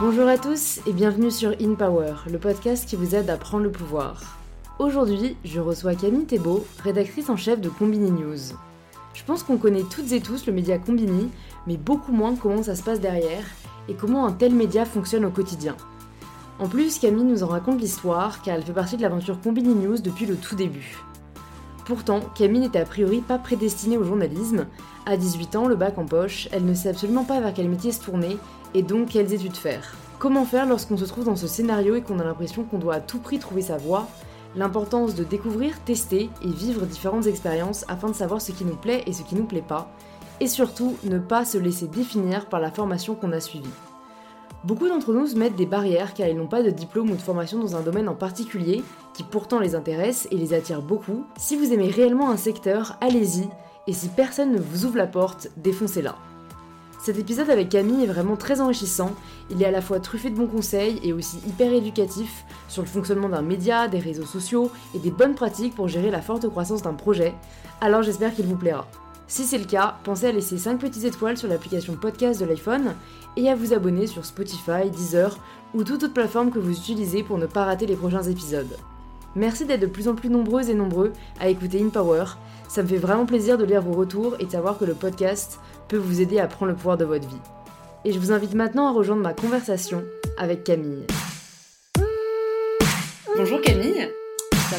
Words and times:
Bonjour 0.00 0.28
à 0.28 0.38
tous 0.38 0.78
et 0.86 0.92
bienvenue 0.92 1.32
sur 1.32 1.50
In 1.60 1.74
Power, 1.74 2.14
le 2.30 2.38
podcast 2.38 2.88
qui 2.88 2.94
vous 2.94 3.16
aide 3.16 3.28
à 3.30 3.36
prendre 3.36 3.64
le 3.64 3.72
pouvoir. 3.72 4.38
Aujourd'hui, 4.78 5.36
je 5.44 5.58
reçois 5.58 5.96
Camille 5.96 6.24
Thébault, 6.24 6.64
rédactrice 6.84 7.28
en 7.28 7.36
chef 7.36 7.60
de 7.60 7.68
Combini 7.68 8.12
News. 8.12 8.54
Je 9.12 9.24
pense 9.24 9.42
qu'on 9.42 9.56
connaît 9.56 9.82
toutes 9.82 10.12
et 10.12 10.20
tous 10.20 10.46
le 10.46 10.52
média 10.52 10.78
Combini, 10.78 11.30
mais 11.66 11.76
beaucoup 11.76 12.12
moins 12.12 12.36
comment 12.36 12.62
ça 12.62 12.76
se 12.76 12.84
passe 12.84 13.00
derrière 13.00 13.44
et 13.88 13.94
comment 13.94 14.24
un 14.24 14.30
tel 14.30 14.54
média 14.54 14.84
fonctionne 14.84 15.24
au 15.24 15.30
quotidien. 15.30 15.74
En 16.60 16.68
plus, 16.68 17.00
Camille 17.00 17.24
nous 17.24 17.42
en 17.42 17.48
raconte 17.48 17.80
l'histoire 17.80 18.40
car 18.42 18.54
elle 18.54 18.62
fait 18.62 18.72
partie 18.72 18.98
de 18.98 19.02
l'aventure 19.02 19.40
Combini 19.40 19.74
News 19.74 19.98
depuis 19.98 20.26
le 20.26 20.36
tout 20.36 20.54
début. 20.54 20.96
Pourtant, 21.86 22.20
Camille 22.36 22.60
n'était 22.60 22.78
a 22.78 22.84
priori 22.84 23.20
pas 23.20 23.38
prédestinée 23.38 23.98
au 23.98 24.04
journalisme. 24.04 24.66
À 25.06 25.16
18 25.16 25.56
ans, 25.56 25.66
le 25.66 25.74
bac 25.74 25.98
en 25.98 26.04
poche, 26.04 26.48
elle 26.52 26.66
ne 26.66 26.74
sait 26.74 26.90
absolument 26.90 27.24
pas 27.24 27.40
vers 27.40 27.52
quel 27.52 27.68
métier 27.68 27.90
se 27.90 28.04
tourner 28.04 28.36
et 28.74 28.82
donc 28.82 29.08
quelles 29.08 29.32
études 29.32 29.56
faire? 29.56 29.94
Comment 30.18 30.44
faire 30.44 30.66
lorsqu'on 30.66 30.96
se 30.96 31.04
trouve 31.04 31.24
dans 31.24 31.36
ce 31.36 31.46
scénario 31.46 31.94
et 31.94 32.02
qu'on 32.02 32.18
a 32.18 32.24
l'impression 32.24 32.64
qu'on 32.64 32.78
doit 32.78 32.94
à 32.94 33.00
tout 33.00 33.18
prix 33.18 33.38
trouver 33.38 33.62
sa 33.62 33.76
voie? 33.76 34.08
L'importance 34.56 35.14
de 35.14 35.24
découvrir, 35.24 35.78
tester 35.84 36.30
et 36.42 36.48
vivre 36.48 36.86
différentes 36.86 37.26
expériences 37.26 37.84
afin 37.88 38.08
de 38.08 38.14
savoir 38.14 38.40
ce 38.40 38.52
qui 38.52 38.64
nous 38.64 38.76
plaît 38.76 39.04
et 39.06 39.12
ce 39.12 39.22
qui 39.22 39.34
nous 39.34 39.44
plaît 39.44 39.62
pas. 39.62 39.92
Et 40.40 40.48
surtout, 40.48 40.96
ne 41.04 41.18
pas 41.18 41.44
se 41.44 41.58
laisser 41.58 41.86
définir 41.86 42.46
par 42.46 42.60
la 42.60 42.70
formation 42.70 43.14
qu'on 43.14 43.32
a 43.32 43.40
suivie. 43.40 43.68
Beaucoup 44.64 44.88
d'entre 44.88 45.12
nous 45.12 45.28
se 45.28 45.36
mettent 45.36 45.56
des 45.56 45.66
barrières 45.66 46.14
car 46.14 46.26
ils 46.26 46.36
n'ont 46.36 46.48
pas 46.48 46.62
de 46.62 46.70
diplôme 46.70 47.10
ou 47.10 47.16
de 47.16 47.20
formation 47.20 47.60
dans 47.60 47.76
un 47.76 47.82
domaine 47.82 48.08
en 48.08 48.16
particulier, 48.16 48.82
qui 49.14 49.22
pourtant 49.22 49.60
les 49.60 49.76
intéresse 49.76 50.26
et 50.32 50.36
les 50.36 50.52
attire 50.52 50.82
beaucoup. 50.82 51.24
Si 51.36 51.56
vous 51.56 51.72
aimez 51.72 51.90
réellement 51.90 52.30
un 52.30 52.36
secteur, 52.36 52.96
allez-y, 53.00 53.48
et 53.86 53.92
si 53.92 54.08
personne 54.08 54.52
ne 54.52 54.60
vous 54.60 54.84
ouvre 54.84 54.96
la 54.96 55.06
porte, 55.06 55.48
défoncez-la. 55.56 56.16
Cet 57.00 57.16
épisode 57.16 57.48
avec 57.48 57.68
Camille 57.68 58.04
est 58.04 58.08
vraiment 58.08 58.36
très 58.36 58.60
enrichissant, 58.60 59.12
il 59.50 59.62
est 59.62 59.66
à 59.66 59.70
la 59.70 59.80
fois 59.80 60.00
truffé 60.00 60.30
de 60.30 60.36
bons 60.36 60.48
conseils 60.48 60.98
et 61.04 61.12
aussi 61.12 61.38
hyper 61.46 61.72
éducatif 61.72 62.44
sur 62.68 62.82
le 62.82 62.88
fonctionnement 62.88 63.28
d'un 63.28 63.40
média, 63.40 63.86
des 63.86 64.00
réseaux 64.00 64.26
sociaux 64.26 64.72
et 64.94 64.98
des 64.98 65.12
bonnes 65.12 65.36
pratiques 65.36 65.76
pour 65.76 65.86
gérer 65.86 66.10
la 66.10 66.20
forte 66.20 66.48
croissance 66.48 66.82
d'un 66.82 66.94
projet, 66.94 67.34
alors 67.80 68.02
j'espère 68.02 68.34
qu'il 68.34 68.46
vous 68.46 68.56
plaira. 68.56 68.86
Si 69.28 69.44
c'est 69.44 69.58
le 69.58 69.64
cas, 69.64 69.96
pensez 70.04 70.26
à 70.26 70.32
laisser 70.32 70.58
5 70.58 70.78
petites 70.78 71.04
étoiles 71.04 71.36
sur 71.36 71.48
l'application 71.48 71.94
podcast 71.94 72.40
de 72.40 72.46
l'iPhone 72.46 72.94
et 73.36 73.48
à 73.48 73.54
vous 73.54 73.74
abonner 73.74 74.06
sur 74.06 74.24
Spotify, 74.24 74.90
Deezer 74.90 75.38
ou 75.74 75.84
toute 75.84 76.02
autre 76.02 76.14
plateforme 76.14 76.50
que 76.50 76.58
vous 76.58 76.72
utilisez 76.72 77.22
pour 77.22 77.38
ne 77.38 77.46
pas 77.46 77.66
rater 77.66 77.86
les 77.86 77.94
prochains 77.94 78.22
épisodes. 78.22 78.76
Merci 79.36 79.66
d'être 79.66 79.82
de 79.82 79.86
plus 79.86 80.08
en 80.08 80.14
plus 80.14 80.30
nombreuses 80.30 80.70
et 80.70 80.74
nombreux 80.74 81.12
à 81.38 81.48
écouter 81.48 81.80
InPower. 81.80 82.24
Ça 82.68 82.82
me 82.82 82.88
fait 82.88 82.96
vraiment 82.96 83.26
plaisir 83.26 83.58
de 83.58 83.64
lire 83.64 83.82
vos 83.82 83.92
retours 83.92 84.34
et 84.40 84.46
de 84.46 84.50
savoir 84.50 84.78
que 84.78 84.86
le 84.86 84.94
podcast 84.94 85.60
peut 85.88 85.96
vous 85.96 86.20
aider 86.20 86.38
à 86.38 86.46
prendre 86.46 86.70
le 86.70 86.76
pouvoir 86.76 86.96
de 86.96 87.04
votre 87.04 87.28
vie. 87.28 87.40
Et 88.04 88.12
je 88.12 88.18
vous 88.18 88.32
invite 88.32 88.54
maintenant 88.54 88.86
à 88.86 88.92
rejoindre 88.92 89.22
ma 89.22 89.34
conversation 89.34 90.04
avec 90.36 90.64
Camille. 90.64 91.06
Bonjour 93.36 93.60
Camille 93.60 94.08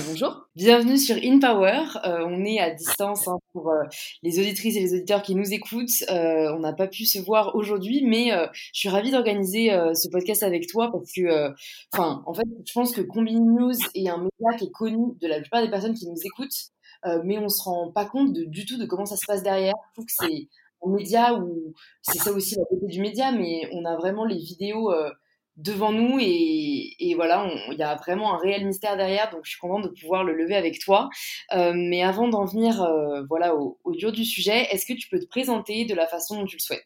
bonjour. 0.07 0.47
Bienvenue 0.55 0.97
sur 0.97 1.15
In 1.15 1.39
Power. 1.39 1.83
Euh, 2.05 2.25
on 2.25 2.45
est 2.45 2.59
à 2.59 2.71
distance 2.71 3.27
hein, 3.27 3.37
pour 3.53 3.69
euh, 3.69 3.83
les 4.23 4.39
auditrices 4.39 4.75
et 4.75 4.81
les 4.81 4.93
auditeurs 4.93 5.21
qui 5.21 5.35
nous 5.35 5.53
écoutent. 5.53 6.03
Euh, 6.09 6.53
on 6.53 6.59
n'a 6.59 6.73
pas 6.73 6.87
pu 6.87 7.05
se 7.05 7.19
voir 7.19 7.55
aujourd'hui, 7.55 8.03
mais 8.05 8.31
je 8.53 8.80
suis 8.80 8.89
ravie 8.89 9.11
d'organiser 9.11 9.69
ce 9.93 10.07
podcast 10.09 10.43
avec 10.43 10.67
toi 10.67 10.89
parce 10.91 11.11
que, 11.11 11.52
enfin, 11.93 12.23
en 12.25 12.33
fait, 12.33 12.45
je 12.65 12.73
pense 12.73 12.91
que 12.91 13.02
Combini 13.02 13.41
News 13.41 13.73
est 13.95 14.09
un 14.09 14.17
média 14.17 14.57
qui 14.57 14.65
est 14.65 14.71
connu 14.71 15.15
de 15.19 15.27
la 15.27 15.39
plupart 15.39 15.61
des 15.61 15.69
personnes 15.69 15.95
qui 15.95 16.07
nous 16.07 16.19
écoutent, 16.23 16.71
mais 17.23 17.37
on 17.37 17.49
se 17.49 17.63
rend 17.63 17.91
pas 17.91 18.05
compte 18.05 18.33
du 18.33 18.65
tout 18.65 18.77
de 18.77 18.85
comment 18.85 19.05
ça 19.05 19.17
se 19.17 19.25
passe 19.25 19.43
derrière. 19.43 19.73
Je 19.89 19.93
trouve 19.93 20.05
que 20.05 20.13
c'est 20.17 20.47
un 20.85 20.89
média 20.89 21.33
où 21.33 21.73
c'est 22.02 22.19
ça 22.19 22.31
aussi 22.31 22.55
la 22.55 22.63
beauté 22.72 22.88
du 22.88 23.02
média, 23.02 23.31
mais 23.31 23.69
on 23.73 23.85
a 23.85 23.95
vraiment 23.95 24.25
les 24.25 24.38
vidéos 24.38 24.91
devant 25.59 25.91
nous 25.91 26.17
et, 26.21 27.14
voilà, 27.15 27.52
il 27.71 27.77
y 27.77 27.83
a 27.83 27.95
vraiment 27.95 28.33
un 28.33 28.37
réel 28.37 28.65
mystère 28.65 28.95
derrière, 28.95 29.30
donc 29.30 29.42
je 29.43 29.52
suis 29.52 29.59
contente 29.59 29.83
de 29.83 29.89
pouvoir 29.89 30.23
le 30.23 30.33
lever 30.33 30.55
avec 30.55 30.80
toi. 30.80 31.09
Euh, 31.54 31.73
mais 31.76 32.02
avant 32.02 32.27
d'en 32.30 32.45
venir 32.45 32.81
euh, 32.81 33.23
voilà, 33.27 33.55
au, 33.55 33.77
au, 33.83 33.92
dur 33.92 34.11
du 34.11 34.23
sujet, 34.23 34.67
est-ce 34.71 34.86
que 34.86 34.98
tu 34.98 35.09
peux 35.09 35.20
te 35.20 35.27
présenter 35.27 35.86
de 35.86 35.93
la 35.93 36.08
façon 36.08 36.39
dont 36.39 36.45
tu 36.45 36.55
le 36.55 36.61
souhaites? 36.61 36.86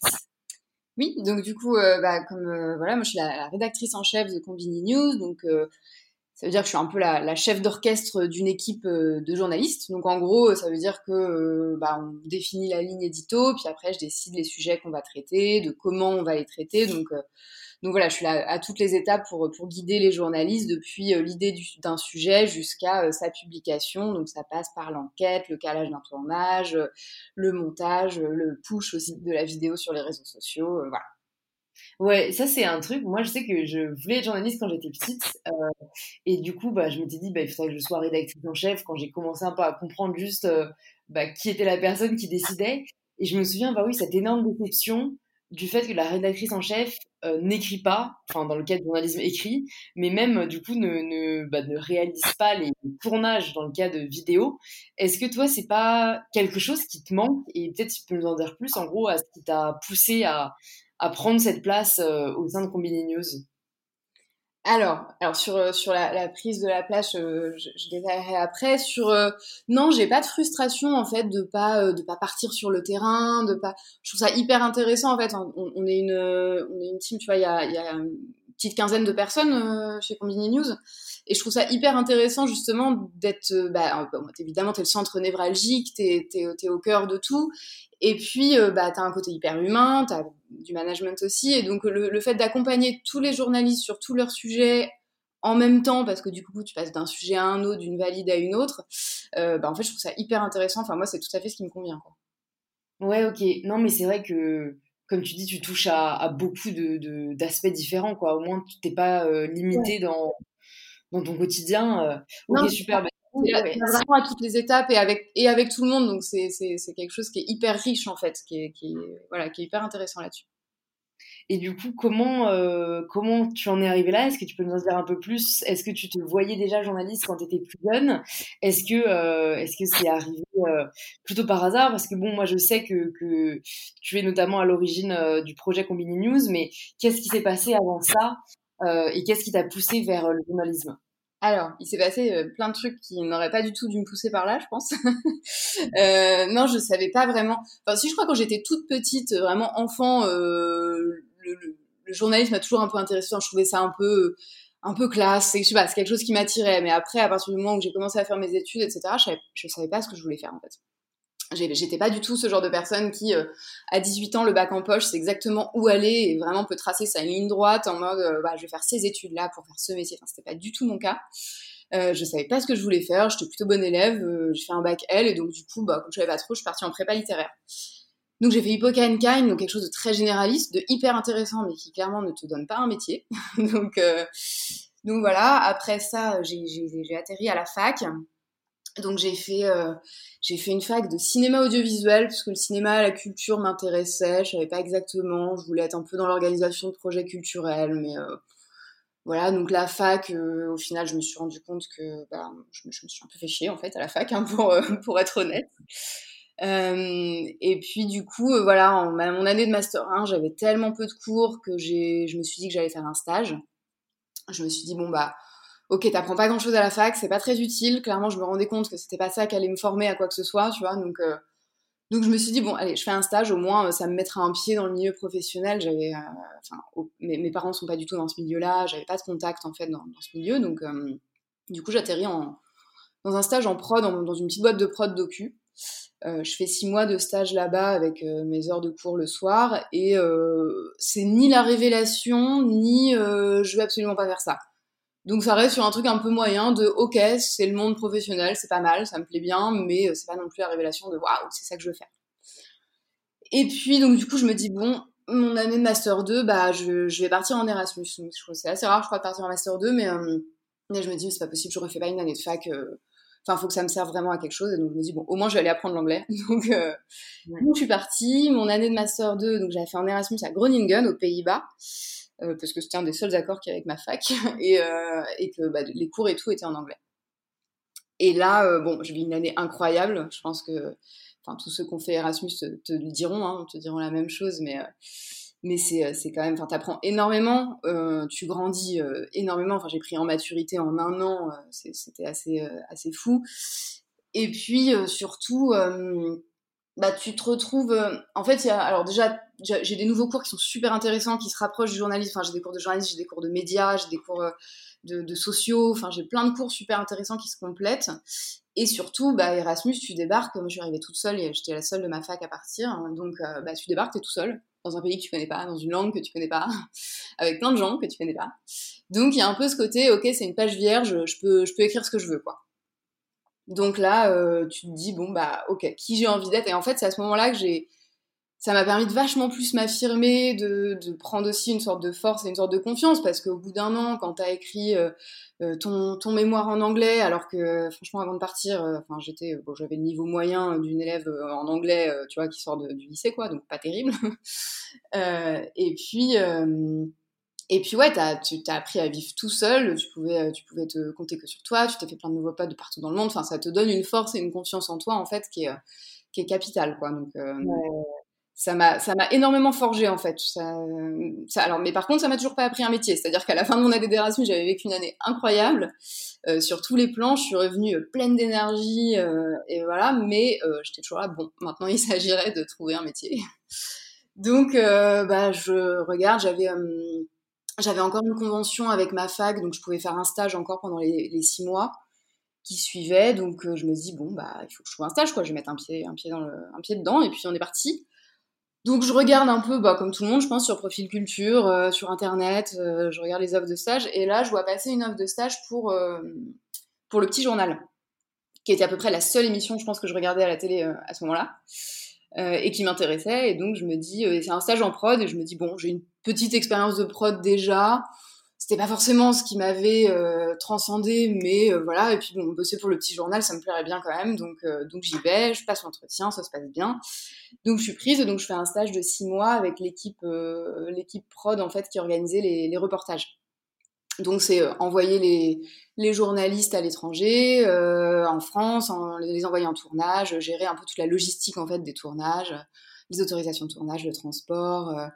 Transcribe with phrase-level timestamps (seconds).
[0.97, 4.27] Oui, donc du coup, euh, bah, comme voilà, moi je suis la, rédactrice en chef
[4.27, 5.45] de Combini News, donc
[6.35, 9.91] ça veut dire que je suis un peu la, chef d'orchestre d'une équipe de journalistes.
[9.91, 13.93] Donc en gros, ça veut dire que bah, on définit la ligne édito, puis après
[13.93, 16.87] je décide les sujets qu'on va traiter, de comment on va les traiter.
[16.87, 17.07] Donc
[17.83, 21.13] donc voilà, je suis là à toutes les étapes pour, pour guider les journalistes depuis
[21.13, 24.13] euh, l'idée d'un sujet jusqu'à euh, sa publication.
[24.13, 26.87] Donc ça passe par l'enquête, le calage d'un tournage, euh,
[27.35, 30.79] le montage, le push aussi de la vidéo sur les réseaux sociaux.
[30.87, 31.03] voilà.
[31.99, 33.03] Ouais, ça c'est un truc.
[33.03, 35.23] Moi, je sais que je voulais être journaliste quand j'étais petite,
[36.25, 38.53] et du coup, bah, je m'étais dit, bah, il faudrait que je sois rédactrice en
[38.53, 38.83] chef.
[38.83, 40.47] Quand j'ai commencé un peu à comprendre juste
[41.09, 42.83] bah, qui était la personne qui décidait,
[43.19, 45.15] et je me souviens, bah oui, cette énorme déception
[45.53, 48.83] du fait que la rédactrice en chef euh, n'écrit pas, enfin dans le cas du
[48.83, 49.65] journalisme écrit,
[49.95, 52.71] mais même euh, du coup ne, ne, bah, ne, réalise pas les
[53.01, 54.57] tournages dans le cas de vidéo.
[54.97, 57.45] Est-ce que toi c'est pas quelque chose qui te manque?
[57.53, 60.23] Et peut-être tu peux nous en dire plus en gros à ce qui t'a poussé
[60.23, 60.55] à,
[60.99, 63.23] à, prendre cette place euh, au sein de Combini News
[64.65, 68.77] alors, alors sur euh, sur la, prise de la place, euh, je, je, détaillerai après.
[68.77, 69.13] Sur
[69.67, 73.43] non, j'ai pas de frustration en fait de pas de pas partir sur le terrain,
[73.43, 73.75] de pas.
[74.03, 75.33] Je trouve ça hyper intéressant en fait.
[75.35, 77.91] On, on est une on est une team, tu vois, il y a, y a
[77.91, 78.11] une
[78.55, 80.77] petite quinzaine de personnes chez Combini News,
[81.25, 83.53] et je trouve ça hyper intéressant justement d'être.
[83.71, 87.51] Bah, évidemment, t'es le centre névralgique, t'es t'es es au cœur de tout,
[88.05, 91.53] et puis, euh, bah, tu as un côté hyper humain, tu as du management aussi.
[91.53, 94.91] Et donc, le, fait d'accompagner tous les journalistes sur tous leurs sujets
[95.41, 97.97] en même temps, parce que du coup, tu passes d'un sujet à un autre, d'une
[97.97, 98.85] valide à une autre,
[99.37, 100.81] euh, bah, en fait, je trouve ça hyper intéressant.
[100.81, 102.01] Enfin, moi, c'est tout à fait ce qui me convient.
[102.03, 103.07] Quoi.
[103.07, 103.41] Ouais, ok.
[103.63, 108.15] Non, mais c'est vrai que, comme tu dis, tu touches à, beaucoup d'aspects de, différents.
[108.15, 108.35] Quoi.
[108.35, 110.33] Au moins, tu t'es pas euh, limité dans,
[111.13, 112.23] dans ton quotidien.
[112.49, 113.01] ok, super.
[113.01, 116.07] Bah, vraiment à toutes les étapes et avec, et avec tout le monde.
[116.07, 116.49] Donc, c'est,
[116.95, 118.95] quelque chose qui est hyper riche, en fait, qui est, qui
[119.29, 120.45] voilà, qui est hyper intéressant là-dessus.
[121.49, 124.27] Et du coup, comment, euh, comment tu en es arrivé là?
[124.27, 125.61] Est-ce que tu peux nous en dire un peu plus?
[125.63, 128.23] Est-ce que tu te voyais déjà journaliste quand tu étais plus jeune?
[128.61, 130.85] Est-ce que euh, est-ce que c'est arrivé euh,
[131.23, 131.91] plutôt par hasard?
[131.91, 133.61] Parce que bon, moi je sais que, que
[134.01, 136.69] tu es notamment à l'origine du projet Combini News, mais
[136.99, 138.37] qu'est-ce qui s'est passé avant ça?
[139.13, 140.97] Et qu'est-ce qui t'a poussé vers le journalisme?
[141.43, 144.05] Alors, il s'est passé euh, plein de trucs qui n'auraient pas du tout dû me
[144.05, 144.93] pousser par là, je pense.
[145.99, 147.57] euh, non, je savais pas vraiment.
[147.85, 151.77] Enfin, si je crois quand j'étais toute petite, vraiment enfant, euh, le,
[152.07, 153.35] journalisme m'a toujours un peu intéressé.
[153.41, 154.37] je trouvais ça un peu,
[154.83, 155.53] un peu classe.
[155.57, 156.81] Je sais pas, c'est quelque chose qui m'attirait.
[156.81, 159.23] Mais après, à partir du moment où j'ai commencé à faire mes études, etc., je
[159.25, 160.79] savais, je savais pas ce que je voulais faire en fait.
[161.55, 163.45] J'étais pas du tout ce genre de personne qui, euh,
[163.91, 167.05] à 18 ans, le bac en poche, c'est exactement où aller et vraiment peut tracer
[167.05, 169.93] sa ligne droite en mode, euh, bah, je vais faire ces études-là pour faire ce
[169.93, 170.17] métier.
[170.19, 171.19] Enfin, c'était pas du tout mon cas.
[171.93, 173.29] Euh, je savais pas ce que je voulais faire.
[173.29, 174.21] J'étais plutôt bonne élève.
[174.23, 176.37] Euh, j'ai fait un bac L et donc du coup, bah, comme je savais pas
[176.37, 177.49] trop, je suis partie en prépa littéraire.
[178.41, 181.75] Donc j'ai fait Hippoca Kind, donc quelque chose de très généraliste, de hyper intéressant, mais
[181.75, 183.25] qui clairement ne te donne pas un métier.
[183.57, 183.99] donc,
[185.03, 185.61] donc voilà.
[185.63, 188.03] Après ça, j'ai atterri à la fac.
[189.01, 189.91] Donc j'ai fait euh,
[190.41, 194.45] j'ai fait une fac de cinéma audiovisuel parce que le cinéma, la culture m'intéressait.
[194.45, 195.55] Je savais pas exactement.
[195.57, 198.35] Je voulais être un peu dans l'organisation de projets culturels, mais euh,
[199.25, 199.51] voilà.
[199.51, 202.91] Donc la fac, euh, au final, je me suis rendu compte que bah, je, me,
[202.91, 205.69] suis un peu fait chier en fait à la fac, hein, pour pour être honnête.
[206.61, 211.13] et puis du coup, voilà, en mon année de master 1, j'avais tellement peu de
[211.25, 213.57] cours que j'ai je me suis dit que j'allais faire un stage.
[214.51, 215.33] Je me suis dit bon bah
[215.93, 218.01] ok, t'apprends pas grand chose à la fac, c'est pas très utile.
[218.01, 220.27] Clairement, je me rendais compte que c'était pas ça qui allait me former à quoi
[220.27, 220.95] que ce soit, tu vois.
[220.95, 221.35] Donc, euh,
[222.09, 224.07] donc je me suis dit, bon, allez, je fais un stage, au moins, euh, ça
[224.07, 225.81] me mettra un pied dans le milieu professionnel.
[225.81, 226.17] J'avais, euh,
[226.61, 226.81] enfin,
[227.19, 229.73] mes, mes, parents sont pas du tout dans ce milieu-là, j'avais pas de contact, en
[229.73, 230.59] fait, dans, ce milieu.
[230.59, 230.81] Donc,
[231.69, 232.25] du coup, j'atterris
[233.23, 235.55] dans un stage en prod, dans une petite boîte de prod docu.
[236.25, 239.85] Euh, je fais six mois de stage là-bas avec mes heures de cours le soir
[239.91, 244.57] et euh, c'est ni la révélation ni je veux absolument pas faire ça.
[245.25, 248.55] Donc ça reste sur un truc un peu moyen de ok, c'est le monde professionnel,
[248.55, 251.09] c'est pas mal, ça me plaît bien, mais euh, c'est pas non plus la révélation
[251.09, 252.09] de waouh, c'est ça que je veux faire.
[253.51, 256.71] Et puis donc du coup je me dis bon, mon année de master 2, bah
[256.71, 258.05] je, je vais partir en Erasmus.
[258.05, 260.39] Je trouve c'est assez rare, je crois, de partir en master 2, mais, euh,
[260.89, 262.67] mais je me dis c'est pas possible, je refais pas une année de fac.
[262.67, 262.99] Euh,
[263.45, 264.73] enfin, faut que ça me serve vraiment à quelque chose.
[264.73, 266.25] Et donc je me dis bon, au moins je vais aller apprendre l'anglais.
[266.49, 266.93] donc, euh,
[267.47, 268.51] donc je suis partie.
[268.51, 271.63] Mon année de master 2, donc j'avais fait en Erasmus à Groningen aux Pays-Bas.
[272.41, 274.21] Euh, parce que c'était un des seuls accords qu'il y avait avec ma fac,
[274.59, 276.97] et, euh, et que bah, les cours et tout étaient en anglais.
[278.19, 280.27] Et là, euh, bon, je vis une année incroyable.
[280.31, 280.95] Je pense que
[281.59, 284.61] tous ceux qui ont fait Erasmus te, le diront, hein, te diront la même chose,
[284.61, 284.79] mais,
[285.61, 287.81] mais c'est, c'est quand même, enfin, t'apprends énormément,
[288.29, 289.01] tu grandis
[289.33, 289.75] énormément.
[289.75, 293.43] Enfin, j'ai pris en maturité en un an, c'était assez, assez fou.
[294.33, 295.73] Et puis, surtout,
[296.97, 297.91] bah, tu te retrouves.
[297.91, 299.39] Euh, en fait, y a, alors déjà,
[299.81, 302.37] j'ai des nouveaux cours qui sont super intéressants, qui se rapprochent du journalisme.
[302.37, 304.51] Enfin, j'ai des cours de journalisme, j'ai des cours de médias, j'ai des cours euh,
[305.03, 305.91] de, de, sociaux.
[305.91, 308.11] Enfin, j'ai plein de cours super intéressants qui se complètent.
[308.75, 310.55] Et surtout, bah, Erasmus, tu débarques.
[310.55, 312.99] Moi, je suis arrivée toute seule et j'étais la seule de ma fac à partir.
[313.15, 315.65] Donc, euh, bah, tu débarques, t'es tout seul dans un pays que tu connais pas,
[315.65, 316.67] dans une langue que tu connais pas,
[317.37, 318.51] avec plein de gens que tu connais pas.
[319.09, 321.65] Donc, il y a un peu ce côté, ok, c'est une page vierge, je peux,
[321.65, 322.59] je peux écrire ce que je veux, quoi.
[323.67, 326.67] Donc là, euh, tu te dis, bon, bah, ok, qui j'ai envie d'être?
[326.67, 327.87] Et en fait, c'est à ce moment-là que j'ai.
[328.59, 332.49] Ça m'a permis de vachement plus m'affirmer, de, prendre aussi une sorte de force et
[332.49, 335.09] une sorte de confiance, parce qu'au bout d'un an, quand t'as écrit euh,
[335.61, 340.23] euh, ton, mémoire en anglais, alors que franchement, avant de partir, j'étais, j'avais le niveau
[340.23, 344.13] moyen d'une élève en anglais, tu vois, qui sort du lycée, quoi, donc pas terrible.
[345.13, 346.37] et puis
[347.69, 350.63] et puis ouais, as, tu t'as appris à vivre tout seul, tu pouvais, euh, tu
[350.65, 352.99] pouvais te compter que sur toi, tu t'es fait plein de nouveaux potes de partout
[352.99, 355.25] dans le monde, enfin ça te donne une force et une confiance en toi en
[355.25, 355.75] fait qui est, euh,
[356.31, 357.11] qui est capitale quoi.
[357.11, 357.53] Donc euh,
[358.53, 360.37] ça m'a ça m'a énormément forgé en fait.
[360.39, 360.75] Ça,
[361.47, 363.63] ça, alors mais par contre ça m'a toujours pas appris un métier, c'est-à-dire qu'à la
[363.63, 365.93] fin de mon année d'Erasmus j'avais vécu une année incroyable
[366.47, 369.15] euh, sur tous les plans, je suis revenue pleine d'énergie
[369.69, 373.39] et voilà, mais j'étais toujours là bon maintenant il s'agirait de trouver un métier.
[374.35, 376.67] Donc bah je regarde j'avais
[377.79, 380.97] j'avais encore une convention avec ma fac, donc je pouvais faire un stage encore pendant
[380.97, 381.91] les, six mois
[382.63, 383.33] qui suivaient.
[383.33, 385.43] Donc euh, je me dis bon bah il faut que je trouve un stage quoi.
[385.43, 387.59] Je vais mettre un pied un pied dans un pied dedans et puis on est
[387.59, 388.05] parti.
[388.85, 391.67] Donc je regarde un peu bah, comme tout le monde je pense sur Profil Culture,
[391.67, 394.91] euh, sur internet, euh, je regarde les offres de stage et là je vois passer
[394.91, 395.93] une offre de stage pour
[397.09, 397.79] pour le petit journal
[398.65, 400.57] qui était à peu près la seule émission je pense que je regardais à la
[400.57, 401.55] télé à ce moment-là.
[402.39, 403.51] Euh, et qui m'intéressait.
[403.51, 405.55] Et donc, je me dis, euh, c'est un stage en prod, et je me dis,
[405.55, 408.03] bon, j'ai une petite expérience de prod déjà.
[408.57, 412.13] C'était pas forcément ce qui m'avait euh, transcendé, mais voilà.
[412.13, 414.35] Et puis, bon, bosser pour le petit journal, ça me plairait bien quand même.
[414.35, 416.99] Donc, donc j'y vais, je passe l'entretien, ça se passe bien.
[417.65, 420.25] Donc, je suis prise, donc je fais un stage de six mois avec l'équipe
[420.89, 423.37] l'équipe prod, en fait, qui organisait les reportages.
[424.19, 425.61] Donc c'est euh, envoyer les,
[425.97, 428.91] les, journalistes à l'étranger, euh, en France,
[429.21, 432.55] les envoyer en tournage, gérer un peu toute la logistique en fait des tournages,
[433.09, 435.07] les autorisations de tournage, le transport, euh,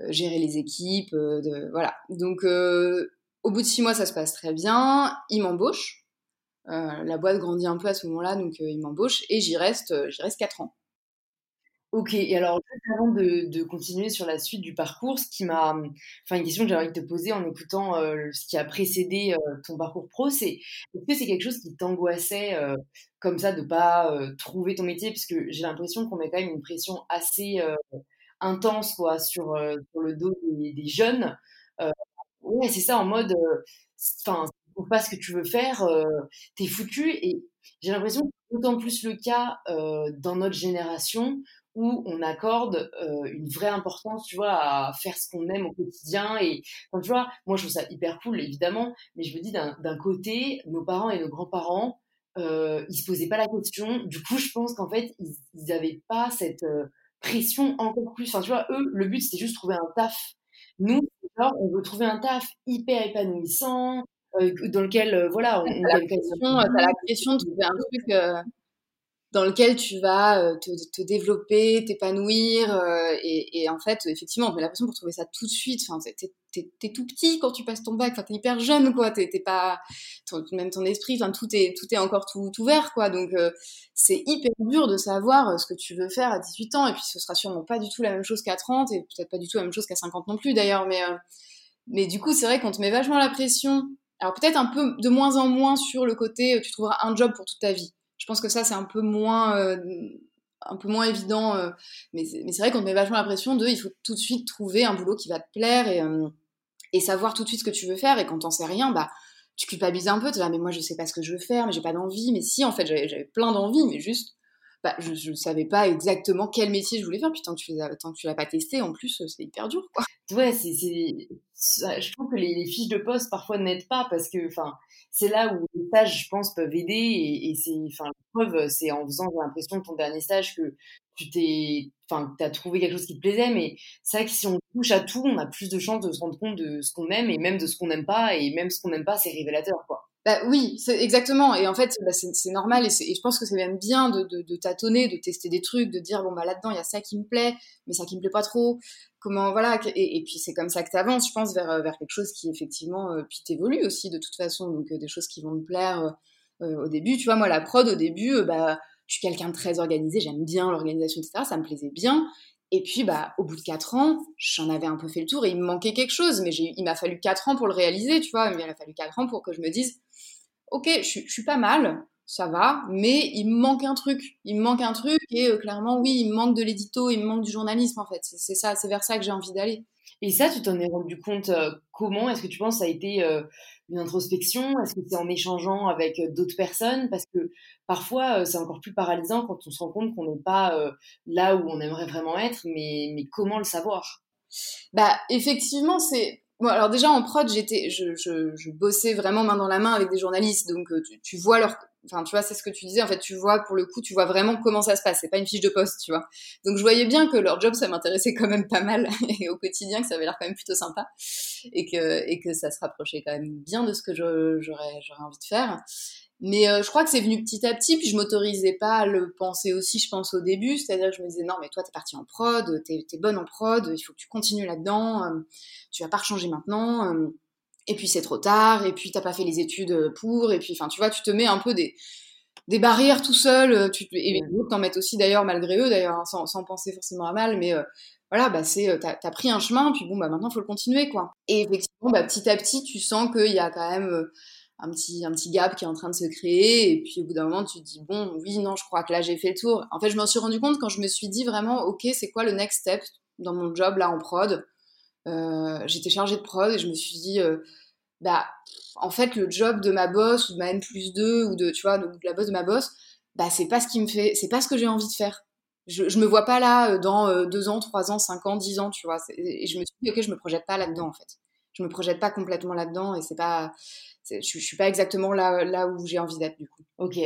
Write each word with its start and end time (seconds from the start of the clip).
euh 0.00 0.06
gérer 0.10 0.38
les 0.38 0.56
équipes, 0.56 1.12
euh, 1.12 1.40
de, 1.42 1.70
voilà. 1.70 1.94
Donc 2.08 2.44
au 2.44 3.50
bout 3.50 3.62
de 3.62 3.66
six 3.66 3.82
mois 3.82 3.94
ça 3.94 4.06
se 4.06 4.14
passe 4.14 4.32
très 4.32 4.52
bien, 4.52 5.14
ils 5.28 5.42
m'embauchent. 5.42 6.06
la 6.66 7.18
boîte 7.18 7.38
grandit 7.38 7.66
un 7.66 7.76
peu 7.76 7.88
à 7.88 7.94
ce 7.94 8.06
moment-là, 8.06 8.36
donc 8.36 8.54
ils 8.60 8.80
m'embauchent 8.80 9.24
et 9.28 9.40
j'y 9.40 9.56
reste, 9.56 9.94
j'y 10.10 10.22
reste 10.22 10.38
quatre 10.38 10.60
ans. 10.60 10.74
Ok, 11.92 12.14
et 12.14 12.34
alors, 12.38 12.58
avant 12.94 13.08
de, 13.12 13.62
continuer 13.64 14.08
sur 14.08 14.24
la 14.24 14.38
suite 14.38 14.62
du 14.62 14.72
parcours, 14.72 15.18
ce 15.18 15.28
qui 15.28 15.44
m'a, 15.44 15.74
enfin, 16.24 16.36
une 16.38 16.42
question 16.44 16.64
que 16.64 16.70
j'avais 16.70 16.86
envie 16.86 16.92
de 16.92 16.98
te 17.02 17.06
poser 17.06 17.32
en 17.32 17.44
écoutant 17.44 17.96
euh, 17.96 18.30
ce 18.32 18.46
qui 18.46 18.56
a 18.56 18.64
précédé 18.64 19.34
euh, 19.34 19.56
ton 19.66 19.76
parcours 19.76 20.08
pro, 20.08 20.30
c'est 20.30 20.52
est-ce 20.94 21.04
que 21.06 21.14
c'est 21.14 21.26
quelque 21.26 21.42
chose 21.42 21.58
qui 21.58 21.76
t'angoissait 21.76 22.54
euh, 22.54 22.78
comme 23.20 23.38
ça 23.38 23.52
de 23.52 23.60
pas 23.60 24.18
trouver 24.38 24.74
ton 24.74 24.84
métier? 24.84 25.10
Parce 25.10 25.26
que 25.26 25.50
j'ai 25.50 25.62
l'impression 25.62 26.08
qu'on 26.08 26.16
met 26.16 26.30
quand 26.30 26.40
même 26.40 26.48
une 26.48 26.62
pression 26.62 27.02
assez 27.10 27.60
intense 28.40 28.94
quoi 28.94 29.18
sur, 29.18 29.54
sur 29.90 30.00
le 30.00 30.16
dos 30.16 30.34
des, 30.42 30.86
jeunes. 30.86 31.36
ouais, 32.40 32.68
c'est 32.68 32.80
ça, 32.80 32.98
en 32.98 33.04
mode, 33.04 33.34
enfin, 34.26 34.46
trouves 34.74 34.88
pas 34.88 35.00
ce 35.00 35.14
que 35.14 35.20
tu 35.20 35.34
veux 35.34 35.44
faire, 35.44 35.86
t'es 36.56 36.66
foutu. 36.66 37.10
Et 37.10 37.44
j'ai 37.82 37.92
l'impression 37.92 38.22
que 38.22 38.28
c'est 38.50 38.56
d'autant 38.56 38.78
plus 38.78 39.04
le 39.04 39.14
cas 39.14 39.58
dans 40.18 40.36
notre 40.36 40.56
génération 40.56 41.42
où 41.74 42.02
on 42.06 42.22
accorde 42.22 42.90
euh, 43.02 43.24
une 43.24 43.48
vraie 43.48 43.68
importance, 43.68 44.26
tu 44.26 44.36
vois, 44.36 44.52
à 44.52 44.92
faire 44.92 45.16
ce 45.16 45.30
qu'on 45.30 45.48
aime 45.48 45.66
au 45.66 45.72
quotidien. 45.72 46.36
Et 46.40 46.62
quand 46.90 47.00
tu 47.00 47.08
vois, 47.08 47.30
moi 47.46 47.56
je 47.56 47.62
trouve 47.62 47.72
ça 47.72 47.86
hyper 47.90 48.18
cool, 48.22 48.40
évidemment, 48.40 48.94
mais 49.16 49.22
je 49.22 49.36
me 49.36 49.42
dis 49.42 49.52
d'un 49.52 49.98
côté, 49.98 50.60
nos 50.66 50.84
parents 50.84 51.10
et 51.10 51.20
nos 51.20 51.28
grands-parents, 51.28 52.00
euh, 52.38 52.84
ils 52.88 52.96
se 52.96 53.06
posaient 53.06 53.28
pas 53.28 53.36
la 53.36 53.46
question. 53.48 54.04
Du 54.06 54.22
coup, 54.22 54.38
je 54.38 54.50
pense 54.52 54.74
qu'en 54.74 54.88
fait, 54.88 55.14
ils, 55.18 55.34
ils 55.54 56.00
pas 56.08 56.30
cette 56.30 56.62
euh, 56.62 56.86
pression 57.20 57.74
encore 57.78 58.14
plus. 58.14 58.28
Enfin, 58.28 58.42
tu 58.42 58.50
vois, 58.50 58.66
eux, 58.70 58.90
le 58.92 59.06
but 59.08 59.20
c'était 59.20 59.38
juste 59.38 59.56
trouver 59.56 59.74
un 59.74 59.92
taf. 59.96 60.16
Nous, 60.78 61.00
alors, 61.36 61.54
on 61.60 61.68
veut 61.68 61.82
trouver 61.82 62.06
un 62.06 62.18
taf 62.18 62.46
hyper 62.66 63.06
épanouissant, 63.06 64.02
euh, 64.40 64.52
dans 64.68 64.82
lequel, 64.82 65.28
voilà, 65.30 65.62
on, 65.62 65.66
on 65.66 65.82
gagne 65.82 66.06
T'as 66.40 66.86
la 66.86 66.92
pression 67.06 67.34
de 67.34 67.38
trouver 67.38 67.64
un 67.64 67.76
truc 67.90 68.44
dans 69.32 69.44
lequel 69.44 69.76
tu 69.76 69.98
vas 69.98 70.42
euh, 70.42 70.56
te, 70.58 71.02
développer, 71.02 71.84
t'épanouir. 71.86 72.74
Euh, 72.74 73.16
et, 73.22 73.68
en 73.68 73.78
fait, 73.78 74.00
effectivement, 74.06 74.52
j'ai 74.54 74.60
l'impression 74.60 74.86
pour 74.86 74.94
trouver 74.94 75.12
ça 75.12 75.24
tout 75.24 75.46
de 75.46 75.50
suite. 75.50 75.80
Enfin, 75.88 75.98
t'es, 76.52 76.70
es, 76.82 76.92
tout 76.92 77.06
petit 77.06 77.38
quand 77.38 77.50
tu 77.50 77.64
passes 77.64 77.82
ton 77.82 77.94
bac. 77.94 78.12
Enfin, 78.12 78.24
t'es 78.24 78.34
hyper 78.34 78.60
jeune, 78.60 78.94
quoi. 78.94 79.10
T'es, 79.10 79.28
pas 79.44 79.80
même 80.52 80.70
ton 80.70 80.84
esprit. 80.84 81.16
Enfin, 81.20 81.32
tout 81.32 81.48
est 81.52 81.74
tout 81.78 81.86
est 81.90 81.98
encore 81.98 82.26
tout 82.30 82.50
ouvert, 82.58 82.92
quoi. 82.92 83.08
Donc, 83.08 83.32
euh, 83.32 83.50
c'est 83.94 84.22
hyper 84.26 84.52
dur 84.58 84.86
de 84.86 84.98
savoir 84.98 85.58
ce 85.58 85.66
que 85.66 85.74
tu 85.74 85.94
veux 85.94 86.10
faire 86.10 86.30
à 86.30 86.38
18 86.38 86.74
ans. 86.74 86.86
Et 86.86 86.92
puis, 86.92 87.02
ce 87.04 87.18
sera 87.18 87.34
sûrement 87.34 87.64
pas 87.64 87.78
du 87.78 87.88
tout 87.88 88.02
la 88.02 88.10
même 88.10 88.24
chose 88.24 88.42
qu'à 88.42 88.56
30 88.56 88.92
et 88.92 89.00
peut-être 89.00 89.30
pas 89.30 89.38
du 89.38 89.48
tout 89.48 89.56
la 89.56 89.64
même 89.64 89.72
chose 89.72 89.86
qu'à 89.86 89.96
50 89.96 90.28
non 90.28 90.36
plus, 90.36 90.52
d'ailleurs. 90.52 90.86
Mais 90.86 91.00
mais 91.88 92.06
du 92.06 92.20
coup, 92.20 92.32
c'est 92.32 92.46
vrai 92.46 92.60
qu'on 92.60 92.70
te 92.70 92.80
met 92.80 92.90
vachement 92.90 93.18
la 93.18 93.30
pression. 93.30 93.82
Alors 94.20 94.34
peut-être 94.34 94.56
un 94.56 94.66
peu 94.66 94.94
de 94.98 95.08
moins 95.08 95.36
en 95.36 95.48
moins 95.48 95.74
sur 95.74 96.06
le 96.06 96.14
côté, 96.14 96.60
tu 96.62 96.70
trouveras 96.70 96.98
un 97.02 97.16
job 97.16 97.32
pour 97.34 97.44
toute 97.44 97.58
ta 97.58 97.72
vie 97.72 97.92
je 98.22 98.26
pense 98.28 98.40
que 98.40 98.48
ça, 98.48 98.62
c'est 98.62 98.74
un 98.74 98.84
peu 98.84 99.00
moins, 99.00 99.56
euh, 99.56 99.76
un 100.60 100.76
peu 100.76 100.86
moins 100.86 101.02
évident. 101.02 101.56
Euh, 101.56 101.70
mais, 102.12 102.24
c'est 102.24 102.58
vrai 102.58 102.70
qu'on 102.70 102.80
met 102.82 102.94
vachement 102.94 103.16
l'impression 103.16 103.56
de 103.56 103.66
il 103.66 103.76
faut 103.76 103.88
tout 104.04 104.14
de 104.14 104.18
suite 104.18 104.46
trouver 104.46 104.84
un 104.84 104.94
boulot 104.94 105.16
qui 105.16 105.28
va 105.28 105.40
te 105.40 105.50
plaire 105.52 105.88
et, 105.88 106.00
euh, 106.00 106.28
et 106.92 107.00
savoir 107.00 107.34
tout 107.34 107.42
de 107.42 107.48
suite 107.48 107.58
ce 107.58 107.64
que 107.64 107.70
tu 107.70 107.88
veux 107.88 107.96
faire. 107.96 108.20
Et 108.20 108.26
quand 108.26 108.38
t'en 108.38 108.52
sais 108.52 108.64
rien, 108.64 108.92
bah, 108.92 109.10
tu 109.56 109.66
culpabilises 109.66 110.06
un 110.06 110.20
peu. 110.20 110.30
Tu 110.30 110.38
là, 110.38 110.50
mais 110.50 110.58
moi, 110.58 110.70
je 110.70 110.78
sais 110.78 110.94
pas 110.94 111.04
ce 111.04 111.12
que 111.12 111.20
je 111.20 111.32
veux 111.32 111.40
faire, 111.40 111.66
mais 111.66 111.72
j'ai 111.72 111.80
pas 111.80 111.92
d'envie. 111.92 112.30
Mais 112.30 112.42
si, 112.42 112.64
en 112.64 112.70
fait, 112.70 112.86
j'avais 112.86 113.28
plein 113.34 113.50
d'envie, 113.50 113.84
mais 113.88 113.98
juste, 113.98 114.36
bah, 114.82 114.96
je 114.98 115.30
ne 115.30 115.34
savais 115.36 115.64
pas 115.64 115.86
exactement 115.88 116.48
quel 116.48 116.70
métier 116.70 116.98
je 116.98 117.04
voulais 117.04 117.20
faire. 117.20 117.30
Puis 117.32 117.42
tant 117.42 117.54
que 117.54 117.60
tu 117.60 117.72
ne 117.72 118.28
l'as 118.28 118.34
pas 118.34 118.46
testé, 118.46 118.80
en 118.80 118.92
plus, 118.92 119.22
c'est 119.26 119.44
hyper 119.44 119.68
dur. 119.68 119.86
Quoi. 119.94 120.04
Ouais, 120.32 120.52
c'est, 120.52 120.72
je 120.72 122.12
trouve 122.12 122.30
que 122.30 122.36
les, 122.36 122.54
les, 122.54 122.66
fiches 122.66 122.88
de 122.88 122.98
poste 122.98 123.30
parfois 123.30 123.58
n'aident 123.58 123.86
pas 123.86 124.06
parce 124.10 124.28
que 124.28 124.48
c'est 125.10 125.28
là 125.28 125.54
où 125.54 125.66
les 125.74 125.86
stages, 125.86 126.24
je 126.24 126.28
pense, 126.30 126.54
peuvent 126.54 126.74
aider. 126.74 126.94
Et, 126.94 127.50
et 127.50 127.54
c'est, 127.54 127.70
la 128.00 128.10
preuve, 128.32 128.68
c'est 128.68 128.90
en 128.90 129.04
faisant, 129.04 129.30
l'impression, 129.40 129.76
de 129.76 129.82
ton 129.82 129.94
dernier 129.94 130.20
stage 130.20 130.56
que 130.56 130.74
tu 131.14 131.30
t'es, 131.30 131.90
enfin, 132.10 132.34
as 132.40 132.50
trouvé 132.50 132.80
quelque 132.80 132.92
chose 132.92 133.06
qui 133.06 133.16
te 133.16 133.20
plaisait. 133.20 133.52
Mais 133.52 133.76
c'est 134.02 134.16
vrai 134.18 134.26
que 134.26 134.32
si 134.32 134.46
on 134.46 134.58
touche 134.72 134.90
à 134.90 135.00
tout, 135.00 135.22
on 135.24 135.38
a 135.38 135.46
plus 135.46 135.68
de 135.68 135.78
chances 135.78 136.04
de 136.04 136.12
se 136.12 136.20
rendre 136.20 136.38
compte 136.38 136.56
de 136.56 136.80
ce 136.80 136.92
qu'on 136.92 137.08
aime 137.08 137.30
et 137.30 137.38
même 137.38 137.58
de 137.58 137.66
ce 137.66 137.76
qu'on 137.76 137.86
n'aime 137.86 138.06
pas. 138.06 138.34
Et 138.34 138.52
même 138.54 138.70
ce 138.70 138.80
qu'on 138.80 138.90
n'aime 138.90 139.04
pas, 139.04 139.16
c'est 139.16 139.30
révélateur, 139.30 139.84
quoi. 139.86 140.08
Bah 140.24 140.38
oui, 140.46 140.80
exactement. 140.86 141.54
Et 141.56 141.66
en 141.66 141.74
fait, 141.74 141.96
bah, 142.02 142.12
c'est 142.12 142.50
normal. 142.50 142.86
Et, 142.86 142.90
je 142.90 143.20
pense 143.22 143.40
que 143.40 143.46
c'est 143.46 143.56
même 143.56 143.76
bien 143.78 144.08
de, 144.08 144.56
tâtonner, 144.56 145.08
de 145.08 145.16
tester 145.16 145.48
des 145.48 145.60
trucs, 145.60 145.90
de 145.90 145.98
dire 145.98 146.22
bon 146.22 146.32
bah 146.32 146.44
là-dedans 146.44 146.70
il 146.70 146.76
y 146.76 146.80
a 146.80 146.84
ça 146.84 147.00
qui 147.00 147.18
me 147.18 147.24
plaît, 147.24 147.54
mais 147.86 147.92
ça 147.92 148.04
qui 148.04 148.16
me 148.16 148.20
plaît 148.20 148.30
pas 148.30 148.42
trop. 148.42 148.78
Comment 149.18 149.50
voilà. 149.50 149.80
Et, 149.96 150.22
puis 150.24 150.38
c'est 150.38 150.54
comme 150.54 150.68
ça 150.68 150.84
que 150.84 150.90
tu 150.90 150.96
avances, 150.96 151.28
je 151.28 151.32
pense, 151.32 151.54
vers, 151.54 151.82
vers 151.82 151.98
quelque 151.98 152.10
chose 152.10 152.32
qui 152.32 152.48
effectivement 152.48 153.12
euh, 153.12 153.22
puis 153.28 153.40
t'évolue 153.44 153.84
aussi 153.84 154.10
de 154.10 154.18
toute 154.18 154.36
façon. 154.36 154.70
Donc 154.70 154.92
euh, 154.92 154.98
des 154.98 155.08
choses 155.08 155.26
qui 155.26 155.42
vont 155.42 155.52
me 155.52 155.64
plaire 155.64 156.14
euh, 156.62 156.84
au 156.84 156.88
début. 156.88 157.16
Tu 157.16 157.24
vois, 157.24 157.36
moi 157.36 157.48
la 157.48 157.60
prod 157.60 157.88
au 157.88 157.96
début, 157.96 158.42
bah 158.44 158.78
je 159.08 159.18
suis 159.18 159.28
quelqu'un 159.28 159.48
de 159.48 159.54
très 159.54 159.80
organisé, 159.80 160.20
j'aime 160.20 160.44
bien 160.44 160.70
l'organisation, 160.70 161.20
etc. 161.20 161.44
Ça 161.48 161.56
me 161.56 161.64
plaisait 161.64 161.90
bien. 161.92 162.26
Et 162.74 162.82
puis, 162.82 163.04
bah, 163.04 163.34
au 163.36 163.44
bout 163.44 163.54
de 163.54 163.60
quatre 163.60 163.94
ans, 163.94 164.18
j'en 164.38 164.70
avais 164.70 164.86
un 164.86 164.96
peu 164.96 165.06
fait 165.06 165.20
le 165.20 165.26
tour 165.26 165.44
et 165.44 165.50
il 165.50 165.58
me 165.58 165.64
manquait 165.64 165.92
quelque 165.92 166.10
chose. 166.10 166.40
Mais 166.40 166.50
il 166.52 166.82
m'a 166.84 166.94
fallu 166.94 167.20
quatre 167.20 167.48
ans 167.48 167.54
pour 167.54 167.68
le 167.68 167.74
réaliser, 167.74 168.20
tu 168.20 168.30
vois. 168.30 168.50
Il 168.50 168.60
a 168.62 168.74
fallu 168.74 168.94
quatre 168.94 169.18
ans 169.18 169.26
pour 169.26 169.42
que 169.42 169.52
je 169.52 169.60
me 169.60 169.68
dise, 169.68 170.00
ok, 170.70 170.88
je, 171.02 171.20
suis 171.28 171.44
pas 171.44 171.58
mal, 171.58 172.02
ça 172.24 172.46
va, 172.48 172.82
mais 172.88 173.30
il 173.34 173.44
me 173.44 173.56
manque 173.56 173.84
un 173.84 173.94
truc. 173.94 174.38
Il 174.44 174.56
me 174.56 174.62
manque 174.62 174.80
un 174.80 174.94
truc 174.94 175.20
et 175.30 175.48
euh, 175.48 175.58
clairement, 175.58 176.00
oui, 176.00 176.22
il 176.24 176.30
me 176.30 176.34
manque 176.34 176.56
de 176.56 176.62
l'édito, 176.62 177.10
il 177.10 177.20
me 177.20 177.26
manque 177.26 177.44
du 177.44 177.52
journalisme 177.52 178.00
en 178.00 178.06
fait. 178.06 178.20
C'est 178.22 178.54
ça, 178.54 178.74
c'est 178.74 178.88
vers 178.88 179.04
ça 179.04 179.18
que 179.18 179.24
j'ai 179.24 179.32
envie 179.32 179.52
d'aller. 179.52 179.84
Et 180.22 180.30
ça, 180.30 180.48
tu 180.48 180.62
t'en 180.62 180.78
es 180.80 180.86
rendu 180.86 181.20
compte 181.20 181.50
euh, 181.50 181.70
comment? 181.90 182.30
Est-ce 182.30 182.42
que 182.42 182.46
tu 182.46 182.58
penses 182.58 182.76
que 182.76 182.78
ça 182.78 182.84
a 182.84 182.88
été 182.88 183.22
euh, 183.22 183.42
une 183.90 183.98
introspection? 183.98 184.78
Est-ce 184.80 184.94
que 184.94 185.00
c'est 185.06 185.16
en 185.16 185.28
échangeant 185.28 185.88
avec 185.88 186.18
d'autres 186.32 186.56
personnes? 186.56 187.10
Parce 187.10 187.26
que 187.34 187.50
parfois, 187.86 188.46
c'est 188.46 188.58
encore 188.58 188.80
plus 188.80 188.94
paralysant 188.94 189.46
quand 189.46 189.58
on 189.66 189.70
se 189.70 189.82
rend 189.82 189.90
compte 189.90 190.14
qu'on 190.14 190.30
n'est 190.30 190.42
pas 190.42 190.92
là 191.26 191.56
où 191.56 191.68
on 191.68 191.80
aimerait 191.80 192.06
vraiment 192.06 192.38
être, 192.38 192.62
mais, 192.64 193.26
comment 193.32 193.58
le 193.58 193.64
savoir? 193.64 194.22
Bah, 194.92 195.18
effectivement, 195.28 195.98
c'est 195.98 196.42
Bon, 196.62 196.68
alors 196.68 196.90
déjà 196.90 197.10
en 197.10 197.24
prod, 197.24 197.48
j'étais, 197.48 197.90
je, 197.90 198.70
bossais 198.70 199.14
vraiment 199.14 199.42
main 199.42 199.56
dans 199.56 199.66
la 199.66 199.80
main 199.80 199.94
avec 199.94 200.10
des 200.10 200.18
journalistes, 200.18 200.72
donc 200.72 200.92
euh, 200.92 201.02
tu, 201.02 201.20
tu 201.20 201.36
vois 201.36 201.58
leur, 201.58 201.74
enfin 202.04 202.24
tu 202.24 202.30
vois, 202.30 202.42
c'est 202.42 202.54
ce 202.54 202.62
que 202.62 202.70
tu 202.70 202.86
disais. 202.86 203.02
En 203.02 203.06
fait, 203.06 203.18
tu 203.18 203.34
vois 203.36 203.62
pour 203.64 203.76
le 203.76 203.86
coup, 203.86 204.00
tu 204.02 204.14
vois 204.14 204.26
vraiment 204.26 204.56
comment 204.62 204.82
ça 204.82 204.96
se 204.96 205.02
passe. 205.02 205.18
C'est 205.20 205.28
pas 205.28 205.38
une 205.38 205.46
fiche 205.46 205.60
de 205.60 205.68
poste, 205.68 206.00
tu 206.04 206.12
vois. 206.12 206.24
Donc 206.64 206.76
je 206.76 206.82
voyais 206.82 207.06
bien 207.06 207.28
que 207.28 207.36
leur 207.36 207.60
job, 207.60 207.74
ça 207.74 207.88
m'intéressait 207.88 208.34
quand 208.34 208.48
même 208.48 208.66
pas 208.68 208.82
mal 208.82 209.08
et 209.40 209.48
au 209.48 209.56
quotidien 209.56 210.02
que 210.02 210.08
ça 210.08 210.14
avait 210.16 210.24
l'air 210.24 210.36
quand 210.38 210.46
même 210.46 210.56
plutôt 210.56 210.74
sympa 210.74 211.06
et 211.72 211.86
que 211.86 212.28
et 212.28 212.40
que 212.40 212.52
ça 212.52 212.70
se 212.70 212.78
rapprochait 212.80 213.22
quand 213.24 213.32
même 213.32 213.50
bien 213.64 213.84
de 213.84 213.92
ce 213.92 214.02
que 214.02 214.14
j'aurais 214.14 214.60
j'aurais 214.60 215.22
envie 215.22 215.38
de 215.38 215.44
faire. 215.48 215.82
Mais 216.44 216.68
euh, 216.68 216.82
je 216.82 216.88
crois 216.88 217.04
que 217.04 217.10
c'est 217.10 217.20
venu 217.20 217.40
petit 217.44 217.64
à 217.64 217.72
petit, 217.72 217.96
puis 217.96 218.08
je 218.08 218.16
m'autorisais 218.16 218.76
pas 218.80 218.96
à 218.96 219.06
le 219.06 219.32
penser 219.38 219.72
aussi, 219.72 220.00
je 220.00 220.08
pense, 220.08 220.34
au 220.34 220.40
début. 220.40 220.76
C'est-à-dire 220.76 221.10
que 221.10 221.16
je 221.16 221.22
me 221.22 221.28
disais, 221.28 221.44
non, 221.44 221.54
mais 221.60 221.68
toi, 221.68 221.84
t'es 221.84 221.92
partie 221.92 222.16
en 222.16 222.24
prod, 222.24 222.82
t'es 222.84 223.06
es 223.10 223.18
bonne 223.18 223.38
en 223.38 223.44
prod, 223.44 223.92
il 223.96 224.02
faut 224.02 224.12
que 224.12 224.18
tu 224.18 224.26
continues 224.26 224.66
là-dedans, 224.66 225.22
euh, 225.22 225.38
tu 225.92 226.02
vas 226.02 226.08
pas 226.08 226.18
changer 226.18 226.48
maintenant. 226.48 227.14
Euh, 227.14 227.28
et 227.86 227.94
puis 227.94 228.08
c'est 228.08 228.22
trop 228.22 228.38
tard, 228.38 228.86
et 228.86 228.92
puis 228.92 229.10
t'as 229.10 229.20
pas 229.20 229.32
fait 229.32 229.44
les 229.44 229.60
études 229.60 230.12
pour, 230.20 230.52
et 230.52 230.58
puis, 230.58 230.74
enfin, 230.78 230.88
tu 230.88 230.98
vois, 230.98 231.10
tu 231.10 231.22
te 231.22 231.30
mets 231.30 231.46
un 231.46 231.58
peu 231.58 231.74
des, 231.74 231.94
des 232.68 232.78
barrières 232.78 233.22
tout 233.22 233.34
seul, 233.34 233.90
tu, 233.90 234.06
et 234.12 234.32
les 234.32 234.58
autres 234.58 234.68
t'en 234.70 234.78
mettent 234.78 234.96
aussi 234.96 235.16
d'ailleurs, 235.16 235.44
malgré 235.44 235.78
eux, 235.78 235.90
d'ailleurs, 235.90 236.16
hein, 236.16 236.24
sans, 236.24 236.46
sans, 236.46 236.64
penser 236.64 236.92
forcément 236.92 237.26
à 237.26 237.32
mal, 237.32 237.58
mais 237.58 237.74
voilà, 238.30 238.48
bah 238.48 238.64
c'est, 238.64 238.98
t'as 239.00 239.16
as 239.22 239.30
pris 239.30 239.50
un 239.50 239.58
chemin, 239.58 239.92
puis 239.92 240.06
bon, 240.06 240.16
bah 240.16 240.28
maintenant, 240.28 240.50
faut 240.50 240.60
le 240.60 240.66
continuer, 240.66 241.08
quoi. 241.08 241.32
Et 241.48 241.62
effectivement, 241.62 242.10
bah, 242.10 242.22
petit 242.24 242.48
à 242.48 242.56
petit, 242.56 242.82
tu 242.84 242.98
sens 242.98 243.30
qu'il 243.32 243.52
y 243.52 243.58
a 243.58 243.70
quand 243.70 243.90
même 243.90 244.26
un 244.82 244.90
petit, 244.90 245.24
un 245.24 245.30
petit 245.30 245.50
gap 245.50 245.76
qui 245.76 245.84
est 245.84 245.88
en 245.88 245.94
train 245.94 246.10
de 246.10 246.14
se 246.14 246.24
créer. 246.24 246.92
Et 246.92 247.02
puis 247.02 247.20
au 247.20 247.24
bout 247.24 247.32
d'un 247.32 247.44
moment, 247.44 247.64
tu 247.64 247.78
te 247.78 247.84
dis, 247.84 248.00
bon, 248.06 248.36
oui, 248.42 248.58
non, 248.58 248.76
je 248.76 248.84
crois 248.84 249.04
que 249.04 249.12
là, 249.12 249.22
j'ai 249.22 249.38
fait 249.38 249.50
le 249.50 249.54
tour. 249.54 249.84
En 249.90 250.00
fait, 250.00 250.10
je 250.10 250.16
m'en 250.16 250.26
suis 250.26 250.40
rendu 250.40 250.60
compte 250.60 250.78
quand 250.80 250.88
je 250.88 251.00
me 251.00 251.06
suis 251.06 251.28
dit 251.28 251.44
vraiment, 251.44 251.82
ok, 251.84 252.06
c'est 252.12 252.30
quoi 252.30 252.44
le 252.44 252.52
next 252.52 252.80
step 252.80 253.02
dans 253.38 253.54
mon 253.54 253.74
job 253.74 253.96
là 253.96 254.10
en 254.10 254.18
prod? 254.18 254.52
euh, 254.52 254.71
J'étais 255.86 256.10
chargée 256.10 256.36
de 256.36 256.42
prod 256.42 256.72
et 256.72 256.78
je 256.78 256.88
me 256.88 256.94
suis 256.94 257.18
dit, 257.18 257.40
euh, 257.40 257.58
bah, 258.20 258.46
en 258.96 259.10
fait, 259.10 259.34
le 259.36 259.50
job 259.50 259.80
de 259.80 259.90
ma 259.92 260.06
boss 260.08 260.48
ou 260.48 260.54
de 260.54 260.58
ma 260.58 260.70
N 260.70 260.80
plus 260.80 261.12
2 261.12 261.44
ou 261.46 261.56
de, 261.56 261.70
tu 261.70 261.82
vois, 261.82 261.98
de, 261.98 262.08
la 262.24 262.32
boss 262.32 262.46
de 262.46 262.52
ma 262.52 262.62
boss, 262.62 262.90
bah, 263.36 263.50
c'est 263.50 263.68
pas 263.68 263.80
ce 263.80 263.88
qui 263.88 264.00
me 264.00 264.06
fait, 264.06 264.34
c'est 264.34 264.48
pas 264.48 264.60
ce 264.60 264.68
que 264.68 264.76
j'ai 264.76 264.86
envie 264.86 265.06
de 265.06 265.12
faire. 265.12 265.44
Je, 265.88 266.08
je 266.08 266.18
me 266.18 266.26
vois 266.26 266.44
pas 266.44 266.60
là 266.60 266.92
euh, 266.92 266.98
dans 266.98 267.44
deux 267.46 267.68
ans, 267.68 267.80
trois 267.80 268.10
ans, 268.10 268.18
cinq 268.18 268.46
ans, 268.46 268.56
dix 268.56 268.78
ans, 268.78 268.90
tu 268.90 269.06
vois. 269.06 269.18
Et 269.36 269.66
je 269.66 269.78
me 269.78 269.84
suis 269.84 269.96
dit, 270.02 270.10
ok, 270.10 270.22
je 270.22 270.30
me 270.30 270.38
projette 270.38 270.64
pas 270.66 270.78
là-dedans, 270.78 271.08
en 271.08 271.12
fait. 271.12 271.38
Je 271.72 271.82
me 271.82 271.88
projette 271.88 272.20
pas 272.20 272.30
complètement 272.30 272.74
là-dedans 272.74 273.14
et 273.14 273.22
c'est 273.22 273.34
pas, 273.34 273.72
je, 274.30 274.36
je 274.40 274.58
suis 274.58 274.76
pas 274.76 274.88
exactement 274.88 275.32
là, 275.32 275.64
là 275.64 275.88
où 275.88 276.06
j'ai 276.06 276.18
envie 276.18 276.38
d'être 276.38 276.58
du 276.58 276.68
coup. 276.68 276.84
Ok. 276.98 277.18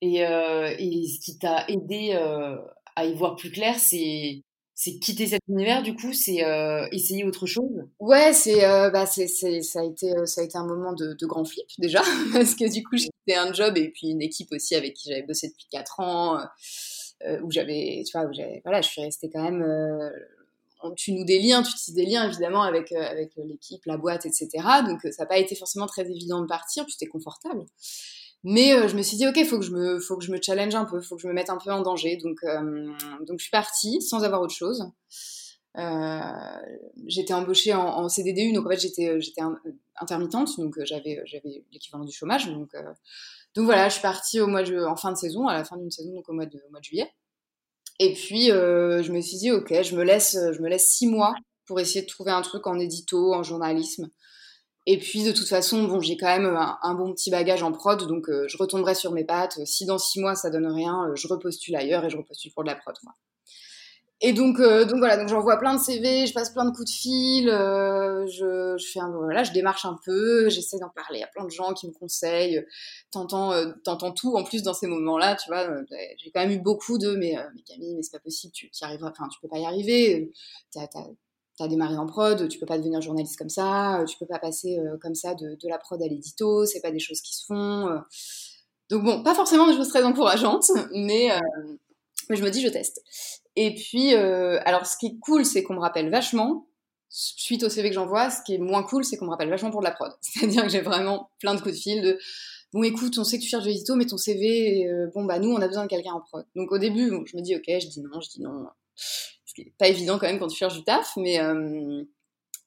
Et, 0.00 0.26
euh, 0.26 0.74
et 0.78 1.06
ce 1.06 1.20
qui 1.20 1.38
t'a 1.38 1.66
aidé 1.68 2.12
euh, 2.14 2.56
à 2.96 3.04
y 3.04 3.14
voir 3.14 3.36
plus 3.36 3.50
clair, 3.50 3.78
c'est 3.78 4.42
c'est 4.78 4.98
quitter 5.00 5.26
cet 5.26 5.40
univers 5.48 5.82
du 5.82 5.96
coup, 5.96 6.12
c'est 6.12 6.44
euh, 6.44 6.86
essayer 6.92 7.24
autre 7.24 7.46
chose? 7.46 7.84
Ouais, 7.98 8.32
c'est 8.32 8.60
bah 8.92 9.06
c'est 9.06 9.26
ça 9.26 9.80
a 9.80 9.84
été 9.84 10.12
ça 10.26 10.42
a 10.42 10.44
été 10.44 10.56
un 10.56 10.66
moment 10.66 10.92
de, 10.92 11.14
de 11.14 11.26
grand 11.26 11.44
flip 11.44 11.66
déjà 11.78 12.02
parce 12.32 12.54
que 12.54 12.70
du 12.70 12.84
coup 12.84 12.96
j'ai 12.96 13.08
quitté 13.08 13.36
un 13.36 13.52
job 13.52 13.76
et 13.76 13.88
puis 13.88 14.08
une 14.08 14.22
équipe 14.22 14.52
aussi 14.52 14.76
avec 14.76 14.94
qui 14.94 15.08
j'avais 15.10 15.22
bossé 15.22 15.48
depuis 15.48 15.66
4 15.72 16.00
ans 16.00 16.38
où 17.42 17.50
j'avais 17.50 18.04
tu 18.06 18.16
vois 18.16 18.28
où 18.28 18.32
voilà 18.64 18.82
je 18.82 18.88
suis 18.88 19.00
restée 19.00 19.30
quand 19.32 19.42
même 19.42 19.64
tu 20.94 21.12
noues 21.12 21.24
des 21.24 21.40
liens, 21.40 21.62
tu 21.62 21.72
tisses 21.74 21.94
des 21.94 22.06
liens 22.06 22.28
évidemment 22.28 22.62
avec, 22.62 22.92
euh, 22.92 23.02
avec 23.02 23.32
l'équipe, 23.36 23.84
la 23.86 23.96
boîte, 23.96 24.26
etc. 24.26 24.48
Donc 24.86 25.04
euh, 25.04 25.10
ça 25.10 25.22
n'a 25.22 25.26
pas 25.26 25.38
été 25.38 25.54
forcément 25.56 25.86
très 25.86 26.02
évident 26.02 26.40
de 26.40 26.46
partir, 26.46 26.84
puis 26.84 26.92
c'était 26.92 27.10
confortable. 27.10 27.64
Mais 28.48 28.88
je 28.88 28.94
me 28.94 29.02
suis 29.02 29.16
dit, 29.16 29.26
ok, 29.26 29.44
faut 29.44 29.60
faut 30.00 30.16
que 30.16 30.24
je 30.24 30.30
me 30.30 30.38
challenge 30.40 30.74
un 30.76 30.84
peu, 30.84 31.00
faut 31.00 31.16
que 31.16 31.22
je 31.22 31.26
me 31.26 31.32
mette 31.32 31.50
un 31.50 31.56
peu 31.56 31.72
en 31.72 31.82
danger. 31.82 32.16
Donc, 32.16 32.38
donc 33.26 33.38
je 33.38 33.42
suis 33.42 33.50
partie 33.50 34.00
sans 34.00 34.22
avoir 34.22 34.40
autre 34.40 34.54
chose. 34.54 34.84
j'étais 37.06 37.34
embauchée 37.34 37.74
en, 37.74 37.86
en, 37.86 38.08
CDDU, 38.08 38.52
donc 38.52 38.66
en 38.66 38.70
fait 38.70 38.80
j'étais, 38.80 39.20
j'étais 39.20 39.42
intermittente, 39.96 40.56
donc 40.58 40.78
j'avais, 40.84 41.24
l'équivalent 41.72 42.04
du 42.04 42.12
chômage. 42.12 42.46
Donc, 42.46 42.70
donc 43.56 43.64
voilà, 43.64 43.88
je 43.88 43.94
suis 43.94 44.02
partie 44.02 44.38
au 44.38 44.46
mois 44.46 44.62
de, 44.62 44.78
en 44.84 44.96
fin 44.96 45.10
de 45.10 45.16
saison, 45.16 45.48
à 45.48 45.54
la 45.54 45.64
fin 45.64 45.76
d'une 45.76 45.90
saison, 45.90 46.12
donc 46.14 46.28
au 46.28 46.32
mois 46.32 46.46
de, 46.46 46.62
au 46.68 46.70
mois 46.70 46.78
de 46.78 46.84
juillet. 46.84 47.10
Et 47.98 48.12
puis, 48.12 48.50
euh, 48.50 49.02
je 49.02 49.12
me 49.12 49.20
suis 49.20 49.38
dit, 49.38 49.50
ok, 49.50 49.82
je 49.82 49.96
me, 49.96 50.04
laisse, 50.04 50.36
je 50.52 50.60
me 50.60 50.68
laisse 50.68 50.88
six 50.88 51.06
mois 51.06 51.34
pour 51.64 51.80
essayer 51.80 52.02
de 52.02 52.06
trouver 52.06 52.30
un 52.30 52.42
truc 52.42 52.66
en 52.66 52.78
édito, 52.78 53.32
en 53.32 53.42
journalisme. 53.42 54.10
Et 54.86 54.98
puis, 54.98 55.24
de 55.24 55.32
toute 55.32 55.48
façon, 55.48 55.84
bon, 55.84 56.00
j'ai 56.00 56.16
quand 56.16 56.26
même 56.26 56.46
un, 56.46 56.94
bon 56.94 57.12
petit 57.12 57.30
bagage 57.30 57.62
en 57.62 57.72
prod, 57.72 58.06
donc 58.06 58.28
euh, 58.28 58.46
je 58.48 58.56
retomberai 58.56 58.94
sur 58.94 59.12
mes 59.12 59.24
pattes. 59.24 59.58
Si 59.66 59.84
dans 59.84 59.98
six 59.98 60.20
mois, 60.20 60.36
ça 60.36 60.48
donne 60.50 60.66
rien, 60.66 61.08
euh, 61.08 61.16
je 61.16 61.26
repostule 61.26 61.74
ailleurs 61.76 62.04
et 62.04 62.10
je 62.10 62.16
repostule 62.16 62.52
pour 62.52 62.62
de 62.62 62.68
la 62.68 62.76
prod. 62.76 62.94
Et 64.22 64.32
donc, 64.32 64.60
euh, 64.60 64.86
donc 64.86 64.98
voilà, 64.98 65.18
donc 65.18 65.28
j'envoie 65.28 65.58
plein 65.58 65.74
de 65.74 65.80
CV, 65.80 66.26
je 66.26 66.32
passe 66.32 66.48
plein 66.50 66.64
de 66.64 66.70
coups 66.70 66.90
de 66.90 66.96
fil, 66.96 67.50
euh, 67.50 68.26
je, 68.26 68.82
fais 68.90 68.98
un, 68.98 69.10
voilà, 69.10 69.44
je 69.44 69.52
démarche 69.52 69.84
un 69.84 69.98
peu, 70.06 70.48
j'essaie 70.48 70.78
d'en 70.78 70.88
parler 70.88 71.22
à 71.22 71.26
plein 71.26 71.44
de 71.44 71.50
gens 71.50 71.74
qui 71.74 71.86
me 71.86 71.92
conseillent, 71.92 72.64
t'entends, 73.10 73.52
euh, 73.52 73.72
t'entends 73.84 74.12
tout 74.12 74.34
en 74.34 74.42
plus 74.42 74.62
dans 74.62 74.72
ces 74.72 74.86
moments-là, 74.86 75.36
tu 75.36 75.50
vois. 75.50 75.68
J'ai 76.16 76.30
quand 76.30 76.40
même 76.40 76.50
eu 76.50 76.58
beaucoup 76.58 76.96
de, 76.96 77.14
mais, 77.14 77.36
Camille, 77.66 77.94
mais 77.94 78.02
c'est 78.02 78.12
pas 78.12 78.20
possible, 78.20 78.54
tu 78.54 78.70
y 78.72 78.84
arriveras, 78.84 79.10
enfin, 79.10 79.28
tu 79.28 79.38
peux 79.42 79.48
pas 79.48 79.58
y 79.58 79.66
arriver, 79.66 80.32
t'as, 81.56 81.64
t'as 81.64 81.68
démarré 81.68 81.96
en 81.96 82.06
prod, 82.06 82.48
tu 82.48 82.58
peux 82.58 82.66
pas 82.66 82.78
devenir 82.78 83.00
journaliste 83.00 83.38
comme 83.38 83.48
ça, 83.48 84.04
tu 84.08 84.16
peux 84.18 84.26
pas 84.26 84.38
passer 84.38 84.78
comme 85.00 85.14
ça 85.14 85.34
de, 85.34 85.56
la 85.68 85.78
prod 85.78 86.00
à 86.02 86.06
l'édito, 86.06 86.66
c'est 86.66 86.80
pas 86.80 86.90
des 86.90 86.98
choses 86.98 87.20
qui 87.20 87.34
se 87.34 87.44
font. 87.46 87.88
Donc 88.90 89.04
bon, 89.04 89.22
pas 89.22 89.34
forcément 89.34 89.66
des 89.66 89.74
choses 89.74 89.88
très 89.88 90.04
encourageantes, 90.04 90.70
mais, 90.94 91.30
je 92.30 92.42
me 92.42 92.50
dis, 92.50 92.60
je 92.60 92.68
teste. 92.68 93.02
Et 93.56 93.74
puis, 93.74 94.14
euh, 94.14 94.60
alors 94.64 94.86
ce 94.86 94.96
qui 94.98 95.06
est 95.06 95.18
cool, 95.20 95.44
c'est 95.44 95.62
qu'on 95.62 95.74
me 95.74 95.80
rappelle 95.80 96.10
vachement, 96.10 96.68
suite 97.08 97.62
au 97.62 97.70
CV 97.70 97.88
que 97.88 97.94
j'envoie, 97.94 98.30
ce 98.30 98.42
qui 98.42 98.54
est 98.54 98.58
moins 98.58 98.82
cool, 98.82 99.04
c'est 99.04 99.16
qu'on 99.16 99.24
me 99.24 99.30
rappelle 99.30 99.48
vachement 99.48 99.70
pour 99.70 99.80
de 99.80 99.86
la 99.86 99.92
prod. 99.92 100.12
C'est-à-dire 100.20 100.62
que 100.62 100.68
j'ai 100.68 100.82
vraiment 100.82 101.30
plein 101.40 101.54
de 101.54 101.60
coups 101.60 101.74
de 101.74 101.80
fil 101.80 102.02
de 102.02 102.18
bon 102.72 102.82
écoute, 102.82 103.16
on 103.16 103.24
sait 103.24 103.38
que 103.38 103.42
tu 103.42 103.48
cherches 103.48 103.64
de 103.64 103.70
l'édito, 103.70 103.96
mais 103.96 104.04
ton 104.04 104.18
CV, 104.18 104.86
euh, 104.86 105.10
bon 105.14 105.24
bah 105.24 105.38
nous 105.38 105.50
on 105.50 105.62
a 105.62 105.66
besoin 105.66 105.84
de 105.84 105.88
quelqu'un 105.88 106.12
en 106.12 106.20
prod. 106.20 106.44
Donc 106.54 106.70
au 106.70 106.78
début, 106.78 107.10
je 107.24 107.36
me 107.36 107.42
dis 107.42 107.56
ok, 107.56 107.64
je 107.66 107.88
dis 107.88 108.02
non, 108.02 108.20
je 108.20 108.28
dis 108.28 108.42
non. 108.42 108.66
Pas 109.78 109.88
évident 109.88 110.18
quand 110.18 110.26
même 110.26 110.38
quand 110.38 110.48
tu 110.48 110.56
cherches 110.56 110.74
du 110.74 110.84
taf, 110.84 111.12
mais 111.16 111.40
euh, 111.40 112.02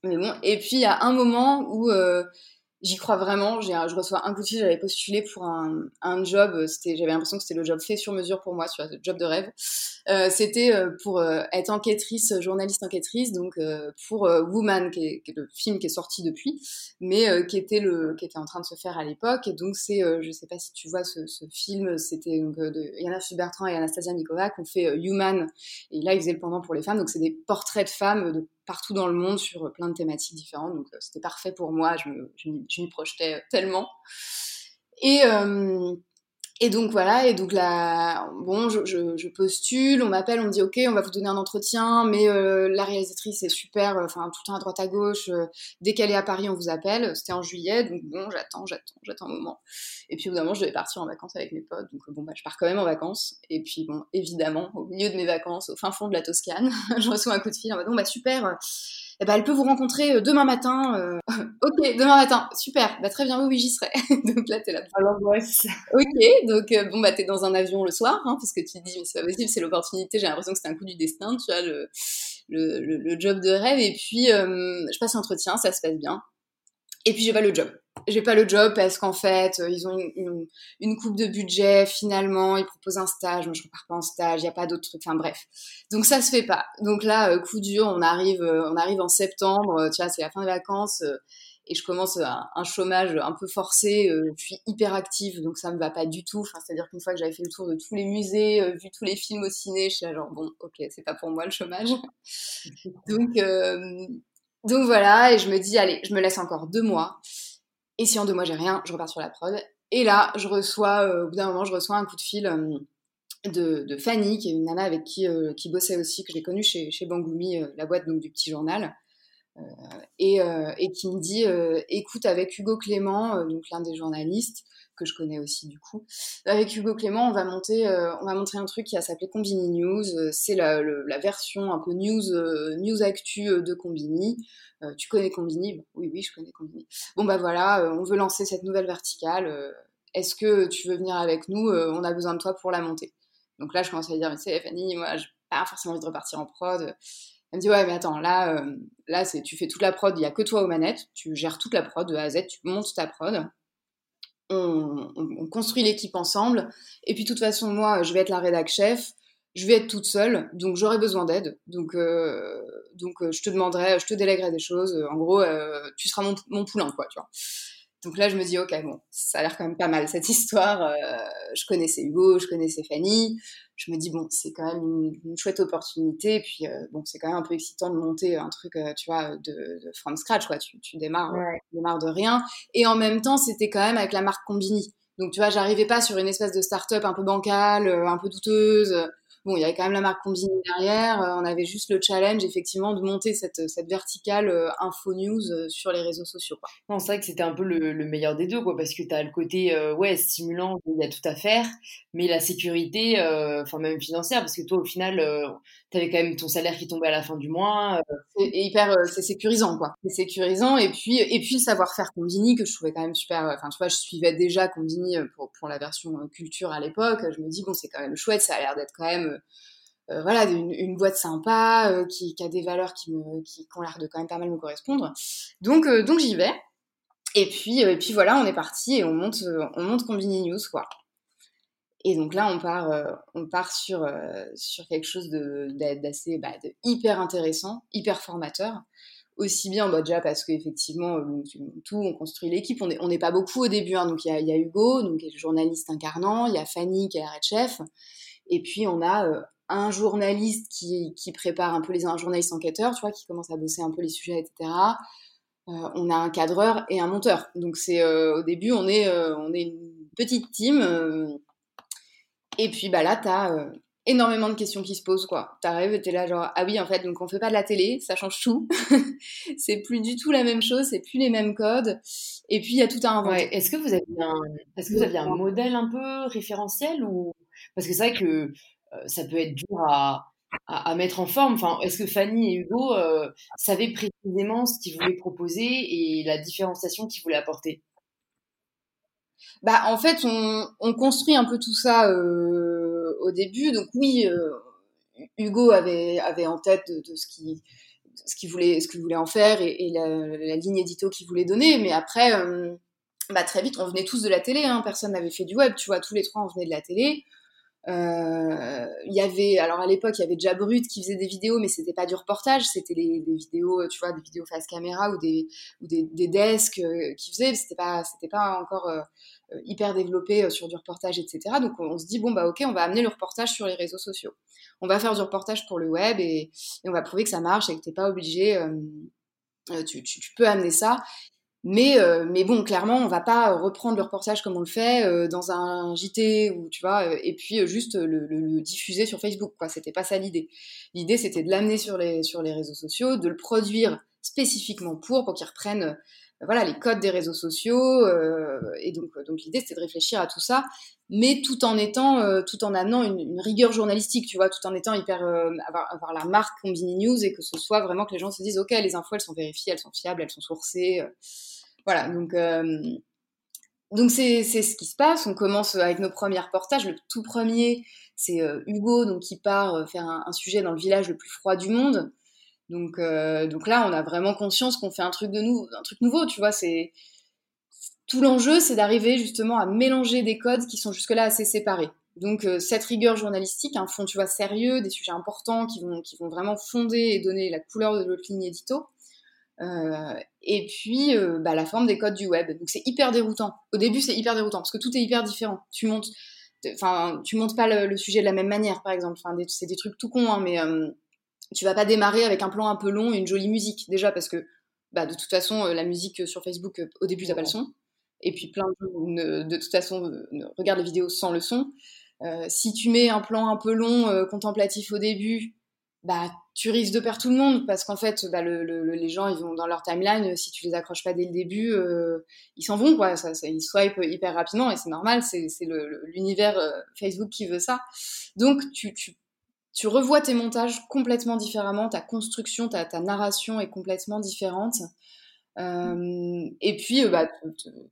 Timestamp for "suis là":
99.97-100.13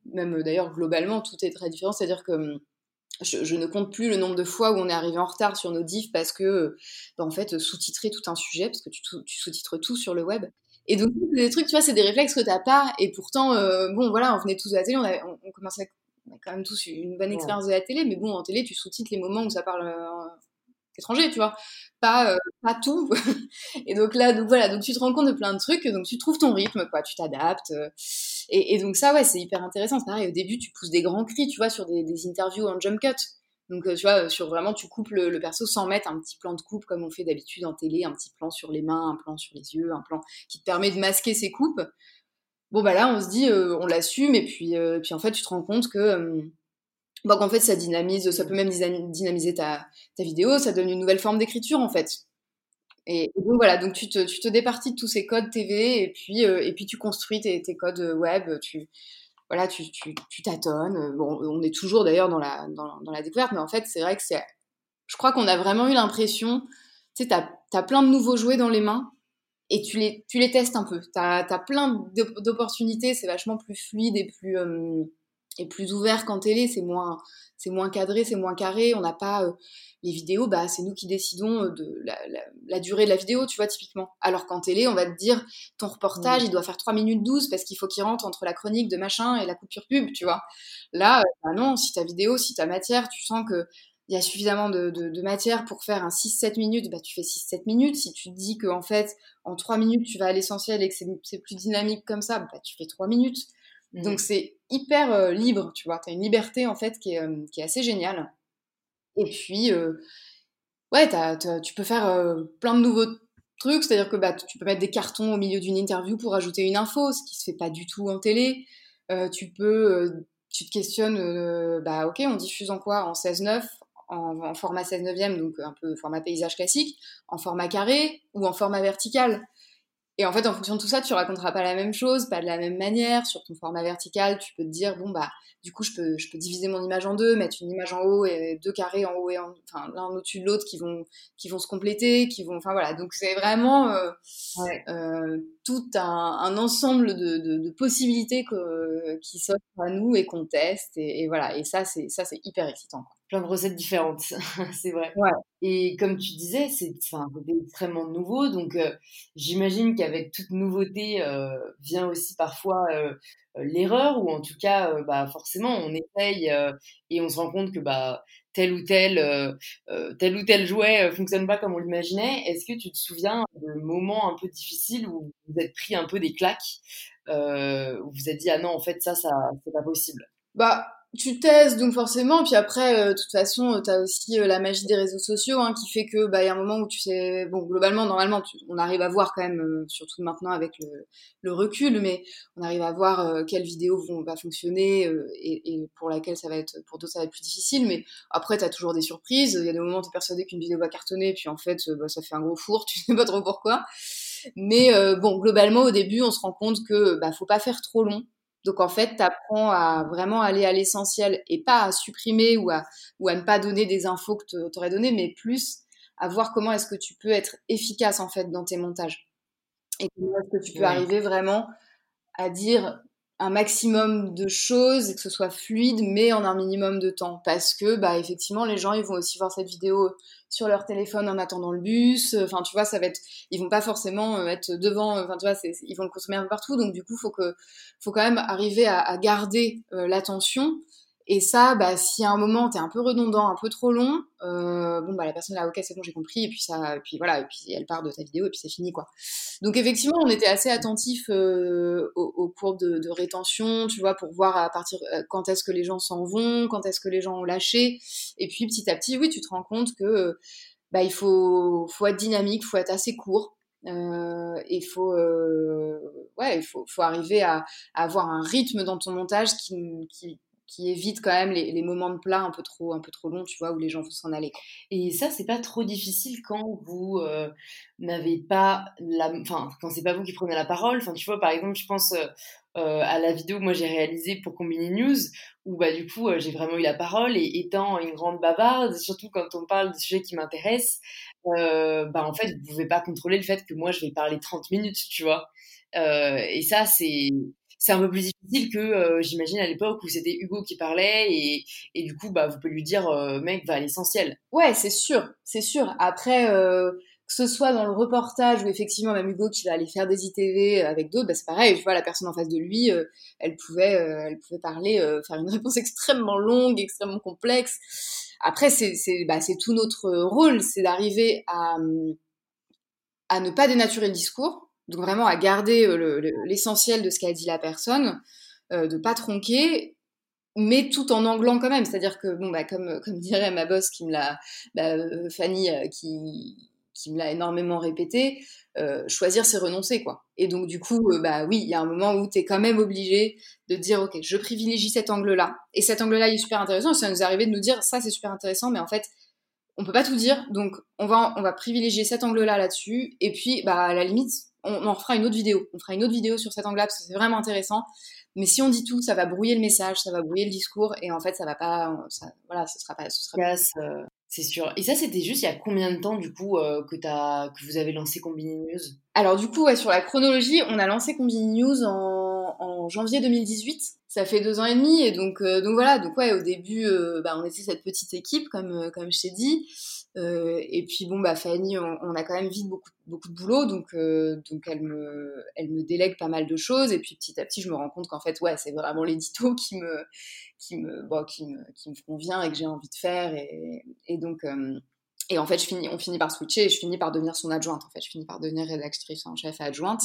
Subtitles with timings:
[0.05, 2.59] même d'ailleurs globalement tout est très différent c'est à dire que
[3.21, 5.71] je, ne compte plus le nombre de fois où on est arrivé en retard sur
[5.71, 6.77] nos diffs parce que,
[7.17, 9.01] bah, en fait, sous-titrer tout un sujet, parce que tu,
[9.39, 10.45] sous-titres tout sur le web.
[10.87, 12.93] Et donc, des trucs, tu vois, c'est des réflexes que t'as pas.
[12.99, 15.91] Et pourtant, euh, bon, voilà, on venait tous de la télé, on, on, commençait,
[16.29, 18.63] on a quand même tous une bonne expérience de la télé, mais bon, en télé,
[18.63, 20.27] tu sous-titres les moments où ça parle euh,
[20.97, 21.55] étranger, tu vois.
[21.99, 23.09] Pas, euh, pas tout.
[23.87, 26.05] et donc là, donc voilà, donc tu te rends compte de plein de trucs, donc
[26.05, 27.71] tu trouves ton rythme, quoi, tu t'adaptes.
[27.71, 27.89] Euh.
[28.49, 29.99] et, donc ça, ouais, c'est hyper intéressant.
[29.99, 32.79] C'est pareil, au début, tu pousses des grands cris, tu vois, sur des, interviews en
[32.79, 33.15] jump cut.
[33.69, 36.53] Donc, euh, tu vois, sur vraiment, tu coupes le, perso sans mettre un petit plan
[36.53, 39.15] de coupe comme on fait d'habitude en télé, un petit plan sur les mains, un
[39.23, 41.81] plan sur les yeux, un plan qui te permet de masquer ces coupes.
[42.71, 45.49] Bon, bah là, on se dit, on l'assume, et puis, puis en fait, tu te
[45.49, 46.51] rends compte que
[47.25, 50.99] Donc en fait, ça dynamise, ça peut même dynamiser ta, ta vidéo, ça donne une
[50.99, 52.27] nouvelle forme d'écriture en fait.
[53.07, 56.11] Et, donc voilà, donc tu te, tu te départis de tous ces codes TV et
[56.11, 58.89] puis, euh, et puis tu construis tes, tes, codes web, tu,
[59.49, 61.15] voilà, tu, tu, tu tâtonnes.
[61.15, 64.01] Bon, on est toujours d'ailleurs dans la, dans, dans, la découverte, mais en fait, c'est
[64.01, 64.43] vrai que c'est.
[65.05, 66.61] Je crois qu'on a vraiment eu l'impression,
[67.15, 69.09] tu sais, t'as as plein de nouveaux jouets dans les mains
[69.69, 70.99] et tu les, tu les testes un peu.
[71.13, 72.05] T'as as plein
[72.39, 74.57] d'opportunités, c'est vachement plus fluide et plus.
[74.57, 75.05] Euh,
[75.57, 77.17] et plus ouvert qu'en télé, c'est moins,
[77.57, 78.93] c'est moins cadré, c'est moins carré.
[78.93, 79.51] On n'a pas euh,
[80.03, 83.15] les vidéos, bah c'est nous qui décidons euh, de la, la, la, durée de la
[83.15, 84.09] vidéo, tu vois typiquement.
[84.21, 85.43] Alors qu'en télé, on va te dire
[85.77, 88.53] ton reportage, il doit faire 3 minutes 12 parce qu'il faut qu'il rentre entre la
[88.53, 90.41] chronique de machin et la coupure pub, tu vois.
[90.93, 93.65] Là, euh, bah non, si ta vidéo, si ta matière, tu sens que
[94.09, 97.13] il y a suffisamment de, de, de, matière pour faire un 6-7 minutes, bah tu
[97.13, 97.97] fais 6-7 minutes.
[97.97, 100.87] Si tu te dis que en fait, en 3 minutes, tu vas à l'essentiel et
[100.87, 103.37] que c'est plus dynamique comme ça, bah tu fais 3 minutes.
[103.93, 104.17] Donc mmh.
[104.17, 105.99] c'est hyper euh, libre, tu vois.
[106.03, 108.33] Tu as une liberté en fait qui est, euh, assez géniale.
[109.15, 109.93] Et puis, euh,
[110.91, 111.09] ouais,
[111.63, 113.07] tu peux faire plein de nouveaux
[113.59, 116.61] trucs, c'est-à-dire que bah, tu peux mettre des cartons au milieu d'une interview pour ajouter
[116.61, 118.65] une info, ce qui se fait pas du tout en télé.
[119.33, 123.05] tu peux, tu te questionnes, bah ok, on diffuse en quoi?
[123.05, 123.63] En 16-9,
[124.09, 126.97] en, format 16 neuvième, donc un peu format paysage classique,
[127.27, 129.47] en format carré ou en format vertical.
[130.19, 132.41] Et en fait, en fonction de tout ça, tu raconteras pas la même chose, pas
[132.41, 133.25] de la même manière.
[133.27, 135.29] Sur ton format vertical, tu peux te dire, bon, bah,
[135.63, 138.01] du coup, je peux, je peux diviser mon image en deux, mettre une image en
[138.01, 141.05] haut et deux carrés en haut et en, enfin, l'un au-dessus de l'autre qui vont,
[141.37, 142.93] qui vont se compléter, qui vont, enfin voilà.
[142.93, 144.09] Donc, c'est vraiment euh,
[144.57, 144.83] ouais.
[144.89, 146.01] euh, tout un,
[146.41, 150.97] un ensemble de, de, de possibilités que, qui s'offrent à nous et qu'on teste.
[150.97, 151.55] Et, et, voilà.
[151.57, 153.03] Et ça, c'est, ça, c'est hyper excitant.
[153.03, 154.21] Quoi plein de recettes différentes,
[154.73, 155.11] c'est vrai.
[155.15, 155.31] Ouais.
[155.61, 157.27] Et comme tu disais, c'est enfin,
[157.63, 158.91] extrêmement nouveau, donc euh,
[159.35, 161.49] j'imagine qu'avec toute nouveauté euh,
[161.81, 163.13] vient aussi parfois euh,
[163.55, 166.71] l'erreur, ou en tout cas, euh, bah, forcément, on essaye euh,
[167.09, 171.11] et on se rend compte que bah, tel ou tel, euh, tel ou tel jouet
[171.11, 172.43] fonctionne pas comme on l'imaginait.
[172.47, 176.05] Est-ce que tu te souviens de moments un peu difficiles où vous êtes pris un
[176.05, 176.79] peu des claques,
[177.29, 179.29] où vous vous êtes dit ah non en fait ça ça
[179.63, 180.23] c'est pas possible?
[180.55, 184.39] Bah tu testes donc forcément puis après euh, de toute façon euh, tu as aussi
[184.39, 186.57] euh, la magie des réseaux sociaux hein, qui fait que bah il y a un
[186.57, 190.51] moment où tu sais bon globalement normalement on arrive à voir quand même surtout maintenant
[190.51, 190.71] avec
[191.41, 192.23] le, recul mais
[192.57, 195.09] on arrive à voir quelles vidéos vont va fonctionner
[195.41, 198.03] et, et, pour laquelle ça va être pour d'autres ça va être plus difficile mais
[198.29, 199.53] après tu as toujours des surprises.
[199.53, 201.55] Il y a des moments où tu es persuadé qu'une vidéo va cartonner puis en
[201.55, 203.85] fait bah, ça fait un gros four tu sais pas trop pourquoi.
[204.57, 208.03] Mais bon globalement au début on se rend compte que bah faut pas faire trop
[208.03, 208.23] long
[208.63, 212.69] donc en fait, tu apprends à vraiment aller à l'essentiel et pas à supprimer ou
[212.69, 212.83] à,
[213.19, 215.83] ou à ne pas donner des infos que tu aurais données, mais plus
[216.17, 219.29] à voir comment est-ce que tu peux être efficace en fait dans tes montages.
[219.99, 221.67] Et comment est-ce que tu peux arriver vraiment
[222.37, 223.01] à dire
[223.39, 227.41] un maximum de choses et que ce soit fluide, mais en un minimum de temps.
[227.45, 230.09] Parce que, bah, effectivement, les gens, ils vont aussi voir cette vidéo
[230.49, 232.35] sur leur téléphone en attendant le bus.
[232.35, 233.19] Enfin, tu vois, ça va être,
[233.51, 235.19] ils vont pas forcément euh, être devant.
[235.19, 236.77] Enfin, tu vois, ils vont le consommer un peu partout.
[236.77, 237.55] Donc, du coup, faut que,
[237.99, 240.79] faut quand même arriver à, à garder euh, l'attention
[241.29, 244.23] et ça, bah, si à un moment t'es un peu redondant, un peu trop long,
[244.43, 247.01] euh, bon bah la personne là, ok, c'est bon, j'ai compris, et puis ça, et
[247.01, 249.07] puis voilà, et puis elle part de ta vidéo, et puis c'est fini quoi.
[249.61, 254.55] Donc effectivement, on était assez attentif euh, au, cours de, rétention, tu vois, pour voir
[254.55, 257.39] à partir euh, quand est-ce que les gens s'en vont, quand est-ce que les gens
[257.39, 257.99] ont lâché,
[258.37, 260.37] et puis petit à petit, oui, tu te rends compte que
[260.91, 263.57] bah il faut, faut être dynamique, faut être assez court.
[263.85, 265.13] Euh, il faut,
[266.37, 269.75] ouais, il faut, faut arriver à, à, avoir un rythme dans ton montage qui,
[270.11, 273.29] qui, qui évite quand même les, moments de plat un peu trop un peu trop
[273.29, 274.51] longs tu vois où les gens vont s'en aller.
[274.91, 277.49] Et ça c'est pas trop difficile quand vous euh,
[277.99, 280.97] n'avez pas la enfin quand c'est pas vous qui prenez la parole.
[280.97, 282.25] Enfin tu vois par exemple je pense euh,
[282.77, 285.17] euh à la vidéo que moi j'ai réalisée pour Combini News
[285.65, 288.95] où bah du coup euh, j'ai vraiment eu la parole et étant une grande bavarde
[288.97, 290.99] surtout quand on parle de sujets qui m'intéressent
[291.45, 294.69] bah en fait vous pouvez pas contrôler le fait que moi je vais parler 30
[294.71, 295.47] minutes tu vois.
[295.93, 297.29] Et ça c'est
[297.77, 301.27] c'est un peu plus difficile que euh, j'imagine à l'époque où c'était Hugo qui parlait
[301.31, 301.63] et,
[301.93, 304.37] et, du coup bah vous pouvez lui dire euh, mec va à l'essentiel.
[304.51, 306.91] Ouais c'est sûr c'est sûr après euh,
[307.27, 310.25] que ce soit dans le reportage ou effectivement même Hugo qui va aller faire des
[310.25, 313.03] ITV avec d'autres bah c'est pareil tu vois la personne en face de lui euh,
[313.39, 317.79] elle pouvait euh, elle pouvait parler faire une réponse extrêmement longue extrêmement complexe
[318.43, 321.77] après c'est c'est bah c'est tout notre rôle c'est d'arriver à
[323.29, 327.33] à ne pas dénaturer le discours donc vraiment à garder euh, l'essentiel de ce qu'a
[327.33, 328.21] dit la personne,
[328.71, 329.95] euh, de pas tronquer,
[330.55, 331.85] mais tout en anglant quand même.
[331.85, 334.39] C'est-à-dire que, bon, bah, comme, comme dirait ma boss qui me l'a,
[334.75, 336.57] bah, euh, Fanny, qui,
[336.93, 338.39] qui me l'a énormément répété,
[339.07, 340.23] choisir c'est renoncer quoi.
[340.37, 342.59] Et donc du coup, bah oui, il y a un moment où tu es quand
[342.59, 346.61] même obligé de dire ok, je privilégie cet angle-là et cet angle-là il est super
[346.61, 346.93] intéressant.
[346.93, 349.09] Ça nous est arrivé de nous dire ça c'est super intéressant, mais en fait
[349.77, 353.31] on peut pas tout dire, donc on va on va privilégier cet angle-là là-dessus et
[353.31, 354.31] puis bah à la limite
[354.67, 355.67] on, en fera une autre vidéo.
[355.73, 357.83] On fera une autre vidéo sur cet angle-là parce que c'est vraiment intéressant.
[358.37, 360.93] Mais si on dit tout, ça va brouiller le message, ça va brouiller le discours,
[361.01, 364.43] et en fait, ça va pas, ça, voilà, ce sera pas, ce sera euh, c'est
[364.43, 364.71] sûr.
[364.77, 367.49] Et ça, c'était juste il y a combien de temps, du coup, euh, que, as,
[367.49, 368.79] que vous avez lancé Combini News?
[369.15, 372.26] Alors, du coup, ouais, sur la chronologie, on a lancé Combini News en,
[372.59, 373.81] en, janvier 2018.
[374.07, 375.99] Ça fait deux ans et demi, et donc, euh, voilà.
[375.99, 376.87] Donc, ouais, au début,
[377.23, 379.67] bah, on était cette petite équipe, comme, comme je t'ai dit.
[380.17, 383.65] Euh, et puis bon, bah Fanny, on, a quand même vite beaucoup, beaucoup de boulot,
[383.65, 386.91] donc, euh, elle, me, délègue pas mal de choses.
[386.91, 389.53] Et puis petit à petit, je me rends compte qu'en fait, ouais, c'est vraiment l'édito
[389.55, 390.05] qui me,
[392.05, 393.35] convient et que j'ai envie de faire.
[393.35, 394.79] Et, donc, euh,
[395.29, 397.83] et en fait, on finit par switcher et je finis par devenir son adjointe.
[397.85, 400.01] En fait, je finis par devenir rédactrice en chef adjointe.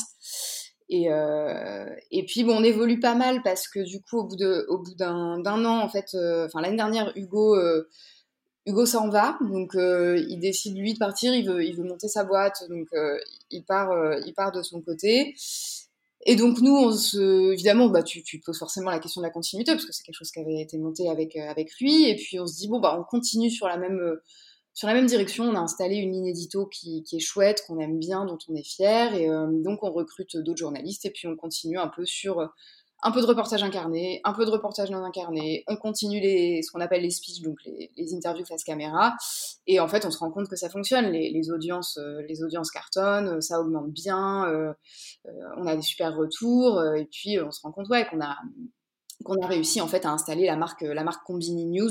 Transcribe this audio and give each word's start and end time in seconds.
Et, 0.94 1.11
euh, 1.11 1.87
et 2.11 2.26
puis 2.26 2.44
bon, 2.44 2.59
on 2.59 2.62
évolue 2.62 3.00
pas 3.00 3.14
mal 3.14 3.42
parce 3.42 3.66
que 3.66 3.81
du 3.81 4.02
coup, 4.02 4.18
au 4.18 4.24
bout 4.24 4.37
d'un, 4.37 5.42
an, 5.46 5.81
en 5.81 5.88
fait, 5.88 6.14
enfin 6.44 6.61
l'année 6.61 6.76
dernière, 6.76 7.12
Hugo 7.16 7.57
Hugo 8.64 8.87
s'en 8.87 9.09
va, 9.09 9.38
donc 9.40 9.74
euh, 9.74 10.24
il 10.28 10.38
décide 10.38 10.76
lui 10.76 10.94
de 10.94 10.98
partir, 10.98 11.35
il 11.35 11.46
veut, 11.46 11.83
monter 11.83 12.07
sa 12.07 12.22
boîte, 12.22 12.62
donc 12.68 12.87
euh, 12.92 13.18
il, 13.50 13.64
part, 13.64 13.90
euh, 13.90 14.20
il 14.24 14.35
part 14.35 14.52
de 14.52 14.62
son 14.62 14.81
côté. 14.81 15.35
Et 16.24 16.37
donc 16.37 16.61
nous, 16.61 16.76
on 16.76 16.92
se, 16.92 17.52
évidemment, 17.52 17.88
bah, 17.88 18.05
tu, 18.05 18.22
tu 18.22 18.38
poses 18.38 18.59
forcément 18.59 18.90
la 18.90 19.00
question 19.00 19.20
de 19.20 19.26
la 19.26 19.33
continuité, 19.33 19.72
parce 19.72 19.85
que 19.85 19.92
c'est 19.92 20.05
quelque 20.05 20.18
chose 20.18 20.31
qui 20.31 20.38
avait 20.38 20.61
été 20.61 20.78
monté 20.78 21.09
avec, 21.09 21.35
avec 21.37 21.72
lui, 21.81 22.09
et 22.09 22.14
puis 22.14 22.38
on 22.38 22.46
se 22.46 22.57
dit, 22.57 22.68
bon, 22.68 22.78
bah, 22.78 22.96
on 23.00 23.02
continue 23.02 23.50
sur 23.50 23.66
la 23.66 23.76
même, 23.76 24.00
sur 24.75 24.89
la 24.89 24.95
même 24.95 25.07
direction, 25.07 25.45
on 25.45 25.55
a 25.55 25.61
installé 25.61 25.97
une 25.97 26.13
ligne 26.13 26.27
édito 26.27 26.67
qui, 26.67 27.05
est 27.13 27.19
chouette, 27.19 27.65
qu'on 27.67 27.79
aime 27.79 27.99
bien, 27.99 28.25
dont 28.25 28.39
on 28.49 28.55
est 28.55 28.67
fier, 28.67 29.15
et 29.15 29.29
donc 29.63 29.83
on 29.83 29.93
recrute 29.93 30.37
d'autres 30.39 30.59
journalistes, 30.59 31.05
et 31.05 31.11
puis 31.11 31.29
on 31.29 31.37
continue 31.37 31.79
un 31.79 31.89
peu 31.89 32.07
sur 32.07 32.51
un 33.03 33.11
peu 33.11 33.21
de 33.21 33.27
reportage 33.27 33.63
incarné, 33.63 34.21
un 34.25 34.33
peu 34.33 34.45
de 34.45 34.51
reportage 34.51 34.91
non 34.91 35.05
incarné, 35.05 35.65
on 35.67 35.77
continue 35.77 36.21
les, 36.21 36.63
ce 36.63 36.71
qu'on 36.71 36.81
appelle 36.81 37.03
les 37.03 37.11
speeches, 37.11 37.43
donc 37.43 37.59
les, 37.65 38.15
interviews 38.15 38.45
face 38.45 38.63
caméra, 38.63 39.15
et 39.67 39.81
en 39.81 39.89
fait 39.89 40.05
on 40.07 40.11
se 40.11 40.19
rend 40.19 40.31
compte 40.31 40.49
que 40.49 40.57
ça 40.57 40.71
fonctionne, 40.71 41.11
les, 41.11 41.51
audiences, 41.51 41.99
euh, 41.99 42.23
les 42.29 42.45
audiences 42.45 42.71
cartonnent, 42.71 43.29
euh, 43.29 43.41
ça 43.41 43.61
augmente 43.61 43.91
bien, 43.91 44.49
euh, 44.49 44.73
on 45.57 45.67
a 45.67 45.75
des 45.75 45.83
super 45.83 46.17
retours, 46.17 46.81
et 46.97 47.07
puis 47.07 47.41
on 47.41 47.51
se 47.51 47.61
rend 47.63 47.73
compte 47.73 47.89
ouais, 47.89 48.07
qu'on 48.07 48.21
a, 48.21 48.37
qu'on 49.25 49.41
a 49.43 49.47
réussi 49.47 49.81
en 49.81 49.89
fait 49.89 50.07
à 50.07 50.11
installer 50.11 50.47
la 50.47 50.57
marque, 50.57 50.83
la 50.83 51.03
marque 51.03 51.25
Combini 51.27 51.67
News 51.67 51.91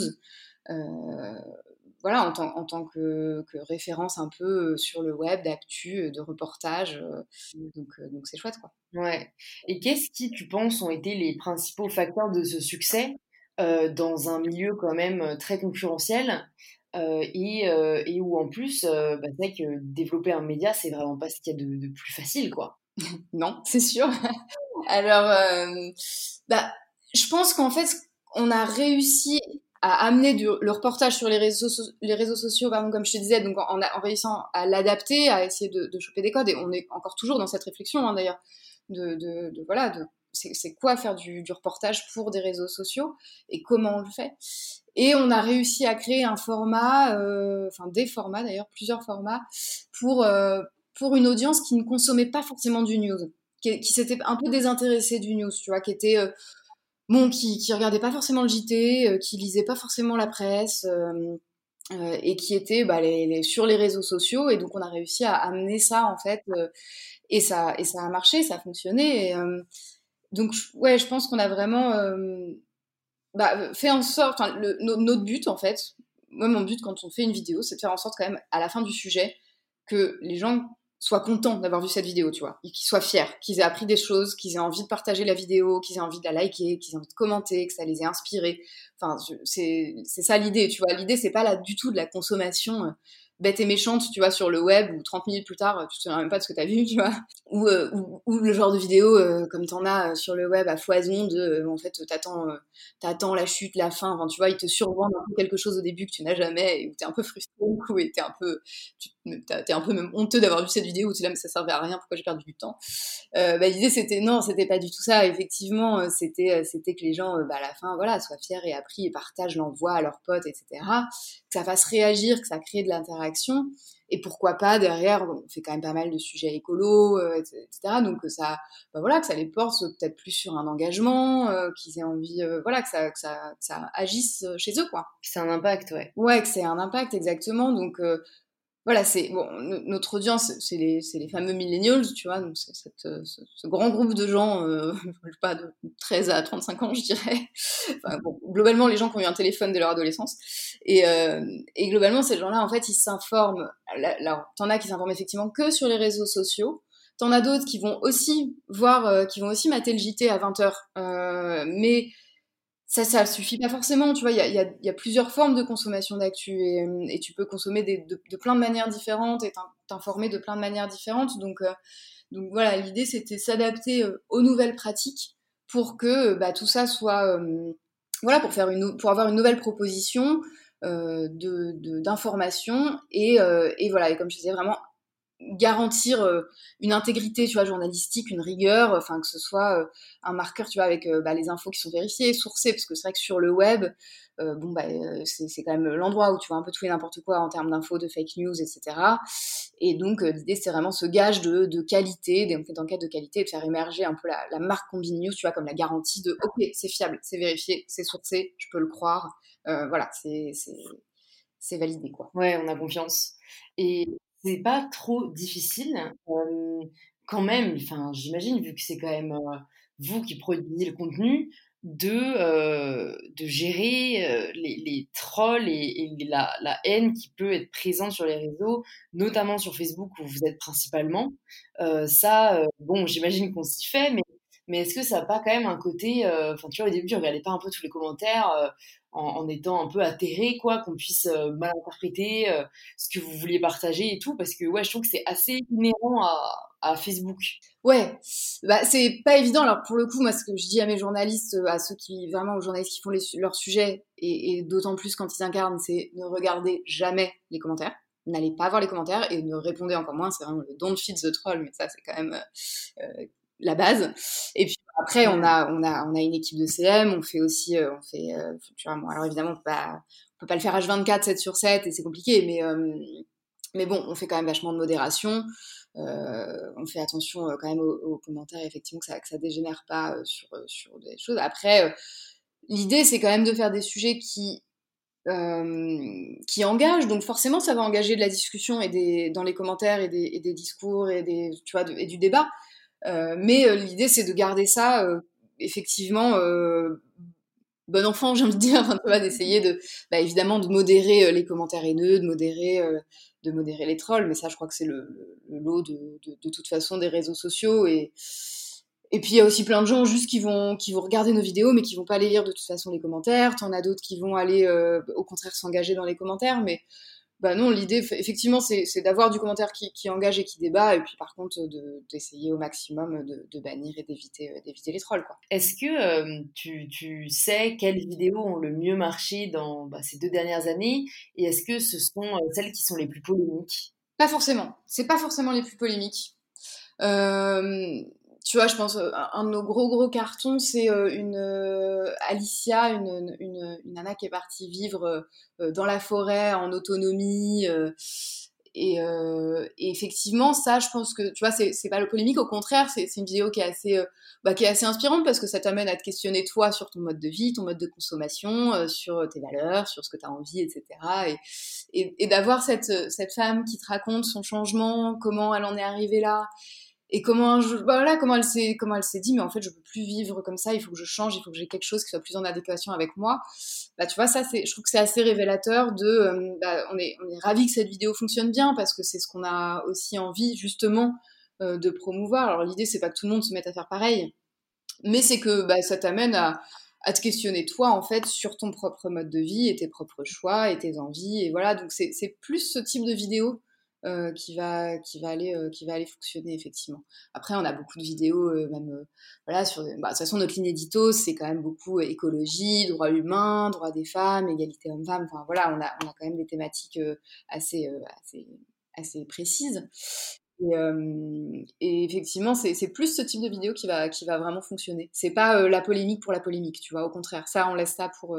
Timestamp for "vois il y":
164.19-164.89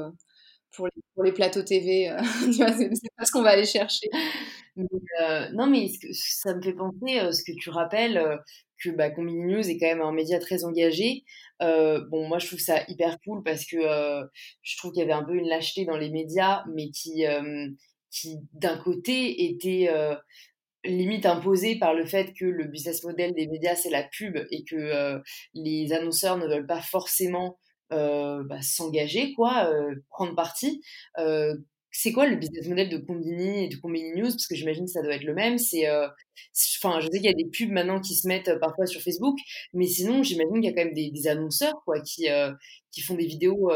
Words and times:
pour, 0.72 0.88
les, 1.24 1.32
plateaux 1.32 1.62
TV. 1.62 2.10
vois, 2.56 2.72
c'est 2.72 2.90
pas 3.16 3.24
ce 3.24 3.32
qu'on 3.32 3.42
va 3.42 3.50
aller 3.50 3.66
chercher. 3.66 4.08
Euh, 4.78 5.48
non, 5.52 5.66
mais 5.66 5.90
ça 6.12 6.54
me 6.54 6.62
fait 6.62 6.72
penser, 6.72 7.20
euh, 7.20 7.32
ce 7.32 7.42
que 7.44 7.52
tu 7.58 7.70
rappelles, 7.70 8.16
euh, 8.16 8.36
que 8.82 8.90
bah, 8.90 9.10
News 9.16 9.68
est 9.68 9.78
quand 9.78 9.86
même 9.86 10.00
un 10.00 10.12
média 10.12 10.38
très 10.38 10.64
engagé. 10.64 11.24
bon, 11.60 12.28
moi, 12.28 12.38
je 12.38 12.46
trouve 12.46 12.58
ça 12.58 12.82
hyper 12.88 13.18
cool 13.24 13.42
parce 13.44 13.64
que 13.64 13.78
je 14.62 14.76
trouve 14.78 14.92
qu'il 14.92 15.00
y 15.00 15.04
avait 15.04 15.12
un 15.12 15.24
peu 15.24 15.34
une 15.34 15.48
lâcheté 15.48 15.84
dans 15.84 15.96
les 15.96 16.10
médias, 16.10 16.64
mais 16.74 16.90
qui, 16.90 17.24
qui 18.10 18.38
d'un 18.54 18.76
côté, 18.78 19.44
était 19.44 19.88
limite 20.84 21.26
imposée 21.26 21.78
par 21.78 21.94
le 21.94 22.04
fait 22.06 22.32
que 22.32 22.44
le 22.44 22.64
business 22.64 23.04
model 23.04 23.34
des 23.34 23.46
médias, 23.46 23.76
c'est 23.76 23.90
la 23.90 24.02
pub 24.02 24.36
et 24.50 24.64
que 24.64 25.22
les 25.54 25.92
annonceurs 25.92 26.38
ne 26.38 26.48
veulent 26.48 26.66
pas 26.66 26.82
forcément 26.82 27.60
bah, 27.92 28.62
s'engager, 28.62 29.34
quoi, 29.34 29.70
prendre 30.10 30.34
parti 30.34 30.82
c'est 31.92 32.12
quoi 32.12 32.26
le 32.26 32.36
business 32.36 32.66
model 32.66 32.88
de 32.88 32.96
Combini 32.96 33.64
et 33.64 33.68
de 33.68 33.76
Combini 33.76 34.12
News? 34.12 34.30
Parce 34.30 34.46
que 34.46 34.54
j'imagine 34.54 34.86
que 34.86 34.90
ça 34.90 35.02
doit 35.02 35.14
être 35.14 35.24
le 35.24 35.34
même. 35.34 35.58
C'est, 35.58 35.88
euh, 35.88 36.08
enfin, 36.78 37.00
je 37.00 37.06
sais 37.06 37.18
qu'il 37.18 37.26
y 37.26 37.28
a 37.28 37.34
des 37.34 37.44
pubs 37.44 37.70
maintenant 37.70 38.00
qui 38.00 38.14
se 38.14 38.26
mettent 38.26 38.48
euh, 38.48 38.58
parfois 38.58 38.86
sur 38.86 39.02
Facebook, 39.02 39.38
mais 39.74 39.86
sinon, 39.86 40.22
j'imagine 40.22 40.54
qu'il 40.54 40.64
y 40.64 40.68
a 40.68 40.72
quand 40.72 40.84
même 40.84 40.94
des, 40.94 41.28
annonceurs 41.28 41.82
quoi, 41.84 42.00
qui, 42.00 42.30
euh, 42.30 42.50
qui 42.90 43.02
font 43.02 43.14
des 43.14 43.26
vidéos, 43.26 43.70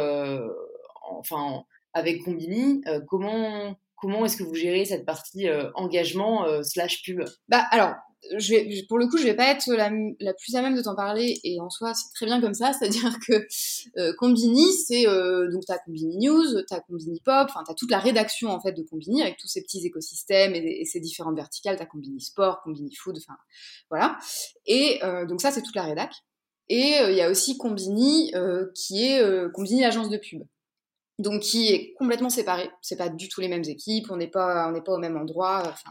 enfin, 1.03 1.63
avec 1.93 2.25
Combini. 2.25 2.83
comment 3.07 3.77
comment 3.99 4.27
est-ce 4.27 4.37
que 4.37 4.43
vous 4.43 4.55
gérez 4.55 4.85
cette 4.85 5.07
partie 5.07 5.47
engagement 5.75 6.47
slash 6.63 7.03
pub? 7.03 7.23
Bah 7.49 7.67
alors, 7.71 7.95
je 8.39 8.55
vais, 8.55 8.85
pour 8.89 8.99
le 8.99 9.07
coup, 9.07 9.19
je 9.19 9.25
vais 9.25 9.35
pas 9.35 9.51
être 9.51 9.73
la, 9.73 9.91
la 10.21 10.35
plus 10.35 10.55
à 10.57 10.63
même 10.63 10.77
de 10.77 10.83
t'en 10.83 10.95
parler, 10.95 11.39
et 11.45 11.61
en 11.61 11.71
soi, 11.71 11.95
c'est 11.95 12.13
très 12.15 12.27
bien 12.27 12.41
comme 12.41 12.55
ça. 12.55 12.73
C'est-à-dire 12.73 13.17
que 13.27 13.47
euh, 13.99 14.13
Combini, 14.19 14.73
c'est 14.73 15.07
euh, 15.07 15.51
donc 15.51 15.65
t'as 15.67 15.79
Combini 15.79 16.19
News, 16.27 16.63
t'as 16.69 16.81
Combini 16.81 17.21
Pop, 17.25 17.47
enfin 17.49 17.63
t'as 17.67 17.75
toute 17.75 17.91
la 17.91 17.99
rédaction 17.99 18.51
en 18.51 18.61
fait 18.61 18.73
de 18.73 18.83
Combini 18.83 19.23
avec 19.23 19.37
tous 19.37 19.49
ces 19.49 19.63
petits 19.63 19.85
écosystèmes 19.87 20.55
et, 20.55 20.81
et 20.81 20.85
ces 20.85 21.01
différentes 21.01 21.37
verticales. 21.37 21.77
T'as 21.77 21.87
Combini 21.87 22.21
Sport, 22.21 22.61
Combini 22.63 22.95
Food, 22.95 23.17
enfin 23.19 23.39
voilà. 23.91 24.19
Et 24.67 24.99
euh, 25.05 25.27
donc 25.27 25.41
ça, 25.41 25.51
c'est 25.51 25.63
toute 25.63 25.77
la 25.77 25.85
rédac. 25.85 26.13
Et 26.69 26.99
euh, 27.01 27.11
il 27.13 27.17
y 27.17 27.23
a 27.23 27.31
aussi 27.31 27.57
Combini 27.57 28.33
euh, 28.35 28.67
qui 28.75 29.05
est 29.05 29.23
Combini 29.53 29.85
agence 29.85 30.09
de 30.09 30.17
pub 30.17 30.43
donc 31.19 31.41
qui 31.41 31.73
est 31.73 31.95
complètement 31.95 32.29
séparé. 32.31 32.71
C'est 32.83 32.97
pas 32.97 33.09
du 33.09 33.29
tout 33.29 33.41
les 33.41 33.49
mêmes 33.49 33.65
équipes, 33.65 34.11
on 34.11 34.17
n'est 34.17 34.29
pas, 34.29 34.69
on 34.69 34.73
n'est 34.73 34.83
pas 34.83 34.93
au 34.93 34.99
même 34.99 35.17
endroit. 35.17 35.63
Enfin, 35.65 35.91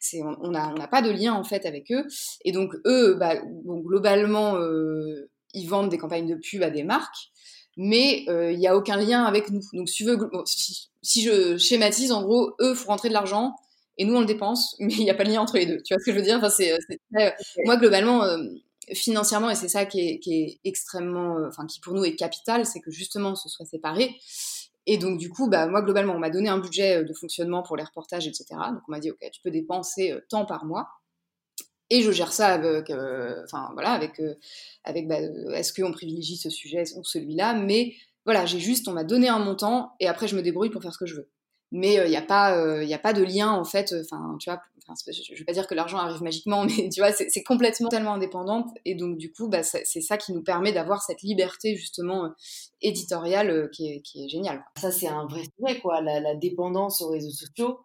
c'est, 0.00 0.22
on 0.22 0.50
n'a 0.50 0.72
on 0.74 0.80
a 0.80 0.88
pas 0.88 1.02
de 1.02 1.10
lien 1.10 1.34
en 1.34 1.44
fait 1.44 1.66
avec 1.66 1.90
eux. 1.92 2.06
Et 2.44 2.52
donc 2.52 2.74
eux, 2.86 3.14
bah, 3.14 3.36
bon, 3.64 3.80
globalement, 3.80 4.56
euh, 4.56 5.28
ils 5.52 5.66
vendent 5.66 5.90
des 5.90 5.98
campagnes 5.98 6.28
de 6.28 6.36
pub 6.36 6.62
à 6.62 6.70
des 6.70 6.82
marques, 6.82 7.30
mais 7.76 8.24
euh, 8.28 8.52
il 8.52 8.58
n'y 8.58 8.66
a 8.66 8.76
aucun 8.76 8.96
lien 8.96 9.24
avec 9.24 9.50
nous. 9.50 9.60
Donc 9.74 9.88
si, 9.88 9.96
tu 9.96 10.04
veux, 10.04 10.18
si, 10.44 11.22
je 11.22 11.58
schématise, 11.58 12.12
en 12.12 12.22
gros, 12.22 12.54
eux 12.60 12.74
font 12.74 12.88
rentrer 12.88 13.08
de 13.08 13.14
l'argent 13.14 13.54
et 13.98 14.04
nous 14.04 14.16
on 14.16 14.20
le 14.20 14.26
dépense, 14.26 14.76
mais 14.80 14.94
il 14.94 15.04
n'y 15.04 15.10
a 15.10 15.14
pas 15.14 15.24
de 15.24 15.30
lien 15.30 15.42
entre 15.42 15.58
les 15.58 15.66
deux. 15.66 15.82
Tu 15.82 15.92
vois 15.92 16.00
ce 16.00 16.06
que 16.06 16.12
je 16.12 16.16
veux 16.16 16.24
dire? 16.24 16.38
Enfin, 16.38 16.50
c'est, 16.50 16.76
moi 17.64 17.76
globalement. 17.76 18.24
Euh, 18.24 18.38
financièrement, 18.92 19.50
et 19.50 19.54
c'est 19.54 19.68
ça 19.68 19.86
qui 19.86 20.00
est, 20.00 20.18
qui 20.18 20.42
est 20.42 20.60
extrêmement, 20.64 21.38
euh, 21.38 21.48
enfin 21.48 21.66
qui 21.66 21.80
pour 21.80 21.94
nous 21.94 22.04
est 22.04 22.16
capital, 22.16 22.66
c'est 22.66 22.80
que 22.80 22.90
justement 22.90 23.34
ce 23.34 23.48
soit 23.48 23.64
séparé. 23.64 24.14
Et 24.86 24.98
donc 24.98 25.18
du 25.18 25.30
coup, 25.30 25.48
bah 25.48 25.66
moi 25.66 25.82
globalement, 25.82 26.14
on 26.14 26.18
m'a 26.18 26.30
donné 26.30 26.48
un 26.48 26.58
budget 26.58 26.98
euh, 26.98 27.04
de 27.04 27.12
fonctionnement 27.14 27.62
pour 27.62 27.76
les 27.76 27.84
reportages, 27.84 28.26
etc. 28.26 28.46
Donc 28.72 28.82
on 28.88 28.92
m'a 28.92 29.00
dit 29.00 29.10
ok, 29.10 29.18
tu 29.32 29.40
peux 29.42 29.50
dépenser 29.50 30.12
euh, 30.12 30.20
tant 30.28 30.44
par 30.44 30.64
mois. 30.64 30.88
Et 31.90 32.02
je 32.02 32.10
gère 32.10 32.32
ça 32.32 32.48
avec, 32.48 32.90
enfin 33.44 33.70
voilà, 33.74 33.92
avec, 33.92 34.20
avec 34.84 35.06
bah, 35.06 35.20
est-ce 35.20 35.72
qu'on 35.72 35.92
privilégie 35.92 36.38
ce 36.38 36.48
sujet 36.48 36.82
ou 36.96 37.04
celui-là, 37.04 37.54
mais 37.54 37.94
voilà, 38.24 38.46
j'ai 38.46 38.58
juste, 38.58 38.88
on 38.88 38.92
m'a 38.92 39.04
donné 39.04 39.28
un 39.28 39.38
montant 39.38 39.92
et 40.00 40.08
après 40.08 40.26
je 40.26 40.34
me 40.34 40.40
débrouille 40.40 40.70
pour 40.70 40.80
faire 40.82 40.94
ce 40.94 40.98
que 40.98 41.06
je 41.06 41.16
veux 41.16 41.28
mais 41.74 41.94
il 41.94 41.98
euh, 41.98 42.08
n'y 42.08 42.16
a 42.16 42.22
pas 42.22 42.52
il 42.82 42.92
euh, 42.92 42.94
a 42.94 42.98
pas 42.98 43.12
de 43.12 43.24
lien 43.24 43.50
en 43.50 43.64
fait 43.64 43.92
enfin 44.00 44.36
tu 44.38 44.48
vois 44.48 44.62
je 45.10 45.38
vais 45.38 45.44
pas 45.44 45.52
dire 45.52 45.66
que 45.66 45.74
l'argent 45.74 45.98
arrive 45.98 46.22
magiquement 46.22 46.64
mais 46.78 46.88
tu 46.88 47.00
vois 47.00 47.10
c'est 47.12 47.42
complètement 47.42 47.88
tellement 47.88 48.14
indépendante. 48.14 48.68
Et 48.84 48.94
donc 48.94 49.18
du 49.18 49.32
coup 49.32 49.48
bah, 49.48 49.64
c'est 49.64 50.00
ça 50.00 50.16
qui 50.16 50.32
nous 50.32 50.42
permet 50.42 50.72
d'avoir 50.72 51.02
cette 51.02 51.22
liberté 51.22 51.74
justement 51.74 52.26
euh, 52.26 52.28
éditoriale 52.80 53.68
qui 53.72 53.88
est, 53.88 54.28
géniale 54.28 54.64
ça 54.78 54.92
c'est 54.92 55.08
un 55.08 55.26
vrai 55.26 55.42
sujet 55.58 55.80
quoi 55.80 56.00
la, 56.00 56.34
dépendance 56.36 57.02
aux 57.02 57.10
réseaux 57.10 57.30
sociaux. 57.30 57.80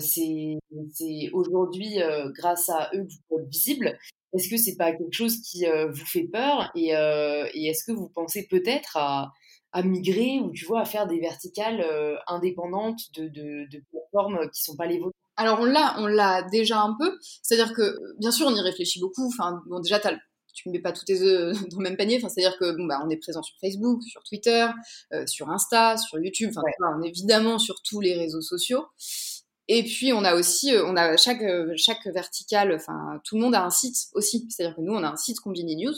C'est 0.00 1.30
aujourd'hui 1.32 1.98
grâce 2.36 2.68
à 2.68 2.90
eux 2.94 3.04
que 3.04 3.12
vous 3.12 3.20
pouvez 3.28 3.44
visible. 3.46 3.98
Est-ce 4.34 4.50
que 4.50 4.56
c'est 4.56 4.76
pas 4.76 4.92
quelque 4.92 5.12
chose 5.12 5.40
qui 5.40 5.64
vous 5.66 6.06
fait 6.06 6.24
peur? 6.24 6.70
Et, 6.74 6.88
et 6.88 7.66
est-ce 7.68 7.84
que 7.84 7.92
vous 7.92 8.08
pensez 8.08 8.46
peut-être 8.50 8.96
à 8.96 9.32
à 9.74 9.82
migrer 9.82 10.40
ou 10.40 10.52
tu 10.52 10.64
vois 10.64 10.80
à 10.80 10.84
faire 10.84 11.06
des 11.06 11.18
verticales 11.18 11.80
euh, 11.80 12.16
indépendantes 12.28 13.00
de, 13.14 13.26
de, 13.26 13.68
de, 13.70 13.82
plateformes 13.90 14.48
qui 14.50 14.62
sont 14.62 14.76
pas 14.76 14.86
les 14.86 14.98
vôtres 14.98 15.16
Alors 15.36 15.58
on 15.60 15.64
l'a, 15.64 15.96
on 15.98 16.06
l'a 16.06 16.42
déjà 16.44 16.80
un 16.80 16.96
peu. 16.98 17.18
C'est-à-dire 17.42 17.74
que 17.74 17.98
bien 18.18 18.30
sûr 18.30 18.46
on 18.46 18.54
y 18.54 18.60
réfléchit 18.60 19.00
beaucoup. 19.00 19.26
Enfin 19.26 19.60
bon 19.66 19.80
déjà 19.80 19.98
tu 20.54 20.68
ne 20.68 20.72
mets 20.72 20.80
pas 20.80 20.92
tous 20.92 21.04
tes 21.04 21.20
œufs 21.20 21.52
dans 21.70 21.78
le 21.78 21.82
même 21.82 21.96
panier. 21.96 22.16
Enfin, 22.16 22.28
c'est-à-dire 22.28 22.56
que 22.58 22.76
bon, 22.76 22.86
bah, 22.86 23.00
on 23.04 23.10
est 23.10 23.16
présent 23.16 23.42
sur 23.42 23.56
Facebook, 23.60 24.02
sur 24.04 24.22
Twitter, 24.22 24.66
euh, 25.12 25.26
sur 25.26 25.50
Insta, 25.50 25.96
sur 25.96 26.18
YouTube. 26.18 26.50
Enfin, 26.56 26.62
on 26.96 27.02
est 27.02 27.08
évidemment 27.08 27.58
sur 27.58 27.82
tous 27.82 28.00
les 28.00 28.14
réseaux 28.14 28.42
sociaux. 28.42 28.86
Et 29.68 29.82
puis 29.82 30.12
on 30.12 30.24
a 30.24 30.34
aussi, 30.34 30.74
euh, 30.74 30.84
on 30.86 30.96
a 30.96 31.16
chaque 31.16 31.42
chaque 31.76 32.06
verticale. 32.06 32.72
Enfin, 32.74 33.20
tout 33.24 33.36
le 33.36 33.42
monde 33.42 33.54
a 33.54 33.64
un 33.64 33.70
site 33.70 34.08
aussi. 34.14 34.46
C'est-à-dire 34.50 34.76
que 34.76 34.82
nous, 34.82 34.92
on 34.92 35.02
a 35.02 35.08
un 35.08 35.16
site 35.16 35.40
Combini 35.40 35.76
News 35.76 35.94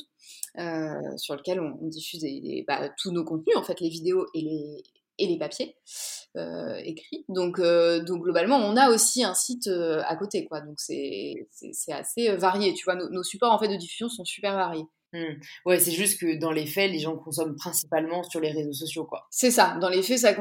euh, 0.59 1.17
sur 1.19 1.37
lequel 1.37 1.61
on, 1.61 1.87
diffuse 1.89 2.25
bah, 2.67 2.89
tous 2.97 3.11
nos 3.11 3.25
contenus, 3.25 3.57
en 3.57 3.63
fait, 3.63 3.79
les 3.81 3.91
vidéos 3.91 4.27
et 4.33 4.41
les, 4.41 4.83
et 5.19 5.27
les 5.27 5.39
papiers 5.39 5.77
euh, 6.37 6.77
écrits. 6.77 7.27
Donc, 7.29 7.59
euh, 7.59 8.03
donc 8.03 8.23
globalement, 8.23 8.57
on 8.57 8.77
a 8.77 8.91
aussi 8.91 9.23
un 9.23 9.35
site 9.35 9.69
à 9.69 10.17
côté, 10.17 10.47
quoi. 10.47 10.61
Donc 10.63 10.79
c'est 10.79 11.47
assez 11.89 12.35
varié. 12.37 12.73
Tu 12.73 12.85
vois, 12.85 12.95
nos, 12.95 13.23
supports 13.23 13.53
en 13.53 13.59
fait 13.59 13.69
de 13.69 13.77
diffusion 13.77 14.09
sont 14.09 14.25
super 14.25 14.55
variés. 14.55 14.87
Mmh. 15.17 15.41
Ouais, 15.65 15.79
c'est 15.79 15.93
juste 15.93 16.21
que 16.21 16.39
dans 16.39 16.53
les 16.53 16.67
faits, 16.67 16.91
les 16.91 16.99
gens 16.99 17.17
consomment 17.17 17.57
principalement 17.57 18.23
sur 18.23 18.41
les 18.41 18.51
réseaux 18.51 18.73
sociaux, 18.73 19.05
quoi. 19.05 19.27
C'est 19.31 19.51
ça. 19.51 19.79
Dans 19.81 19.89
les 19.89 20.03
faits, 20.03 20.19
ça 20.19 20.35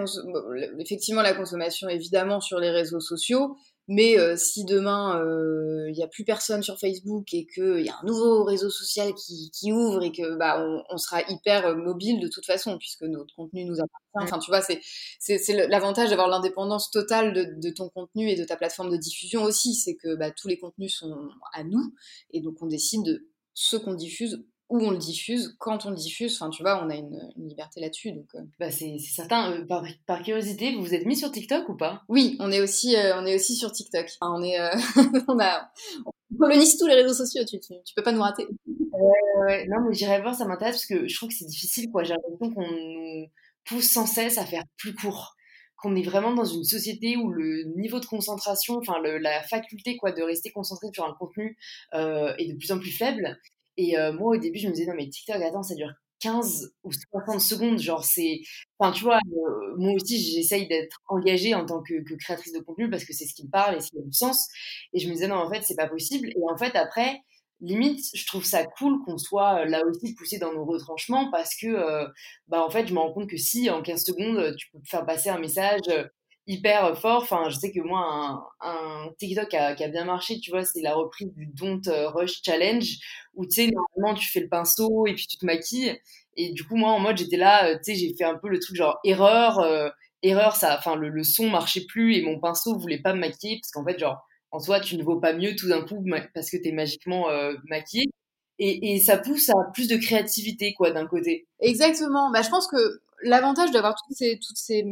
effectivement 0.79 1.21
la 1.21 1.33
consommation 1.33 1.87
évidemment 1.87 2.41
sur 2.41 2.59
les 2.59 2.69
réseaux 2.69 2.99
sociaux, 2.99 3.55
mais 3.87 4.17
euh, 4.17 4.35
si 4.35 4.65
demain 4.65 5.15
il 5.17 5.27
euh, 5.27 5.91
n'y 5.91 6.03
a 6.03 6.07
plus 6.07 6.23
personne 6.25 6.63
sur 6.63 6.79
Facebook 6.79 7.33
et 7.33 7.45
qu'il 7.45 7.85
y 7.85 7.89
a 7.89 7.95
un 8.01 8.05
nouveau 8.05 8.43
réseau 8.43 8.69
social 8.69 9.13
qui, 9.13 9.51
qui 9.51 9.71
ouvre 9.71 10.03
et 10.03 10.11
que 10.11 10.35
bah 10.35 10.59
on, 10.59 10.83
on, 10.89 10.97
sera 10.97 11.21
hyper 11.29 11.67
euh, 11.67 11.75
mobile 11.75 12.19
de 12.19 12.27
toute 12.27 12.45
façon 12.45 12.77
puisque 12.77 13.03
notre 13.03 13.35
contenu 13.35 13.63
nous 13.63 13.75
appartient. 13.75 14.05
Mmh. 14.15 14.23
Enfin 14.23 14.39
tu 14.39 14.49
vois 14.49 14.61
c'est 14.61 14.81
c'est 15.19 15.67
l'avantage 15.67 16.09
d'avoir 16.09 16.27
l'indépendance 16.27 16.89
totale 16.89 17.33
de, 17.33 17.47
de, 17.61 17.69
ton 17.69 17.89
contenu 17.89 18.29
et 18.29 18.35
de 18.35 18.43
ta 18.43 18.57
plateforme 18.57 18.89
de 18.89 18.97
diffusion 18.97 19.43
aussi 19.43 19.75
c'est 19.75 19.95
que 19.95 20.15
bah, 20.15 20.31
tous 20.31 20.47
les 20.47 20.57
contenus 20.57 20.95
sont 20.95 21.29
à 21.53 21.63
nous 21.63 21.93
et 22.31 22.41
donc 22.41 22.55
on 22.61 22.67
décide 22.67 23.03
de 23.03 23.29
ce 23.53 23.77
qu'on 23.77 23.93
diffuse 23.93 24.43
où 24.69 24.79
on 24.79 24.91
le 24.91 24.97
diffuse, 24.97 25.55
quand 25.59 25.85
on 25.85 25.91
le 25.91 25.95
diffuse, 25.95 26.35
enfin 26.35 26.49
tu 26.49 26.63
vois, 26.63 26.83
on 26.83 26.89
a 26.89 26.95
une, 26.95 27.19
liberté 27.37 27.79
là-dessus. 27.79 28.11
Donc, 28.11 28.27
euh. 28.35 28.41
bah, 28.59 28.71
c'est 28.71 28.97
certain. 28.97 29.51
Euh, 29.51 29.65
par, 29.65 30.23
curiosité, 30.23 30.73
vous 30.75 30.83
vous 30.83 30.93
êtes 30.93 31.05
mis 31.05 31.15
sur 31.15 31.31
TikTok 31.31 31.69
ou 31.69 31.75
pas? 31.75 32.01
Oui, 32.09 32.35
on 32.39 32.51
est 32.51 32.61
aussi, 32.61 32.95
euh, 32.95 33.15
on 33.19 33.25
est 33.25 33.35
aussi 33.35 33.55
sur 33.55 33.71
TikTok. 33.71 34.07
on 34.21 34.43
est, 34.43 34.57
on 35.27 35.39
a, 35.39 35.69
on 36.05 36.37
colonise 36.37 36.77
tous 36.77 36.87
les 36.87 36.95
réseaux 36.95 37.13
sociaux. 37.13 37.43
Tu, 37.47 37.59
tu, 37.59 37.93
peux 37.95 38.03
pas 38.03 38.11
nous 38.11 38.21
rater. 38.21 38.47
Ouais, 38.65 39.45
ouais. 39.45 39.67
Non, 39.67 39.77
mais 39.87 39.93
j'irai 39.93 40.21
voir, 40.21 40.33
ça 40.33 40.45
m'intéresse 40.45 40.75
parce 40.75 40.87
que 40.87 41.07
je 41.07 41.15
trouve 41.15 41.29
que 41.29 41.35
c'est 41.35 41.45
difficile, 41.45 41.91
quoi. 41.91 42.03
J'ai 42.03 42.13
l'impression 42.13 42.53
qu'on 42.53 42.71
nous 42.71 43.27
pousse 43.65 43.89
sans 43.89 44.07
cesse 44.07 44.37
à 44.37 44.45
faire 44.45 44.63
plus 44.77 44.95
court 44.95 45.35
qu'on 45.77 45.95
est 45.95 46.03
vraiment 46.03 46.33
dans 46.33 46.45
une 46.45 46.63
société 46.63 47.17
où 47.17 47.29
le 47.29 47.63
niveau 47.75 47.99
de 47.99 48.05
concentration, 48.05 48.77
enfin 48.77 48.95
la 49.01 49.43
faculté 49.43 49.97
quoi 49.97 50.13
de 50.13 50.23
rester 50.23 50.49
concentré 50.49 50.87
sur 50.93 51.03
un 51.03 51.13
contenu 51.19 51.57
est 51.91 52.47
de 52.51 52.57
plus 52.57 52.71
en 52.71 52.79
plus 52.79 52.91
faible 52.91 53.37
et 53.77 53.97
euh, 53.97 54.13
moi, 54.13 54.35
au 54.35 54.37
début, 54.37 54.59
je 54.59 54.67
me 54.67 54.73
disais, 54.73 54.85
non, 54.87 54.95
mais 54.95 55.09
TikTok, 55.09 55.41
attends, 55.41 55.63
ça 55.63 55.75
dure 55.75 55.91
15 56.19 56.73
ou 56.83 56.91
60 56.91 57.41
secondes. 57.41 57.79
Genre, 57.79 58.03
c'est. 58.03 58.41
Enfin, 58.79 58.91
tu 58.91 59.03
vois, 59.03 59.17
euh, 59.17 59.75
moi 59.77 59.93
aussi, 59.93 60.21
j'essaye 60.21 60.67
d'être 60.67 61.01
engagée 61.07 61.53
en 61.53 61.65
tant 61.65 61.81
que, 61.81 61.93
créatrice 62.17 62.53
de 62.53 62.59
contenu 62.59 62.89
parce 62.89 63.05
que 63.05 63.13
c'est 63.13 63.25
ce 63.25 63.33
qui 63.33 63.45
me 63.45 63.51
parle 63.51 63.75
et 63.75 63.81
ce 63.81 63.89
qui 63.89 63.99
a 63.99 64.01
du 64.01 64.13
sens. 64.13 64.47
Et 64.93 64.99
je 64.99 65.07
me 65.07 65.13
disais, 65.13 65.27
non, 65.27 65.35
en 65.35 65.49
fait, 65.49 65.61
c'est 65.63 65.75
pas 65.75 65.87
possible. 65.87 66.29
Et 66.29 66.41
en 66.49 66.57
fait, 66.57 66.75
après, 66.75 67.19
limite, 67.61 68.01
je 68.13 68.25
trouve 68.25 68.45
ça 68.45 68.65
cool 68.65 69.03
qu'on 69.05 69.17
soit 69.17 69.61
euh, 69.61 69.65
là 69.65 69.83
aussi 69.85 70.15
poussé 70.15 70.37
dans 70.39 70.53
nos 70.53 70.65
retranchements 70.65 71.31
parce 71.31 71.55
que, 71.55 72.07
bah, 72.47 72.63
en 72.65 72.69
fait, 72.69 72.87
je 72.87 72.93
me 72.93 72.99
rends 72.99 73.13
compte 73.13 73.29
que 73.29 73.37
si 73.37 73.69
en 73.69 73.81
15 73.81 74.03
secondes, 74.03 74.55
tu 74.57 74.69
peux 74.71 74.79
faire 74.85 75.05
passer 75.05 75.29
un 75.29 75.39
message 75.39 75.81
hyper 76.47 76.85
euh, 76.85 76.95
fort. 76.95 77.23
Enfin, 77.23 77.49
je 77.49 77.57
sais 77.57 77.71
que 77.71 77.79
moi, 77.79 78.49
un, 78.61 79.09
TikTok 79.17 79.49
qui 79.49 79.57
a, 79.57 79.87
bien 79.87 80.05
marché, 80.05 80.39
tu 80.39 80.51
vois, 80.51 80.63
c'est 80.63 80.81
la 80.81 80.93
reprise 80.93 81.31
du 81.33 81.47
Don't 81.47 81.81
euh, 81.87 82.09
Rush 82.09 82.41
Challenge, 82.43 82.85
où 83.35 83.45
tu 83.45 83.51
sais, 83.51 83.71
normalement, 83.71 84.19
tu 84.19 84.29
fais 84.29 84.39
le 84.39 84.49
pinceau 84.49 85.07
et 85.07 85.13
puis 85.13 85.27
tu 85.27 85.37
te 85.37 85.45
maquilles. 85.45 85.99
Et 86.37 86.51
du 86.51 86.63
coup, 86.63 86.75
moi, 86.75 86.91
en 86.91 86.99
mode, 86.99 87.17
j'étais 87.17 87.37
là, 87.37 87.67
euh, 87.67 87.77
tu 87.83 87.93
sais, 87.93 87.95
j'ai 87.95 88.13
fait 88.15 88.25
un 88.25 88.35
peu 88.35 88.49
le 88.49 88.59
truc 88.59 88.75
genre 88.75 88.99
erreur, 89.03 89.65
erreur, 90.21 90.55
ça, 90.55 90.75
enfin, 90.77 90.95
le, 90.95 91.23
son 91.23 91.49
marchait 91.49 91.85
plus 91.85 92.15
et 92.15 92.21
mon 92.21 92.39
pinceau 92.39 92.77
voulait 92.77 93.01
pas 93.01 93.13
me 93.13 93.19
maquiller 93.19 93.59
parce 93.61 93.71
qu'en 93.71 93.85
fait, 93.85 93.99
genre, 93.99 94.25
en 94.51 94.59
soi, 94.59 94.79
tu 94.79 94.97
ne 94.97 95.03
vaux 95.03 95.19
pas 95.19 95.33
mieux 95.33 95.55
tout 95.55 95.67
d'un 95.67 95.81
coup 95.81 96.03
parce 96.33 96.49
que 96.49 96.57
tu 96.57 96.69
es 96.69 96.71
magiquement 96.71 97.27
maquillée. 97.65 98.09
Et, 98.57 98.95
et, 98.95 98.99
ça 99.01 99.17
pousse 99.17 99.49
à 99.49 99.53
plus 99.73 99.89
de 99.89 99.97
créativité, 99.97 100.73
quoi, 100.73 100.91
d'un 100.91 101.07
côté. 101.07 101.45
Exactement. 101.59 102.31
Bah, 102.31 102.41
je 102.41 102.49
pense 102.49 102.67
que 102.67 103.01
l'avantage 103.21 103.71
d'avoir 103.71 103.95
toutes 103.95 104.15
ces, 104.15 104.39
toutes 104.39 104.57
ces 104.57 104.85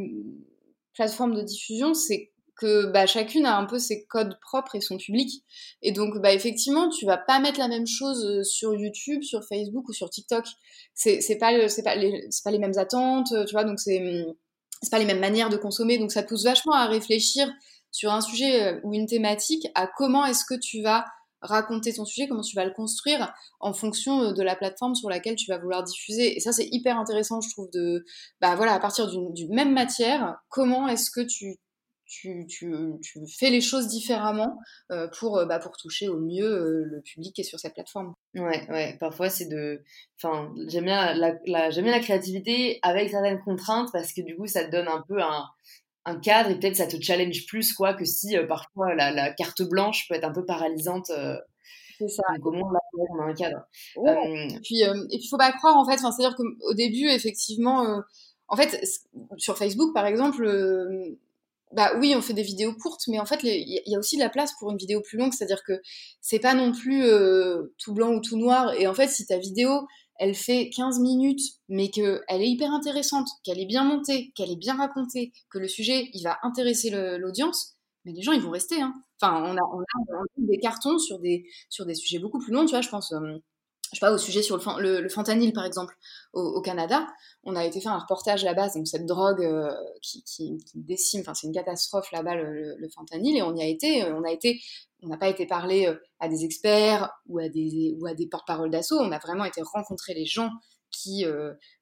plateforme 0.94 1.36
de 1.36 1.42
diffusion, 1.42 1.94
c'est 1.94 2.32
que 2.56 2.92
bah, 2.92 3.08
chacune 3.08 3.46
a 3.46 3.58
un 3.58 3.66
peu 3.66 3.80
ses 3.80 4.06
codes 4.06 4.38
propres 4.40 4.76
et 4.76 4.82
son 4.82 4.98
public. 4.98 5.44
Et 5.82 5.92
donc, 5.92 6.22
bah, 6.22 6.34
effectivement, 6.34 6.90
tu 6.90 7.06
vas 7.06 7.18
pas 7.18 7.40
mettre 7.40 7.60
la 7.60 7.68
même 7.68 7.88
chose 7.88 8.24
euh, 8.26 8.44
sur 8.44 8.76
YouTube, 8.76 9.24
sur 9.24 9.44
Facebook 9.44 9.90
ou 9.90 9.94
sur 9.94 10.10
TikTok. 10.10 10.46
C'est 10.94 11.38
pas, 11.40 11.68
c'est 11.68 11.84
pas, 11.84 11.96
les, 11.96 12.30
pas 12.44 12.52
les 12.52 12.60
mêmes 12.60 12.78
attentes, 12.78 13.34
tu 13.48 13.52
vois, 13.52 13.64
donc 13.64 13.80
c'est 13.80 14.26
c'est 14.84 14.92
pas 14.92 15.00
les 15.00 15.06
mêmes 15.06 15.20
manières 15.20 15.50
de 15.50 15.58
consommer. 15.58 15.98
Donc, 15.98 16.12
ça 16.12 16.24
pousse 16.24 16.44
vachement 16.44 16.74
à 16.74 16.88
réfléchir 16.88 17.50
sur 17.92 18.12
un 18.12 18.22
sujet 18.22 18.64
euh, 18.64 18.80
ou 18.84 18.94
une 18.94 19.08
thématique 19.08 19.68
à 19.76 19.88
comment 19.88 20.26
est-ce 20.26 20.44
que 20.46 20.60
tu 20.60 20.82
vas 20.82 21.06
raconter 21.44 21.94
ton 21.94 22.06
sujet, 22.06 22.28
comment 22.28 22.42
tu 22.42 22.56
vas 22.56 22.66
le 22.66 22.72
construire 22.72 23.34
en 23.60 23.74
fonction 23.74 24.24
euh, 24.24 24.34
de 24.34 24.42
la 24.42 24.56
plateforme 24.56 24.96
sur 24.96 25.10
laquelle 25.10 25.36
tu 25.36 25.50
vas 25.52 25.58
vouloir 25.58 25.84
diffuser. 25.84 26.36
Et 26.36 26.40
ça, 26.40 26.52
c'est 26.52 26.68
hyper 26.72 26.98
intéressant, 26.98 27.42
je 27.42 27.50
trouve, 27.52 27.70
de, 27.72 28.04
bah 28.42 28.56
voilà, 28.56 28.74
à 28.74 28.80
partir 28.80 29.08
d'une 29.10 29.54
même 29.54 29.74
matière, 29.74 30.38
comment 30.50 30.88
est-ce 30.88 31.12
que 31.12 31.22
tu, 31.22 31.58
tu, 32.06 32.46
tu, 32.48 32.74
tu, 33.02 33.20
fais 33.28 33.50
les 33.50 33.62
choses 33.62 33.88
différemment 33.88 34.58
euh, 34.92 35.08
pour, 35.20 35.38
euh, 35.38 35.46
bah, 35.46 35.60
pour 35.60 35.76
toucher 35.78 36.08
au 36.08 36.20
mieux 36.20 36.84
le 36.84 37.02
public 37.02 37.34
qui 37.34 37.42
est 37.42 37.46
sur 37.46 37.60
cette 37.60 37.74
plateforme. 37.74 38.14
Ouais, 38.36 38.70
ouais, 38.70 38.98
parfois 39.00 39.30
c'est 39.30 39.48
de. 39.48 39.84
Enfin, 40.22 40.54
j'aime 40.68 40.86
bien 40.86 41.14
la, 41.16 41.34
la, 41.46 41.70
bien 41.70 41.92
la 41.92 42.00
créativité 42.00 42.80
avec 42.82 43.10
certaines 43.10 43.42
contraintes 43.42 43.90
parce 43.92 44.14
que 44.14 44.22
du 44.22 44.36
coup, 44.36 44.48
ça 44.48 44.64
te 44.64 44.72
donne 44.72 44.88
un 44.88 45.04
peu 45.08 45.22
un, 45.22 45.46
un 46.06 46.20
cadre 46.20 46.50
et 46.50 46.60
peut-être 46.60 46.76
ça 46.76 46.88
te 46.88 47.02
challenge 47.02 47.46
plus 47.48 47.74
quoi 47.74 47.94
que 47.94 48.06
si 48.06 48.36
parfois 48.48 48.94
la, 48.96 49.32
carte 49.34 49.62
blanche 49.64 50.08
peut 50.08 50.16
être 50.16 50.26
un 50.26 50.34
peu 50.34 50.46
paralysante. 50.46 51.12
c'est 51.98 52.08
ça. 52.08 52.24
Donc, 52.36 52.44
comment 52.44 52.72
on 52.98 53.22
a 53.22 53.26
un 53.26 53.34
cadre. 53.34 53.66
et 53.96 54.60
puis, 54.64 54.82
et 54.82 55.18
puis, 55.18 55.28
faut 55.30 55.38
pas 55.38 55.52
croire 55.54 55.78
en 55.78 55.86
fait. 55.86 55.98
c'est-à-dire 55.98 56.36
qu'au 56.36 56.74
début, 56.74 57.08
effectivement, 57.08 58.02
en 58.48 58.56
fait, 58.56 58.86
sur 59.38 59.58
Facebook, 59.58 59.94
par 59.94 60.06
exemple, 60.06 60.46
bah 61.74 61.92
oui, 61.98 62.14
on 62.16 62.22
fait 62.22 62.34
des 62.34 62.44
vidéos 62.44 62.74
courtes, 62.74 63.08
mais 63.08 63.20
en 63.20 63.26
fait, 63.26 63.40
il 63.44 63.82
y 63.86 63.96
a 63.96 64.00
aussi 64.00 64.16
de 64.16 64.22
la 64.22 64.30
place 64.30 64.54
pour 64.60 64.72
une 64.72 64.78
vidéo 64.78 65.02
plus 65.02 65.18
longue, 65.18 65.34
c'est-à-dire 65.34 65.64
que 65.64 65.82
c'est 66.22 66.40
pas 66.40 66.54
non 66.54 66.72
plus 66.72 67.04
euh, 67.04 67.74
tout 67.80 67.94
blanc 67.94 68.14
ou 68.14 68.22
tout 68.22 68.38
noir. 68.38 68.74
Et 68.76 68.88
en 68.88 68.94
fait, 68.94 69.08
si 69.08 69.26
ta 69.26 69.38
vidéo, 69.38 69.88
elle 70.20 70.36
fait 70.36 70.70
15 70.70 71.00
minutes, 71.00 71.42
mais 71.70 71.90
qu'elle 71.90 72.22
est 72.30 72.50
hyper 72.50 72.72
intéressante, 72.72 73.28
qu'elle 73.44 73.60
est 73.60 73.66
bien 73.66 73.84
montée, 73.84 74.32
qu'elle 74.36 74.52
est 74.52 74.58
bien 74.58 74.76
racontée, 74.76 75.32
que 75.50 75.60
le 75.60 75.68
sujet, 75.68 76.10
il 76.14 76.24
va 76.24 76.38
intéresser 76.44 76.90
l'audience, 77.18 77.76
mais 78.06 78.12
les 78.14 78.22
gens, 78.22 78.32
ils 78.32 78.42
vont 78.42 78.52
rester. 78.52 78.82
Hein. 78.82 78.94
Enfin, 79.22 79.42
on 79.44 79.58
a, 79.58 79.62
on 79.74 79.80
a, 79.80 80.24
des 80.38 80.60
cartons 80.60 81.00
sur 81.00 81.20
des, 81.20 81.46
sur 81.70 81.86
des 81.86 81.96
sujets 81.96 82.20
beaucoup 82.20 82.40
plus 82.40 82.54
longs, 82.54 82.66
tu 82.66 82.72
vois, 82.72 82.82
je 82.82 82.90
pense... 82.90 83.12
Euh, 83.14 83.38
je 83.94 84.00
sais 84.00 84.06
pas, 84.06 84.12
au 84.12 84.18
sujet 84.18 84.42
sur 84.42 84.58
le, 84.80 85.02
le, 85.02 85.10
fentanyl, 85.10 85.54
par 85.54 85.66
exemple, 85.66 85.96
au, 86.34 86.62
Canada, 86.62 87.08
on 87.44 87.56
a 87.56 87.64
été 87.64 87.80
faire 87.80 87.92
un 87.92 88.00
reportage 88.00 88.44
là-bas, 88.44 88.70
donc 88.70 88.88
cette 88.88 89.06
drogue 89.06 89.44
euh, 89.44 89.72
qui, 90.02 90.58
décime, 90.74 91.22
enfin 91.22 91.36
c'est 91.36 91.46
une 91.46 91.54
catastrophe 91.54 92.12
là-bas, 92.12 92.36
le, 92.36 92.90
fentanyl, 92.94 93.38
et 93.38 93.44
on 93.44 93.56
y 93.56 93.62
a 93.62 93.68
été, 93.68 94.04
euh, 94.04 94.16
on 94.16 94.24
a 94.24 94.32
été, 94.32 94.60
on 95.04 95.08
n'a 95.08 95.18
pas 95.18 95.30
été 95.30 95.46
parler 95.46 95.86
euh, 95.88 95.96
à 96.20 96.28
des 96.28 96.44
experts 96.44 97.12
ou 97.28 97.38
à 97.38 97.50
des, 97.50 97.96
ou 98.00 98.08
à 98.08 98.16
des 98.16 98.28
porte-paroles 98.28 98.72
d'assaut, 98.72 99.00
on 99.00 99.12
a 99.12 99.20
vraiment 99.20 99.46
été 99.46 99.62
rencontrer 99.62 100.16
les 100.16 100.26
gens 100.26 100.50
qui, 100.90 101.26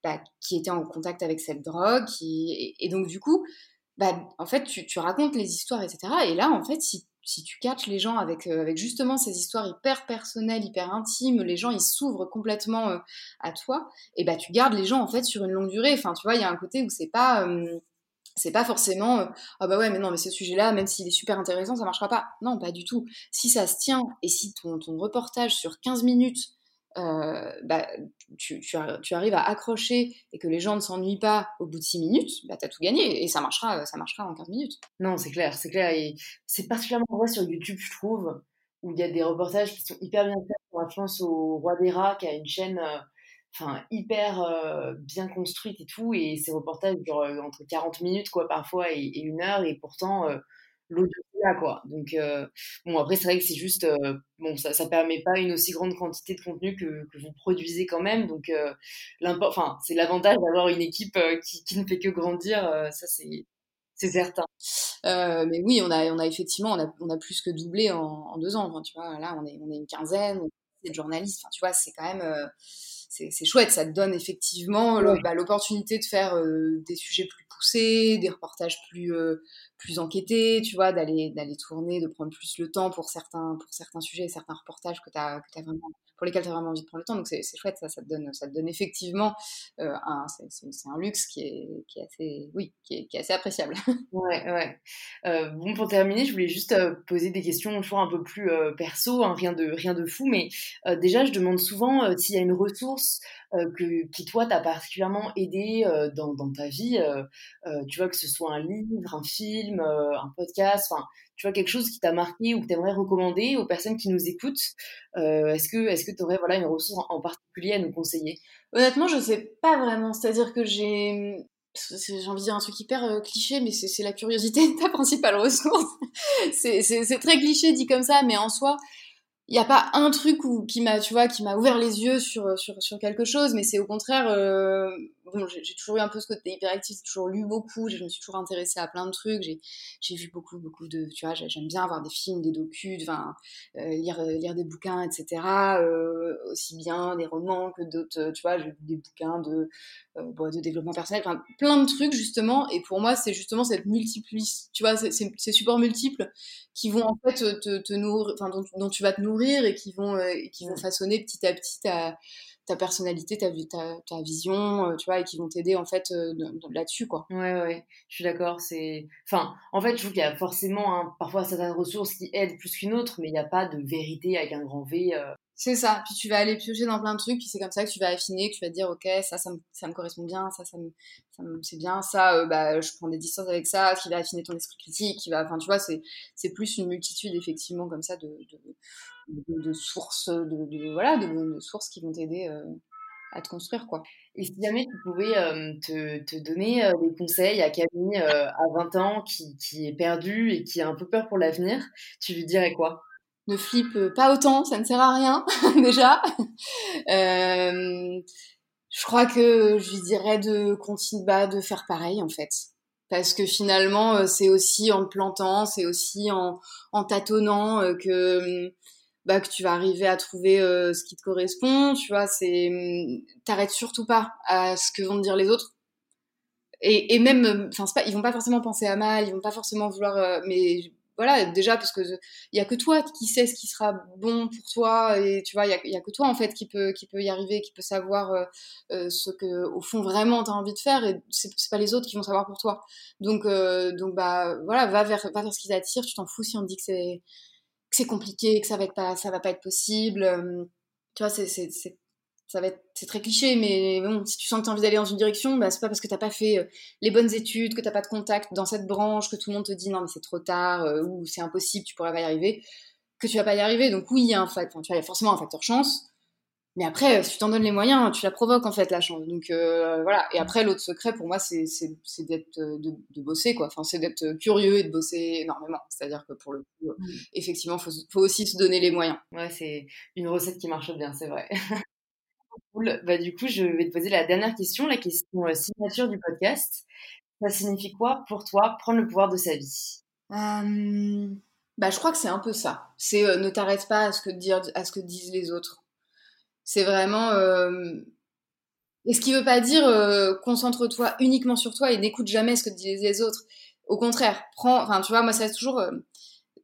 bah, 0.04 0.22
qui 0.40 0.56
étaient 0.56 0.70
en 0.70 0.86
contact 0.86 1.22
avec 1.22 1.42
cette 1.42 1.62
drogue, 1.62 2.06
qui, 2.06 2.76
et, 2.80 2.88
donc 2.88 3.08
du 3.08 3.20
coup, 3.20 3.46
bah, 3.98 4.18
en 4.38 4.46
fait, 4.46 4.64
tu, 4.64 4.86
tu 4.86 5.00
racontes 5.00 5.36
les 5.36 5.50
histoires, 5.54 5.84
etc. 5.84 6.14
Et 6.28 6.34
là, 6.34 6.50
en 6.50 6.64
fait, 6.64 6.82
si 6.82 7.08
si 7.24 7.44
tu 7.44 7.60
catches 7.60 7.88
les 7.88 8.00
gens 8.00 8.18
avec, 8.18 8.48
euh, 8.48 8.62
avec 8.62 8.78
justement 8.78 9.18
ces 9.18 9.32
histoires 9.32 9.68
hyper 9.68 10.06
personnelles, 10.06 10.64
hyper 10.64 10.94
intimes, 10.94 11.44
les 11.44 11.58
gens 11.58 11.72
ils 11.72 11.82
s'ouvrent 11.82 12.26
complètement 12.26 12.90
euh, 12.90 12.98
à 13.40 13.52
toi, 13.52 13.90
et 14.16 14.24
bah 14.24 14.36
tu 14.36 14.52
gardes 14.52 14.74
les 14.74 14.86
gens 14.86 15.02
en 15.02 15.08
fait 15.08 15.24
sur 15.24 15.44
une 15.44 15.52
longue 15.52 15.70
durée. 15.70 15.94
Enfin, 15.94 16.14
tu 16.14 16.24
vois, 16.24 16.36
il 16.36 16.42
y 16.42 16.44
a 16.44 16.50
un 16.50 16.56
côté 16.56 16.84
où 16.84 16.90
c'est 16.90 17.10
pas 17.12 17.48
euh, 17.48 17.80
c'est 18.36 18.52
pas 18.52 18.64
forcément 18.64 19.28
ah 19.60 19.68
bah 19.68 19.78
ouais 19.78 19.90
mais 19.90 20.00
non 20.00 20.10
mais 20.10 20.16
ce 20.16 20.30
sujet-là 20.30 20.72
même 20.72 20.88
s'il 20.88 21.06
est 21.06 21.12
super 21.12 21.38
intéressant 21.38 21.76
ça 21.76 21.84
marchera 21.86 22.08
pas. 22.08 22.26
Non, 22.42 22.58
pas 22.58 22.72
du 22.72 22.86
tout. 22.86 23.06
Si 23.32 23.50
ça 23.50 23.68
se 23.68 23.78
tient 23.78 24.04
et 24.22 24.30
si 24.30 24.54
ton, 24.54 24.80
ton 24.80 24.98
reportage 24.98 25.56
sur 25.56 25.80
15 25.82 26.04
minutes 26.04 26.52
euh, 26.98 27.52
bah, 27.64 27.88
tu, 28.38 28.60
tu, 28.60 28.76
arrives 29.14 29.34
à 29.34 29.44
accrocher 29.44 30.14
et 30.34 30.40
que 30.40 30.48
les 30.48 30.60
gens 30.60 30.76
ne 30.76 30.82
s'ennuient 30.82 31.20
pas 31.20 31.50
au 31.60 31.66
bout 31.66 31.78
de 31.78 31.84
6 31.84 32.00
minutes, 32.00 32.32
bah, 32.48 32.58
tu 32.58 32.66
as 32.66 32.70
tout 32.70 32.80
gagné 32.82 33.24
et 33.24 33.28
ça 33.28 33.40
marchera, 33.40 33.86
ça 33.86 33.98
marchera 33.98 34.28
en 34.28 34.34
15 34.34 34.50
minutes. 34.50 34.74
Non, 35.00 35.18
c'est 35.18 35.32
clair, 35.32 35.54
c'est 35.54 35.70
clair. 35.70 35.92
Et 35.92 36.16
c'est 36.46 36.68
particulièrement 36.68 37.06
vrai 37.10 37.28
sur 37.28 37.44
YouTube, 37.44 37.78
je 37.80 37.92
trouve, 37.92 38.42
où 38.82 38.92
il 38.92 39.00
y 39.00 39.04
a 39.04 39.10
des 39.10 39.24
reportages 39.24 39.74
qui 39.74 39.82
sont 39.82 39.98
hyper 40.02 40.26
bien 40.26 40.36
faits. 40.36 40.90
Je 40.90 40.96
pense 40.96 41.22
au 41.22 41.58
Roi 41.58 41.76
des 41.78 41.92
Rats 41.92 42.16
qui 42.16 42.28
a 42.28 42.34
une 42.34 42.46
chaîne 42.46 42.80
euh, 43.62 43.66
hyper 43.90 44.42
euh, 44.42 44.94
bien 45.00 45.28
construite 45.28 45.80
et 45.80 45.86
tout. 45.86 46.14
Et 46.14 46.38
ces 46.38 46.52
reportages 46.52 46.98
durent 47.06 47.24
entre 47.44 47.64
40 47.70 48.02
minutes 48.02 48.30
quoi, 48.30 48.48
parfois 48.48 48.92
et 48.92 49.20
une 49.20 49.42
heure. 49.42 49.64
Et 49.64 49.76
pourtant, 49.76 50.28
l'audio 50.92 51.22
là 51.44 51.56
quoi. 51.56 51.82
Donc 51.86 52.14
euh, 52.14 52.48
bon 52.86 52.98
après 53.00 53.16
c'est 53.16 53.26
vrai 53.26 53.40
que 53.40 53.44
c'est 53.44 53.56
juste 53.56 53.84
euh, 53.84 54.18
bon 54.40 54.56
ça 54.58 54.74
ça 54.74 54.88
permet 54.88 55.22
pas 55.24 55.40
une 55.40 55.54
aussi 55.54 55.72
grande 55.72 55.96
quantité 55.96 56.36
de 56.36 56.42
contenu 56.42 56.76
que, 56.76 57.08
que 57.12 57.18
vous 57.20 57.32
produisez 57.34 57.86
quand 57.86 58.02
même. 58.02 58.28
Donc 58.28 58.50
euh, 58.50 58.74
enfin 59.42 59.78
c'est 59.86 59.96
l'avantage 59.96 60.38
d'avoir 60.46 60.68
une 60.70 60.82
équipe 60.82 61.18
qui, 61.46 61.64
qui, 61.64 61.80
ne 61.80 61.86
fait 61.86 62.00
que 62.00 62.10
grandir. 62.10 62.62
ça 62.92 63.08
c'est 63.08 63.46
c'est 63.96 64.12
certain. 64.12 64.46
mais 65.04 65.62
oui, 65.64 65.82
on 65.84 65.92
a, 65.92 66.12
on 66.12 66.20
a 66.20 66.26
effectivement, 66.26 66.72
on 66.74 66.80
a, 66.80 66.94
on 67.00 67.10
a 67.10 67.18
plus 67.18 67.42
que 67.42 67.52
doublé 67.52 67.92
en, 67.92 68.02
en 68.02 68.38
deux 68.40 68.56
ans. 68.56 68.68
Enfin, 68.68 68.82
tu 68.82 68.94
vois, 68.96 69.20
là, 69.20 69.38
on 69.40 69.46
est, 69.46 69.60
on 69.62 69.72
est 69.72 69.76
une 69.78 69.86
quinzaine, 69.86 70.40
de 70.84 70.94
journalistes. 70.94 71.42
Enfin, 71.44 71.50
tu 71.52 71.60
vois, 71.60 71.74
c'est 71.74 71.92
quand 71.92 72.16
même, 72.16 72.50
c'est 72.60 73.46
chouette. 73.46 73.70
Ça 73.72 73.86
te 73.86 73.92
donne 73.92 74.16
effectivement 74.16 75.02
bah, 75.22 75.36
l'opportunité 75.36 76.00
de 76.00 76.04
faire 76.04 76.36
des 76.88 76.96
sujets 76.96 77.28
plus 77.28 77.46
des 77.74 78.30
reportages 78.30 78.78
plus, 78.90 79.14
plus 79.78 80.00
enquêter, 80.00 80.62
tu 80.62 80.76
vois, 80.76 80.92
d'aller 80.94 81.32
d'aller 81.36 81.56
tourner, 81.58 82.02
de 82.02 82.08
prendre 82.08 82.32
plus 82.32 82.58
le 82.60 82.72
temps 82.72 82.90
pour 82.90 83.10
certains 83.10 83.58
pour 83.60 83.74
certains 83.74 84.02
sujets, 84.02 84.28
certains 84.28 84.54
reportages 84.54 85.02
que 85.02 85.10
tu 85.10 85.18
as 85.18 85.36
as 85.36 85.62
vraiment 85.62 85.90
pour 86.22 86.26
lesquels 86.28 86.44
tu 86.44 86.50
as 86.50 86.52
vraiment 86.52 86.70
envie 86.70 86.82
de 86.82 86.86
prendre 86.86 87.02
le 87.02 87.06
temps. 87.06 87.16
Donc 87.16 87.28
c'est 87.28 87.42
chouette, 87.58 87.78
ça, 87.80 87.90
ça 87.90 88.04
te 88.04 88.08
donne 88.08 88.32
ça 88.34 88.46
donne 88.48 88.68
effectivement 88.68 89.34
euh, 89.80 89.92
un 90.06 90.26
c'est 90.50 90.88
un 90.88 91.00
luxe 91.00 91.26
qui 91.26 91.42
est 91.42 91.68
qui 91.88 92.00
est 92.00 92.04
assez 92.04 92.50
oui, 92.54 92.74
qui 92.84 92.96
est, 92.96 93.06
qui 93.08 93.18
est 93.18 93.22
assez 93.22 93.34
appréciable. 93.34 93.74
Ouais, 94.12 94.52
ouais. 94.52 94.78
Euh, 95.26 95.50
bon 95.50 95.74
pour 95.74 95.88
terminer, 95.88 96.26
je 96.26 96.32
voulais 96.34 96.48
juste 96.48 96.74
euh, 96.74 96.96
poser 97.08 97.32
des 97.32 97.42
questions 97.42 97.76
toujours 97.82 98.00
un 98.00 98.08
peu 98.10 98.22
plus 98.22 98.52
euh, 98.52 98.72
perso, 98.74 99.24
hein, 99.24 99.34
rien 99.34 99.54
de 99.54 99.72
rien 99.72 99.94
de 99.94 100.06
fou, 100.06 100.28
mais 100.28 100.50
euh, 100.86 100.96
déjà 100.96 101.26
je 101.26 101.32
demande 101.32 101.60
souvent 101.60 102.16
s'il 102.18 102.36
y 102.36 102.38
a 102.38 102.42
une 102.42 102.54
ressource 102.54 103.20
que, 103.52 104.08
qui 104.12 104.24
toi 104.26 104.46
t'a 104.46 104.62
particulièrement 104.62 105.32
aidé 105.36 105.84
dans, 106.16 106.34
dans 106.34 106.52
ta 106.54 106.70
vie, 106.70 107.00
tu 107.90 108.00
vois 108.00 108.10
que 108.10 108.18
ce 108.18 108.28
soit 108.28 108.54
un 108.54 108.60
livre, 108.60 109.14
un 109.14 109.24
film, 109.24 109.80
un 109.80 110.34
podcast, 110.38 110.88
enfin 110.92 111.04
tu 111.36 111.48
vois 111.48 111.54
quelque 111.54 111.70
chose 111.70 111.90
qui 111.90 112.00
t'a 112.00 112.14
marqué 112.14 112.54
ou 112.54 112.62
que 112.62 112.68
tu 112.68 112.74
aimerais 112.74 112.94
recommander 112.94 113.56
aux 113.58 113.66
personnes 113.66 113.98
qui 113.98 114.10
nous 114.10 114.28
écoutent 114.28 114.62
Est-ce 115.16 115.70
que 115.70 115.88
est-ce 115.88 116.06
que 116.06 116.16
tu 116.16 116.24
aurais 116.24 116.38
voilà 116.38 116.56
une 116.56 116.66
ressource 116.66 117.06
en 117.10 117.22
particulier 117.22 117.74
à 117.74 117.80
nous 117.80 117.92
conseiller? 117.92 118.40
Honnêtement, 118.74 119.08
je 119.08 119.20
sais 119.20 119.54
pas 119.62 119.78
vraiment. 119.78 120.14
C'est-à-dire 120.14 120.54
que 120.54 120.64
j'ai 120.64 121.38
j'ai 121.74 122.28
envie 122.28 122.42
de 122.42 122.46
dire 122.46 122.56
un 122.56 122.60
truc 122.60 122.80
hyper 122.80 123.22
cliché, 123.24 123.62
mais 123.62 123.72
c'est 123.72 124.04
la 124.04 124.14
curiosité 124.14 124.62
ta 124.80 124.90
principale 124.90 125.36
ressource. 125.36 125.86
c'est 126.54 127.20
très 127.20 127.38
cliché 127.38 127.74
dit 127.74 127.86
comme 127.86 128.04
ça, 128.04 128.24
mais 128.24 128.38
en 128.38 128.50
soi, 128.50 128.78
il 129.52 129.56
n'y 129.56 129.60
a 129.60 129.66
pas 129.66 129.90
un 129.94 130.10
truc 130.12 130.46
où, 130.46 130.66
qui 130.66 130.80
m'a 130.80 131.02
tu 131.02 131.14
vois 131.14 131.28
qui 131.28 131.44
m'a 131.44 131.58
ouvert 131.58 131.78
les 131.78 132.02
yeux 132.02 132.20
sur, 132.20 132.58
sur, 132.58 132.82
sur 132.82 133.00
quelque 133.00 133.26
chose 133.26 133.54
mais 133.54 133.64
c'est 133.64 133.80
au 133.80 133.86
contraire 133.86 134.30
euh, 134.30 134.90
bon 135.34 135.48
j'ai 135.48 135.76
toujours 135.76 135.98
eu 135.98 136.00
un 136.00 136.10
peu 136.10 136.20
ce 136.20 136.28
côté 136.28 136.54
hyperactif 136.54 136.98
j'ai 136.98 137.04
toujours 137.04 137.30
lu 137.30 137.46
beaucoup 137.46 137.90
je 137.90 138.04
me 138.04 138.10
suis 138.10 138.20
toujours 138.20 138.38
intéressée 138.38 138.80
à 138.80 138.88
plein 138.88 139.06
de 139.06 139.12
trucs 139.12 139.44
j'ai 140.02 140.16
vu 140.16 140.30
beaucoup 140.34 140.60
beaucoup 140.60 140.88
de 140.88 141.08
tu 141.14 141.26
vois 141.26 141.36
j'aime 141.36 141.68
bien 141.68 141.86
voir 141.88 142.02
des 142.02 142.10
films 142.10 142.42
des 142.42 142.52
docus 142.52 143.02
enfin 143.04 143.36
euh, 143.78 143.88
lire 143.90 144.22
lire 144.24 144.56
des 144.56 144.64
bouquins 144.64 145.04
etc 145.04 145.42
euh, 145.80 146.38
aussi 146.52 146.76
bien 146.78 147.16
des 147.16 147.26
romans 147.26 147.72
que 147.72 147.84
d'autres 147.84 148.32
tu 148.32 148.42
vois 148.42 148.58
j'ai 148.58 148.66
lu 148.66 148.78
des 148.82 148.98
bouquins 148.98 149.40
de 149.40 149.70
bon, 150.16 150.50
de 150.50 150.60
développement 150.60 150.94
personnel 150.94 151.24
enfin 151.26 151.42
plein 151.58 151.82
de 151.84 151.88
trucs 151.88 152.14
justement 152.14 152.70
et 152.70 152.82
pour 152.82 153.00
moi 153.00 153.16
c'est 153.16 153.34
justement 153.34 153.64
cette 153.64 153.86
multiplicité 153.86 154.70
tu 154.74 154.84
vois 154.84 154.96
ces 154.98 155.52
supports 155.52 155.80
multiples 155.80 156.32
qui 156.74 156.90
vont 156.90 157.04
en 157.04 157.18
fait 157.24 157.60
te, 157.60 157.78
te 157.80 157.94
nourrir 157.94 158.34
enfin 158.34 158.50
dont, 158.50 158.64
dont 158.78 158.90
tu 158.90 159.04
vas 159.04 159.14
te 159.14 159.22
nourrir 159.22 159.66
et 159.66 159.76
qui 159.76 159.94
vont, 159.94 160.16
euh, 160.16 160.34
qui 160.52 160.68
vont 160.68 160.78
façonner 160.78 161.24
petit 161.24 161.46
à 161.46 161.54
petit 161.54 161.82
ta, 161.82 162.18
ta 162.66 162.76
personnalité, 162.76 163.38
ta, 163.38 163.50
ta, 163.70 163.96
ta 164.08 164.22
vision, 164.22 164.92
euh, 164.92 164.96
tu 164.96 165.06
vois, 165.06 165.20
et 165.20 165.24
qui 165.24 165.38
vont 165.38 165.50
t'aider 165.50 165.76
en 165.76 165.86
fait 165.86 166.12
euh, 166.12 166.34
là-dessus, 166.72 167.08
quoi. 167.08 167.26
Ouais, 167.30 167.62
ouais, 167.62 167.86
je 168.08 168.16
suis 168.16 168.24
d'accord. 168.24 168.62
C'est, 168.62 169.08
enfin, 169.26 169.54
en 169.72 169.82
fait, 169.82 169.98
je 169.98 170.04
trouve 170.04 170.12
qu'il 170.12 170.22
y 170.22 170.26
a 170.26 170.36
forcément 170.36 170.96
hein, 170.96 171.16
parfois 171.20 171.44
certaines 171.44 171.74
ressources 171.74 172.14
qui 172.16 172.30
aident 172.34 172.58
plus 172.58 172.72
qu'une 172.72 172.94
autre, 172.94 173.20
mais 173.20 173.30
il 173.30 173.34
n'y 173.34 173.40
a 173.40 173.46
pas 173.46 173.68
de 173.68 173.82
vérité 173.84 174.38
avec 174.38 174.52
un 174.54 174.64
grand 174.64 174.84
V. 174.84 175.14
C'est 175.64 175.76
ça. 175.76 176.02
Puis 176.08 176.16
tu 176.16 176.28
vas 176.28 176.40
aller 176.40 176.58
piocher 176.58 176.88
dans 176.88 177.00
plein 177.00 177.14
de 177.14 177.20
trucs, 177.20 177.38
puis 177.38 177.48
c'est 177.48 177.60
comme 177.60 177.72
ça 177.72 177.86
que 177.86 177.92
tu 177.92 178.00
vas 178.00 178.08
affiner, 178.08 178.50
que 178.50 178.56
tu 178.56 178.66
vas 178.66 178.70
te 178.70 178.74
dire, 178.74 178.90
ok, 178.90 179.08
ça, 179.22 179.38
ça 179.38 179.52
me, 179.52 179.60
ça 179.72 179.88
me 179.88 179.94
correspond 179.94 180.24
bien, 180.24 180.50
ça, 180.50 180.66
ça 180.66 180.76
me, 180.80 180.92
ça 181.38 181.44
me 181.44 181.62
c'est 181.62 181.78
bien, 181.78 182.02
ça, 182.02 182.36
euh, 182.36 182.48
bah, 182.48 182.82
je 182.82 182.90
prends 182.98 183.10
des 183.10 183.20
distances 183.20 183.48
avec 183.48 183.68
ça, 183.68 183.94
qui 183.94 184.10
va 184.10 184.18
affiner 184.18 184.42
ton 184.42 184.56
esprit 184.56 184.76
critique, 184.80 185.20
qui 185.20 185.30
va, 185.30 185.46
enfin, 185.46 185.60
tu 185.60 185.68
vois, 185.68 185.78
c'est, 185.78 186.02
c'est 186.34 186.52
plus 186.54 186.80
une 186.80 186.88
multitude 186.88 187.36
effectivement 187.36 187.88
comme 187.88 188.02
ça 188.02 188.18
de, 188.18 188.28
de, 188.28 188.76
de, 189.28 189.74
sources, 189.74 190.30
de, 190.30 190.94
voilà, 190.94 191.18
de, 191.18 191.60
sources 191.60 191.90
qui 191.90 192.02
vont 192.02 192.12
t'aider 192.12 192.48
euh, 192.50 192.64
à 193.34 193.42
te 193.42 193.50
construire, 193.50 193.88
quoi. 193.88 194.04
Et 194.36 194.44
si 194.44 194.56
jamais 194.62 194.86
tu 194.86 194.98
pouvais 195.04 195.38
euh, 195.38 195.74
te, 195.86 196.24
te, 196.24 196.36
donner 196.38 196.90
des 197.02 197.16
conseils 197.16 197.62
à 197.62 197.70
Camille 197.70 198.18
à 198.18 198.64
20 198.76 198.96
ans 198.98 199.22
qui, 199.24 199.58
qui 199.58 199.88
est 199.88 199.96
perdue 199.96 200.52
et 200.52 200.64
qui 200.64 200.82
a 200.82 200.88
un 200.88 200.96
peu 200.96 201.08
peur 201.08 201.28
pour 201.28 201.38
l'avenir, 201.38 201.84
tu 202.20 202.34
lui 202.34 202.46
dirais 202.46 202.74
quoi? 202.74 203.04
Ne 203.48 203.58
flippe 203.58 203.98
pas 204.16 204.34
autant, 204.34 204.64
ça 204.64 204.78
ne 204.78 204.84
sert 204.84 205.00
à 205.00 205.16
rien 205.16 205.46
déjà. 205.82 206.22
Euh, 207.10 208.22
je 208.90 209.04
crois 209.06 209.26
que 209.26 209.80
je 209.80 209.92
lui 209.92 210.02
dirais 210.02 210.38
de 210.38 210.76
continuer 210.76 211.24
bah, 211.26 211.48
de 211.48 211.60
faire 211.62 211.86
pareil 211.88 212.22
en 212.22 212.30
fait. 212.30 212.50
Parce 213.10 213.34
que 213.34 213.46
finalement, 213.46 214.16
euh, 214.16 214.28
c'est 214.28 214.50
aussi 214.50 214.92
en 214.92 215.06
plantant, 215.06 215.66
c'est 215.66 215.86
aussi 215.86 216.32
en, 216.32 216.60
en 216.92 217.04
tâtonnant 217.04 217.82
euh, 217.82 217.94
que, 217.96 218.74
bah, 219.26 219.40
que 219.40 219.50
tu 219.50 219.64
vas 219.64 219.74
arriver 219.74 220.08
à 220.08 220.18
trouver 220.18 220.60
ce 220.60 221.04
qui 221.04 221.16
te 221.16 221.22
correspond. 221.24 221.94
Tu 221.94 222.08
vois, 222.10 222.28
c'est 222.28 222.70
t'arrêtes 223.46 223.72
surtout 223.72 224.06
pas 224.06 224.34
à 224.46 224.78
ce 224.78 224.92
que 224.92 225.04
vont 225.04 225.18
te 225.18 225.24
dire 225.24 225.36
les 225.36 225.50
autres. 225.50 225.76
Et, 226.82 227.14
et 227.16 227.20
même, 227.20 227.70
enfin, 227.72 227.86
pas, 227.94 228.04
ils 228.06 228.14
vont 228.14 228.24
pas 228.24 228.32
forcément 228.32 228.62
penser 228.62 228.88
à 228.88 228.96
mal, 228.96 229.28
ils 229.28 229.34
vont 229.34 229.42
pas 229.42 229.52
forcément 229.52 229.90
vouloir, 229.90 230.42
mais 230.48 230.92
voilà, 231.18 231.46
déjà 231.52 231.78
parce 231.78 231.92
que 231.92 232.02
il 232.52 232.58
y 232.58 232.60
a 232.60 232.66
que 232.66 232.74
toi 232.74 233.04
qui 233.04 233.28
sais 233.28 233.46
ce 233.46 233.54
qui 233.54 233.68
sera 233.68 233.94
bon 234.18 234.48
pour 234.48 234.66
toi 234.74 235.20
et 235.20 235.44
tu 235.44 235.56
vois, 235.56 235.68
il 235.68 235.70
y 235.70 235.74
a, 235.74 235.88
y 235.88 235.96
a, 235.96 236.02
que 236.02 236.10
toi 236.10 236.28
en 236.28 236.34
fait 236.34 236.52
qui 236.54 236.68
peut 236.68 236.94
qui 236.94 237.06
peut 237.06 237.22
y 237.22 237.30
arriver, 237.30 237.62
qui 237.62 237.72
peut 237.74 237.84
savoir 237.84 238.32
euh, 238.32 238.46
euh 238.92 239.10
ce 239.12 239.30
que 239.30 239.66
au 239.68 239.82
fond 239.82 240.02
vraiment 240.02 240.44
tu 240.44 240.50
as 240.50 240.54
envie 240.56 240.74
de 240.74 240.80
faire 240.80 241.06
et 241.06 241.22
c'est 241.30 241.52
pas 241.70 241.78
les 241.78 241.94
autres 241.94 242.08
qui 242.08 242.16
vont 242.16 242.24
savoir 242.24 242.48
pour 242.48 242.58
toi. 242.58 242.82
Donc 243.20 243.46
euh, 243.46 243.92
donc 243.92 244.16
bah 244.16 244.58
voilà, 244.66 244.88
va 244.88 245.04
vers 245.04 245.30
va 245.34 245.44
vers 245.44 245.54
ce 245.54 245.60
qui 245.60 245.68
t'attire, 245.68 246.04
tu 246.04 246.16
t'en 246.16 246.26
fous 246.26 246.44
si 246.44 246.58
on 246.58 246.62
te 246.62 246.68
dit 246.68 246.78
que 246.78 246.84
c'est 246.84 247.22
que 247.92 247.98
c'est 247.98 248.08
compliqué, 248.08 248.62
que 248.62 248.68
ça 248.68 248.78
va 248.78 248.86
être 248.86 248.96
pas 248.96 249.16
ça 249.16 249.32
va 249.32 249.40
pas 249.40 249.52
être 249.52 249.62
possible. 249.62 250.24
Euh, 250.24 250.66
tu 251.16 251.24
vois, 251.24 251.30
c'est 251.30 251.48
c'est 251.48 251.70
ça 252.52 252.60
va 252.60 252.68
être 252.68 252.84
c'est 252.96 253.06
très 253.06 253.22
cliché 253.22 253.56
mais 253.56 254.02
bon 254.02 254.26
si 254.26 254.38
tu 254.38 254.46
sens 254.48 254.60
que 254.60 254.66
tu 254.66 254.70
envie 254.70 254.82
d'aller 254.82 254.98
dans 254.98 255.06
une 255.06 255.16
direction 255.18 255.56
bah 255.56 255.72
c'est 255.72 255.80
pas 255.80 255.88
parce 255.88 256.02
que 256.02 256.08
t'as 256.08 256.18
pas 256.18 256.30
fait 256.30 256.58
euh, 256.60 256.66
les 257.02 257.10
bonnes 257.10 257.34
études 257.34 257.74
que 257.74 257.82
t'as 257.82 257.92
pas 257.92 258.02
de 258.02 258.08
contact 258.08 258.54
dans 258.54 258.66
cette 258.66 258.88
branche 258.88 259.30
que 259.30 259.38
tout 259.38 259.52
le 259.52 259.56
monde 259.56 259.66
te 259.66 259.72
dit 259.72 259.90
non 259.90 260.02
mais 260.02 260.08
c'est 260.14 260.22
trop 260.22 260.40
tard 260.40 260.84
euh, 260.84 261.02
ou 261.04 261.26
c'est 261.26 261.40
impossible 261.42 261.86
tu 261.86 261.96
pourras 261.96 262.12
pas 262.12 262.20
y 262.20 262.24
arriver 262.24 262.62
que 263.20 263.28
tu 263.28 263.38
vas 263.38 263.46
pas 263.46 263.56
y 263.56 263.62
arriver 263.62 263.90
donc 263.90 264.12
oui 264.12 264.24
il 264.24 264.30
y 264.30 264.34
a 264.34 264.42
un 264.42 264.48
facteur 264.48 264.82
tu 264.82 264.88
vois, 264.90 264.98
il 264.98 265.00
y 265.00 265.04
a 265.04 265.06
forcément 265.06 265.32
un 265.34 265.38
facteur 265.38 265.64
chance 265.64 266.11
mais 266.76 266.86
après 266.86 267.20
euh, 267.20 267.24
si 267.24 267.34
tu 267.34 267.38
t'en 267.40 267.50
donnes 267.50 267.64
les 267.64 267.72
moyens 267.72 268.12
tu 268.12 268.26
la 268.26 268.32
provoques 268.32 268.66
en 268.66 268.72
fait 268.72 268.92
la 268.92 269.02
chance 269.02 269.28
donc 269.28 269.46
voilà 269.50 270.28
et 270.34 270.40
après 270.40 270.64
l'autre 270.64 270.80
secret 270.80 271.14
pour 271.14 271.28
moi 271.28 271.40
c'est 271.40 271.66
d'être 272.20 272.60
de, 272.60 272.96
de, 273.10 273.22
bosser 273.22 273.56
quoi 273.56 273.68
enfin 273.68 273.84
c'est 273.84 274.00
d'être 274.00 274.34
curieux 274.40 274.78
et 274.78 274.84
de 274.84 274.90
bosser 274.90 275.40
énormément 275.42 275.80
c'est 275.90 276.06
à 276.06 276.08
dire 276.08 276.26
que 276.28 276.34
pour 276.34 276.54
le 276.54 276.60
coup 276.60 276.92
mmh. 276.98 277.06
effectivement 277.34 277.78
faut 277.78 277.92
faut 278.10 278.22
aussi 278.22 278.48
se 278.48 278.58
donner 278.58 278.80
les 278.80 278.92
moyens 278.92 279.18
ouais 279.34 279.50
c'est 279.50 279.88
une 280.16 280.28
recette 280.28 280.58
qui 280.58 280.68
marche 280.68 280.96
bien 280.96 281.14
c'est 281.14 281.28
vrai 281.28 281.50
Cool. 282.74 283.02
Bah, 283.06 283.18
du 283.18 283.36
coup, 283.36 283.48
je 283.48 283.64
vais 283.64 283.88
te 283.88 283.94
poser 283.94 284.10
la 284.10 284.26
dernière 284.26 284.56
question, 284.56 284.88
la 284.88 284.98
question 284.98 285.46
euh, 285.46 285.54
signature 285.54 286.08
du 286.08 286.20
podcast. 286.20 286.86
Ça 287.42 287.50
signifie 287.50 287.92
quoi 287.92 288.24
pour 288.28 288.46
toi 288.46 288.78
prendre 288.80 289.00
le 289.00 289.08
pouvoir 289.08 289.30
de 289.30 289.38
sa 289.38 289.56
vie? 289.56 290.04
Bah, 290.30 291.90
Je 291.90 291.98
crois 291.98 292.12
que 292.12 292.18
c'est 292.18 292.28
un 292.28 292.40
peu 292.40 292.54
ça. 292.54 292.90
C'est 292.98 293.26
euh, 293.26 293.38
ne 293.38 293.50
t'arrête 293.50 293.88
pas 293.88 294.06
à 294.06 294.12
ce, 294.12 294.22
que 294.22 294.30
dire, 294.30 294.62
à 294.76 294.86
ce 294.86 294.92
que 294.92 295.00
disent 295.00 295.32
les 295.32 295.52
autres. 295.52 295.81
C'est 296.74 296.86
vraiment. 296.86 297.34
Et 299.04 299.14
ce 299.14 299.20
qui 299.20 299.34
veut 299.34 299.44
pas 299.44 299.60
dire 299.60 299.84
concentre-toi 300.42 301.16
uniquement 301.20 301.58
sur 301.58 301.74
toi 301.74 301.92
et 301.92 301.98
n'écoute 301.98 302.28
jamais 302.28 302.56
ce 302.56 302.64
que 302.64 302.70
disent 302.70 303.02
les 303.02 303.22
autres. 303.22 303.42
Au 303.88 303.98
contraire, 303.98 304.42
prends. 304.56 304.82
Enfin, 304.82 305.02
tu 305.02 305.12
vois, 305.12 305.22
moi, 305.22 305.34
c'est 305.34 305.52
toujours 305.52 305.84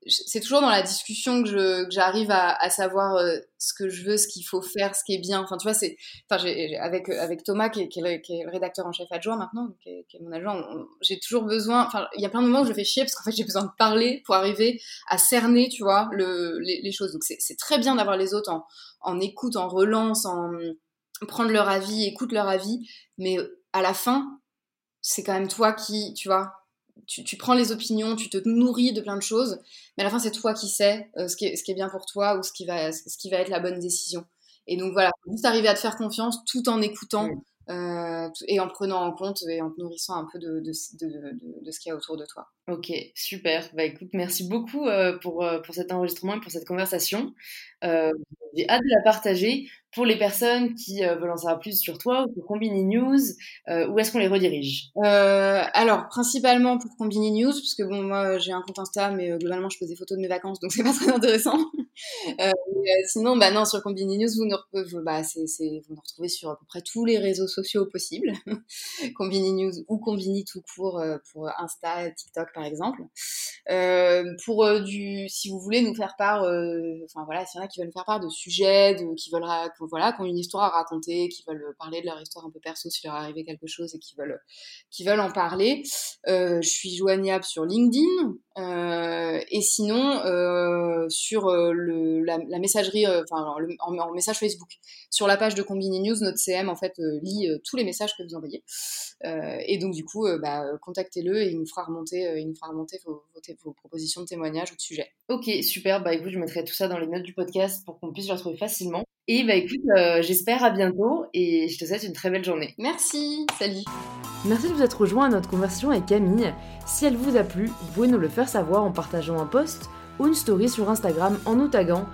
c'est 0.08 0.40
toujours 0.40 0.62
dans 0.62 0.70
la 0.70 0.82
discussion 0.82 1.44
que 1.44 1.88
j'arrive 1.90 2.32
à, 2.32 2.70
savoir 2.70 3.16
euh, 3.16 3.38
ce 3.58 3.74
que 3.74 3.90
je 3.90 4.04
veux, 4.04 4.18
ce 4.18 4.28
qu'il 4.28 4.46
faut 4.46 4.62
faire, 4.62 4.96
ce 4.96 5.04
qui 5.04 5.14
est 5.14 5.20
bien. 5.20 5.42
Enfin, 5.42 5.58
tu 5.58 5.64
vois, 5.64 5.74
c'est, 5.74 5.98
enfin, 6.30 6.44
avec 6.80 7.10
avec 7.10 7.44
Thomas 7.44 7.70
qui 7.70 7.82
est, 7.82 7.90
qui, 7.90 8.00
est 8.00 8.24
le, 8.24 8.50
rédacteur 8.50 8.86
en 8.86 8.92
chef 8.92 9.08
adjoint 9.12 9.38
maintenant, 9.38 9.70
qui 9.82 9.90
est, 9.90 10.06
qui 10.10 10.18
est 10.18 10.20
mon 10.20 10.32
agent, 10.32 10.62
j'ai 11.02 11.20
toujours 11.20 11.44
besoin. 11.44 11.86
Enfin, 11.86 12.08
il 12.16 12.22
y 12.22 12.26
a 12.26 12.30
plein 12.30 12.42
de 12.42 12.48
moments 12.48 12.62
où 12.62 12.68
je 12.68 12.74
fais 12.74 12.84
chier 12.84 13.04
parce 13.04 13.16
qu'en 13.16 13.24
fait 13.24 13.36
j'ai 13.36 13.44
besoin 13.44 13.64
de 13.64 13.72
parler 13.78 14.22
pour 14.26 14.36
arriver 14.36 14.80
à 15.08 15.18
cerner, 15.18 15.70
tu 15.70 15.84
vois, 15.84 16.10
le, 16.12 16.60
les, 16.60 16.92
choses. 16.92 17.14
Donc 17.14 17.24
c'est 17.24 17.58
très 17.58 17.80
bien 17.80 17.96
d'avoir 17.96 18.18
les 18.18 18.34
autres 18.34 18.52
en, 18.52 18.66
en 19.02 19.20
écoute, 19.20 19.56
en 19.56 19.68
relance, 19.68 20.26
en 20.26 20.52
prendre 21.28 21.52
leur 21.52 21.70
avis, 21.70 22.06
écoute 22.06 22.32
leur 22.32 22.48
avis, 22.48 22.88
mais 23.18 23.38
à 23.74 23.82
la 23.82 23.94
fin, 23.94 24.40
c'est 25.02 25.24
quand 25.24 25.34
même 25.34 25.48
toi 25.48 25.74
qui, 25.74 26.14
tu 26.14 26.28
vois, 26.28 26.52
tu, 27.06 27.38
prends 27.38 27.54
les 27.54 27.72
opinions, 27.72 28.16
tu 28.16 28.30
te 28.30 28.38
nourris 28.48 28.94
de 28.94 29.02
plein 29.02 29.16
de 29.16 29.22
choses, 29.22 29.60
mais 29.98 30.04
à 30.04 30.06
la 30.06 30.10
fin, 30.10 30.20
c'est 30.20 30.32
toi 30.32 30.54
qui 30.54 30.68
sais 30.68 31.10
euh, 31.18 31.28
ce, 31.28 31.36
qui 31.36 31.46
est, 31.46 31.74
bien 31.74 31.90
pour 31.90 32.06
toi 32.06 32.38
ou 32.38 32.44
ce 32.44 32.52
qui 32.52 32.66
va, 32.66 32.92
ce 32.92 33.18
qui 33.18 33.30
va 33.30 33.38
être 33.38 33.50
la 33.50 33.60
bonne 33.60 33.80
décision. 33.80 34.26
Et 34.68 34.78
donc 34.78 34.94
voilà, 34.94 35.12
juste 35.30 35.46
arriver 35.46 35.68
à 35.68 35.74
te 35.74 35.80
faire 35.80 35.96
confiance 35.96 36.44
tout 36.46 36.68
en 36.70 36.82
écoutant 36.82 37.30
euh, 37.70 38.30
et 38.48 38.60
en 38.60 38.68
prenant 38.68 39.02
en 39.04 39.14
compte 39.14 39.42
et 39.50 39.62
en 39.62 39.72
te 39.72 39.80
nourrissant 39.82 40.16
un 40.16 40.28
peu 40.32 40.40
de, 40.40 40.60
de, 40.60 40.72
de, 41.00 41.38
de 41.66 41.72
ce 41.72 41.80
qu'il 41.80 41.90
y 41.90 41.94
a 41.94 41.96
autour 41.96 42.18
de 42.18 42.26
toi. 42.26 42.48
Ok, 42.70 42.92
super. 43.16 43.70
Bah 43.74 43.84
écoute, 43.84 44.10
merci 44.14 44.48
beaucoup 44.48 44.86
euh, 44.88 45.18
pour, 45.20 45.46
pour 45.66 45.76
cet 45.76 45.92
enregistrement 45.92 46.36
et 46.36 46.40
pour 46.40 46.52
cette 46.52 46.68
conversation. 46.68 47.34
J'ai 48.56 48.68
hâte 48.70 48.82
de 48.82 48.96
la 48.96 49.04
partager 49.04 49.68
pour 49.94 50.06
les 50.06 50.18
personnes 50.18 50.76
qui 50.76 51.04
euh, 51.04 51.16
veulent 51.16 51.32
en 51.32 51.38
savoir 51.38 51.60
plus 51.60 51.80
sur 51.80 51.98
toi 51.98 52.26
ou 52.28 52.34
pour 52.34 52.46
Combini 52.46 52.84
News, 52.84 53.20
euh, 53.70 53.88
où 53.88 54.00
est-ce 54.00 54.12
qu'on 54.12 54.20
les 54.20 54.28
redirige? 54.28 54.90
Euh, 54.98 55.64
Alors, 55.74 56.08
principalement 56.08 56.78
pour 56.78 56.96
Combini 56.98 57.32
News, 57.32 57.52
parce 57.52 57.76
que 57.76 57.84
bon, 57.84 58.04
moi 58.04 58.38
j'ai 58.40 58.52
un 58.52 58.62
compte 58.62 58.80
Insta, 58.80 59.12
mais 59.12 59.32
euh, 59.32 59.38
globalement 59.38 59.70
je 59.70 59.78
pose 59.80 59.90
des 59.90 59.96
photos 59.96 60.18
de 60.18 60.22
mes 60.22 60.28
vacances, 60.28 60.60
donc 60.60 60.72
c'est 60.72 60.84
pas 60.84 60.94
très 60.94 61.10
intéressant. 61.10 61.58
Euh, 62.40 62.52
sinon, 63.08 63.38
bah 63.38 63.52
non, 63.52 63.66
sur 63.66 63.82
Combini 63.82 64.18
News, 64.18 64.30
vous 64.38 64.46
nous, 64.46 65.04
bah, 65.04 65.24
c'est, 65.24 65.48
c'est, 65.48 65.82
vous 65.88 65.96
nous 65.96 66.02
retrouvez 66.02 66.30
sur 66.30 66.50
à 66.50 66.58
peu 66.58 66.66
près 66.66 66.82
tous 66.82 67.06
les 67.06 67.18
réseaux 67.18 67.48
sociaux 67.48 67.86
possibles. 67.86 68.34
Combini 69.16 69.54
News 69.54 69.74
ou 69.88 69.98
Combini 69.98 70.46
tout 70.46 70.62
court 70.76 71.02
pour 71.32 71.50
Insta, 71.60 72.10
TikTok 72.12 72.50
par 72.54 72.66
exemple. 72.66 73.02
pour 74.46 74.82
du, 74.82 75.28
si 75.30 75.50
vous 75.50 75.60
voulez 75.60 75.82
nous 75.82 75.96
faire 75.96 76.16
part, 76.18 76.42
voilà, 76.42 77.46
s'il 77.46 77.60
y 77.60 77.62
en 77.62 77.66
a 77.66 77.68
qui 77.68 77.80
veulent 77.80 77.88
nous 77.88 77.94
faire 77.94 78.06
part 78.06 78.20
de 78.20 78.30
sujets, 78.30 78.96
qui 79.18 79.32
veulent 79.32 79.46
voilà, 79.90 80.14
qui 80.14 80.22
ont 80.22 80.26
une 80.26 80.38
histoire 80.38 80.64
à 80.64 80.70
raconter, 80.70 81.30
qui 81.30 81.44
veulent 81.48 81.76
parler 81.80 82.02
de 82.02 82.06
leur 82.06 82.22
histoire 82.22 82.46
un 82.46 82.52
peu 82.52 82.60
perso 82.60 82.90
s'il 82.90 83.10
leur 83.10 83.18
est 83.18 83.24
arrivé 83.24 83.44
quelque 83.44 83.68
chose 83.68 83.94
et 83.96 84.00
qui 84.00 84.16
veulent, 84.16 84.40
qui 84.92 85.04
veulent 85.04 85.20
en 85.20 85.32
parler. 85.32 85.84
Euh, 86.28 86.62
je 86.62 86.70
suis 86.70 86.96
joignable 86.96 87.44
sur 87.44 87.66
LinkedIn 87.66 88.36
euh, 88.58 89.40
et 89.50 89.62
sinon 89.62 90.20
euh, 90.26 91.06
sur 91.10 91.48
euh, 91.48 91.72
le, 91.88 92.24
la, 92.24 92.38
la 92.48 92.60
messagerie, 92.60 93.06
euh, 93.06 93.24
enfin 93.30 93.44
en, 93.80 93.98
en, 93.98 94.14
message 94.14 94.38
Facebook. 94.38 94.70
Sur 95.10 95.28
la 95.28 95.38
page 95.38 95.56
de 95.56 95.64
Combini 95.64 96.02
News, 96.02 96.18
notre 96.22 96.38
CM 96.38 96.70
en 96.70 96.76
fait 96.76 96.94
euh, 97.00 97.20
lit 97.24 97.50
tous 97.64 97.76
les 97.76 97.84
messages 97.84 98.16
que 98.18 98.24
vous 98.24 98.36
envoyez. 98.36 98.64
et 99.24 99.78
donc 99.78 99.94
du 99.94 100.06
coup, 100.06 100.28
bah, 100.42 100.66
contactez-le 100.82 101.42
et 101.42 101.50
il 101.50 101.60
nous 101.60 101.66
fera 101.66 101.84
remonter, 101.84 102.40
il 102.40 102.48
nous 102.48 102.56
fera 102.56 102.68
remonter 102.68 103.00
vos, 103.06 103.24
vos, 103.34 103.42
vos, 103.64 103.74
propositions 103.74 104.22
de 104.22 104.28
témoignages 104.28 104.72
ou 104.72 104.76
de 104.76 104.82
sujets. 104.82 105.10
Ok, 105.30 105.50
super. 105.62 106.04
Bah 106.04 106.14
écoute, 106.14 106.32
je 106.32 106.40
mettrai 106.40 106.64
tout 106.64 106.74
ça 106.74 106.88
dans 106.88 107.00
les 107.00 107.08
notes 107.08 107.24
du 107.24 107.34
podcast 107.34 107.84
pour 107.86 108.00
qu'on 108.00 108.14
puisse 108.14 108.28
le 108.28 108.34
retrouver 108.34 108.58
facilement. 108.58 109.04
Et 109.30 109.44
bah 109.44 109.56
écoute, 109.56 109.82
euh, 109.98 110.22
j'espère 110.22 110.64
à 110.64 110.70
bientôt 110.70 111.26
et 111.34 111.68
je 111.68 111.78
te 111.78 111.84
souhaite 111.84 112.04
une 112.04 112.14
très 112.14 112.30
belle 112.30 112.46
journée. 112.46 112.74
Merci, 112.78 113.46
salut. 113.60 113.84
Merci 114.46 114.70
de 114.70 114.74
vous 114.74 114.82
être 114.82 115.02
rejoint 115.02 115.26
à 115.26 115.30
notre 115.30 115.50
conversation 115.50 115.90
avec 115.90 116.06
Camille. 116.06 116.54
Si 116.86 117.06
elle 117.06 117.18
vous 117.18 117.36
a 117.36 117.44
plu, 117.44 117.66
vous 117.66 117.92
pouvez 117.94 118.08
nous 118.08 118.20
le 118.20 118.30
faire 118.30 118.48
savoir 118.48 118.86
en 118.86 118.92
partageant 118.94 119.38
un 119.38 119.46
post 119.46 119.90
ou 120.20 120.28
une 120.28 120.34
story 120.34 120.70
sur 120.70 120.90
Instagram 120.90 121.38
en 121.46 121.56
nous 121.56 121.68
taguant 121.68 122.06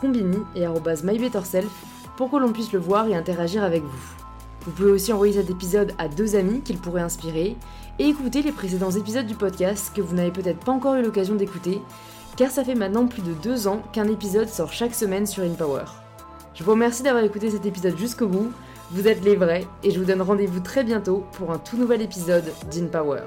combini 0.00 0.38
et 0.54 0.66
mybetterself 0.66 1.70
pour 2.16 2.30
que 2.30 2.36
l'on 2.36 2.52
puisse 2.52 2.72
le 2.72 2.78
voir 2.78 3.06
et 3.08 3.14
interagir 3.14 3.62
avec 3.62 3.82
vous. 3.82 4.16
Vous 4.64 4.72
pouvez 4.72 4.90
aussi 4.90 5.12
envoyer 5.12 5.34
cet 5.34 5.50
épisode 5.50 5.92
à 5.98 6.08
deux 6.08 6.34
amis 6.34 6.60
qu'il 6.60 6.78
pourrait 6.78 7.02
inspirer 7.02 7.56
et 7.98 8.04
écouter 8.04 8.42
les 8.42 8.52
précédents 8.52 8.90
épisodes 8.90 9.26
du 9.26 9.34
podcast 9.34 9.92
que 9.94 10.00
vous 10.00 10.14
n'avez 10.14 10.32
peut-être 10.32 10.64
pas 10.64 10.72
encore 10.72 10.94
eu 10.94 11.02
l'occasion 11.02 11.36
d'écouter 11.36 11.80
car 12.36 12.50
ça 12.50 12.64
fait 12.64 12.74
maintenant 12.74 13.06
plus 13.06 13.22
de 13.22 13.32
deux 13.32 13.66
ans 13.66 13.82
qu'un 13.92 14.08
épisode 14.08 14.48
sort 14.48 14.72
chaque 14.72 14.94
semaine 14.94 15.26
sur 15.26 15.42
InPower. 15.42 15.84
Je 16.54 16.64
vous 16.64 16.72
remercie 16.72 17.02
d'avoir 17.02 17.24
écouté 17.24 17.50
cet 17.50 17.66
épisode 17.66 17.98
jusqu'au 17.98 18.28
bout. 18.28 18.52
Vous 18.90 19.08
êtes 19.08 19.24
les 19.24 19.36
vrais 19.36 19.66
et 19.82 19.90
je 19.90 19.98
vous 19.98 20.04
donne 20.04 20.22
rendez-vous 20.22 20.60
très 20.60 20.84
bientôt 20.84 21.24
pour 21.32 21.50
un 21.50 21.58
tout 21.58 21.76
nouvel 21.76 22.02
épisode 22.02 22.52
d'InPower. 22.70 23.22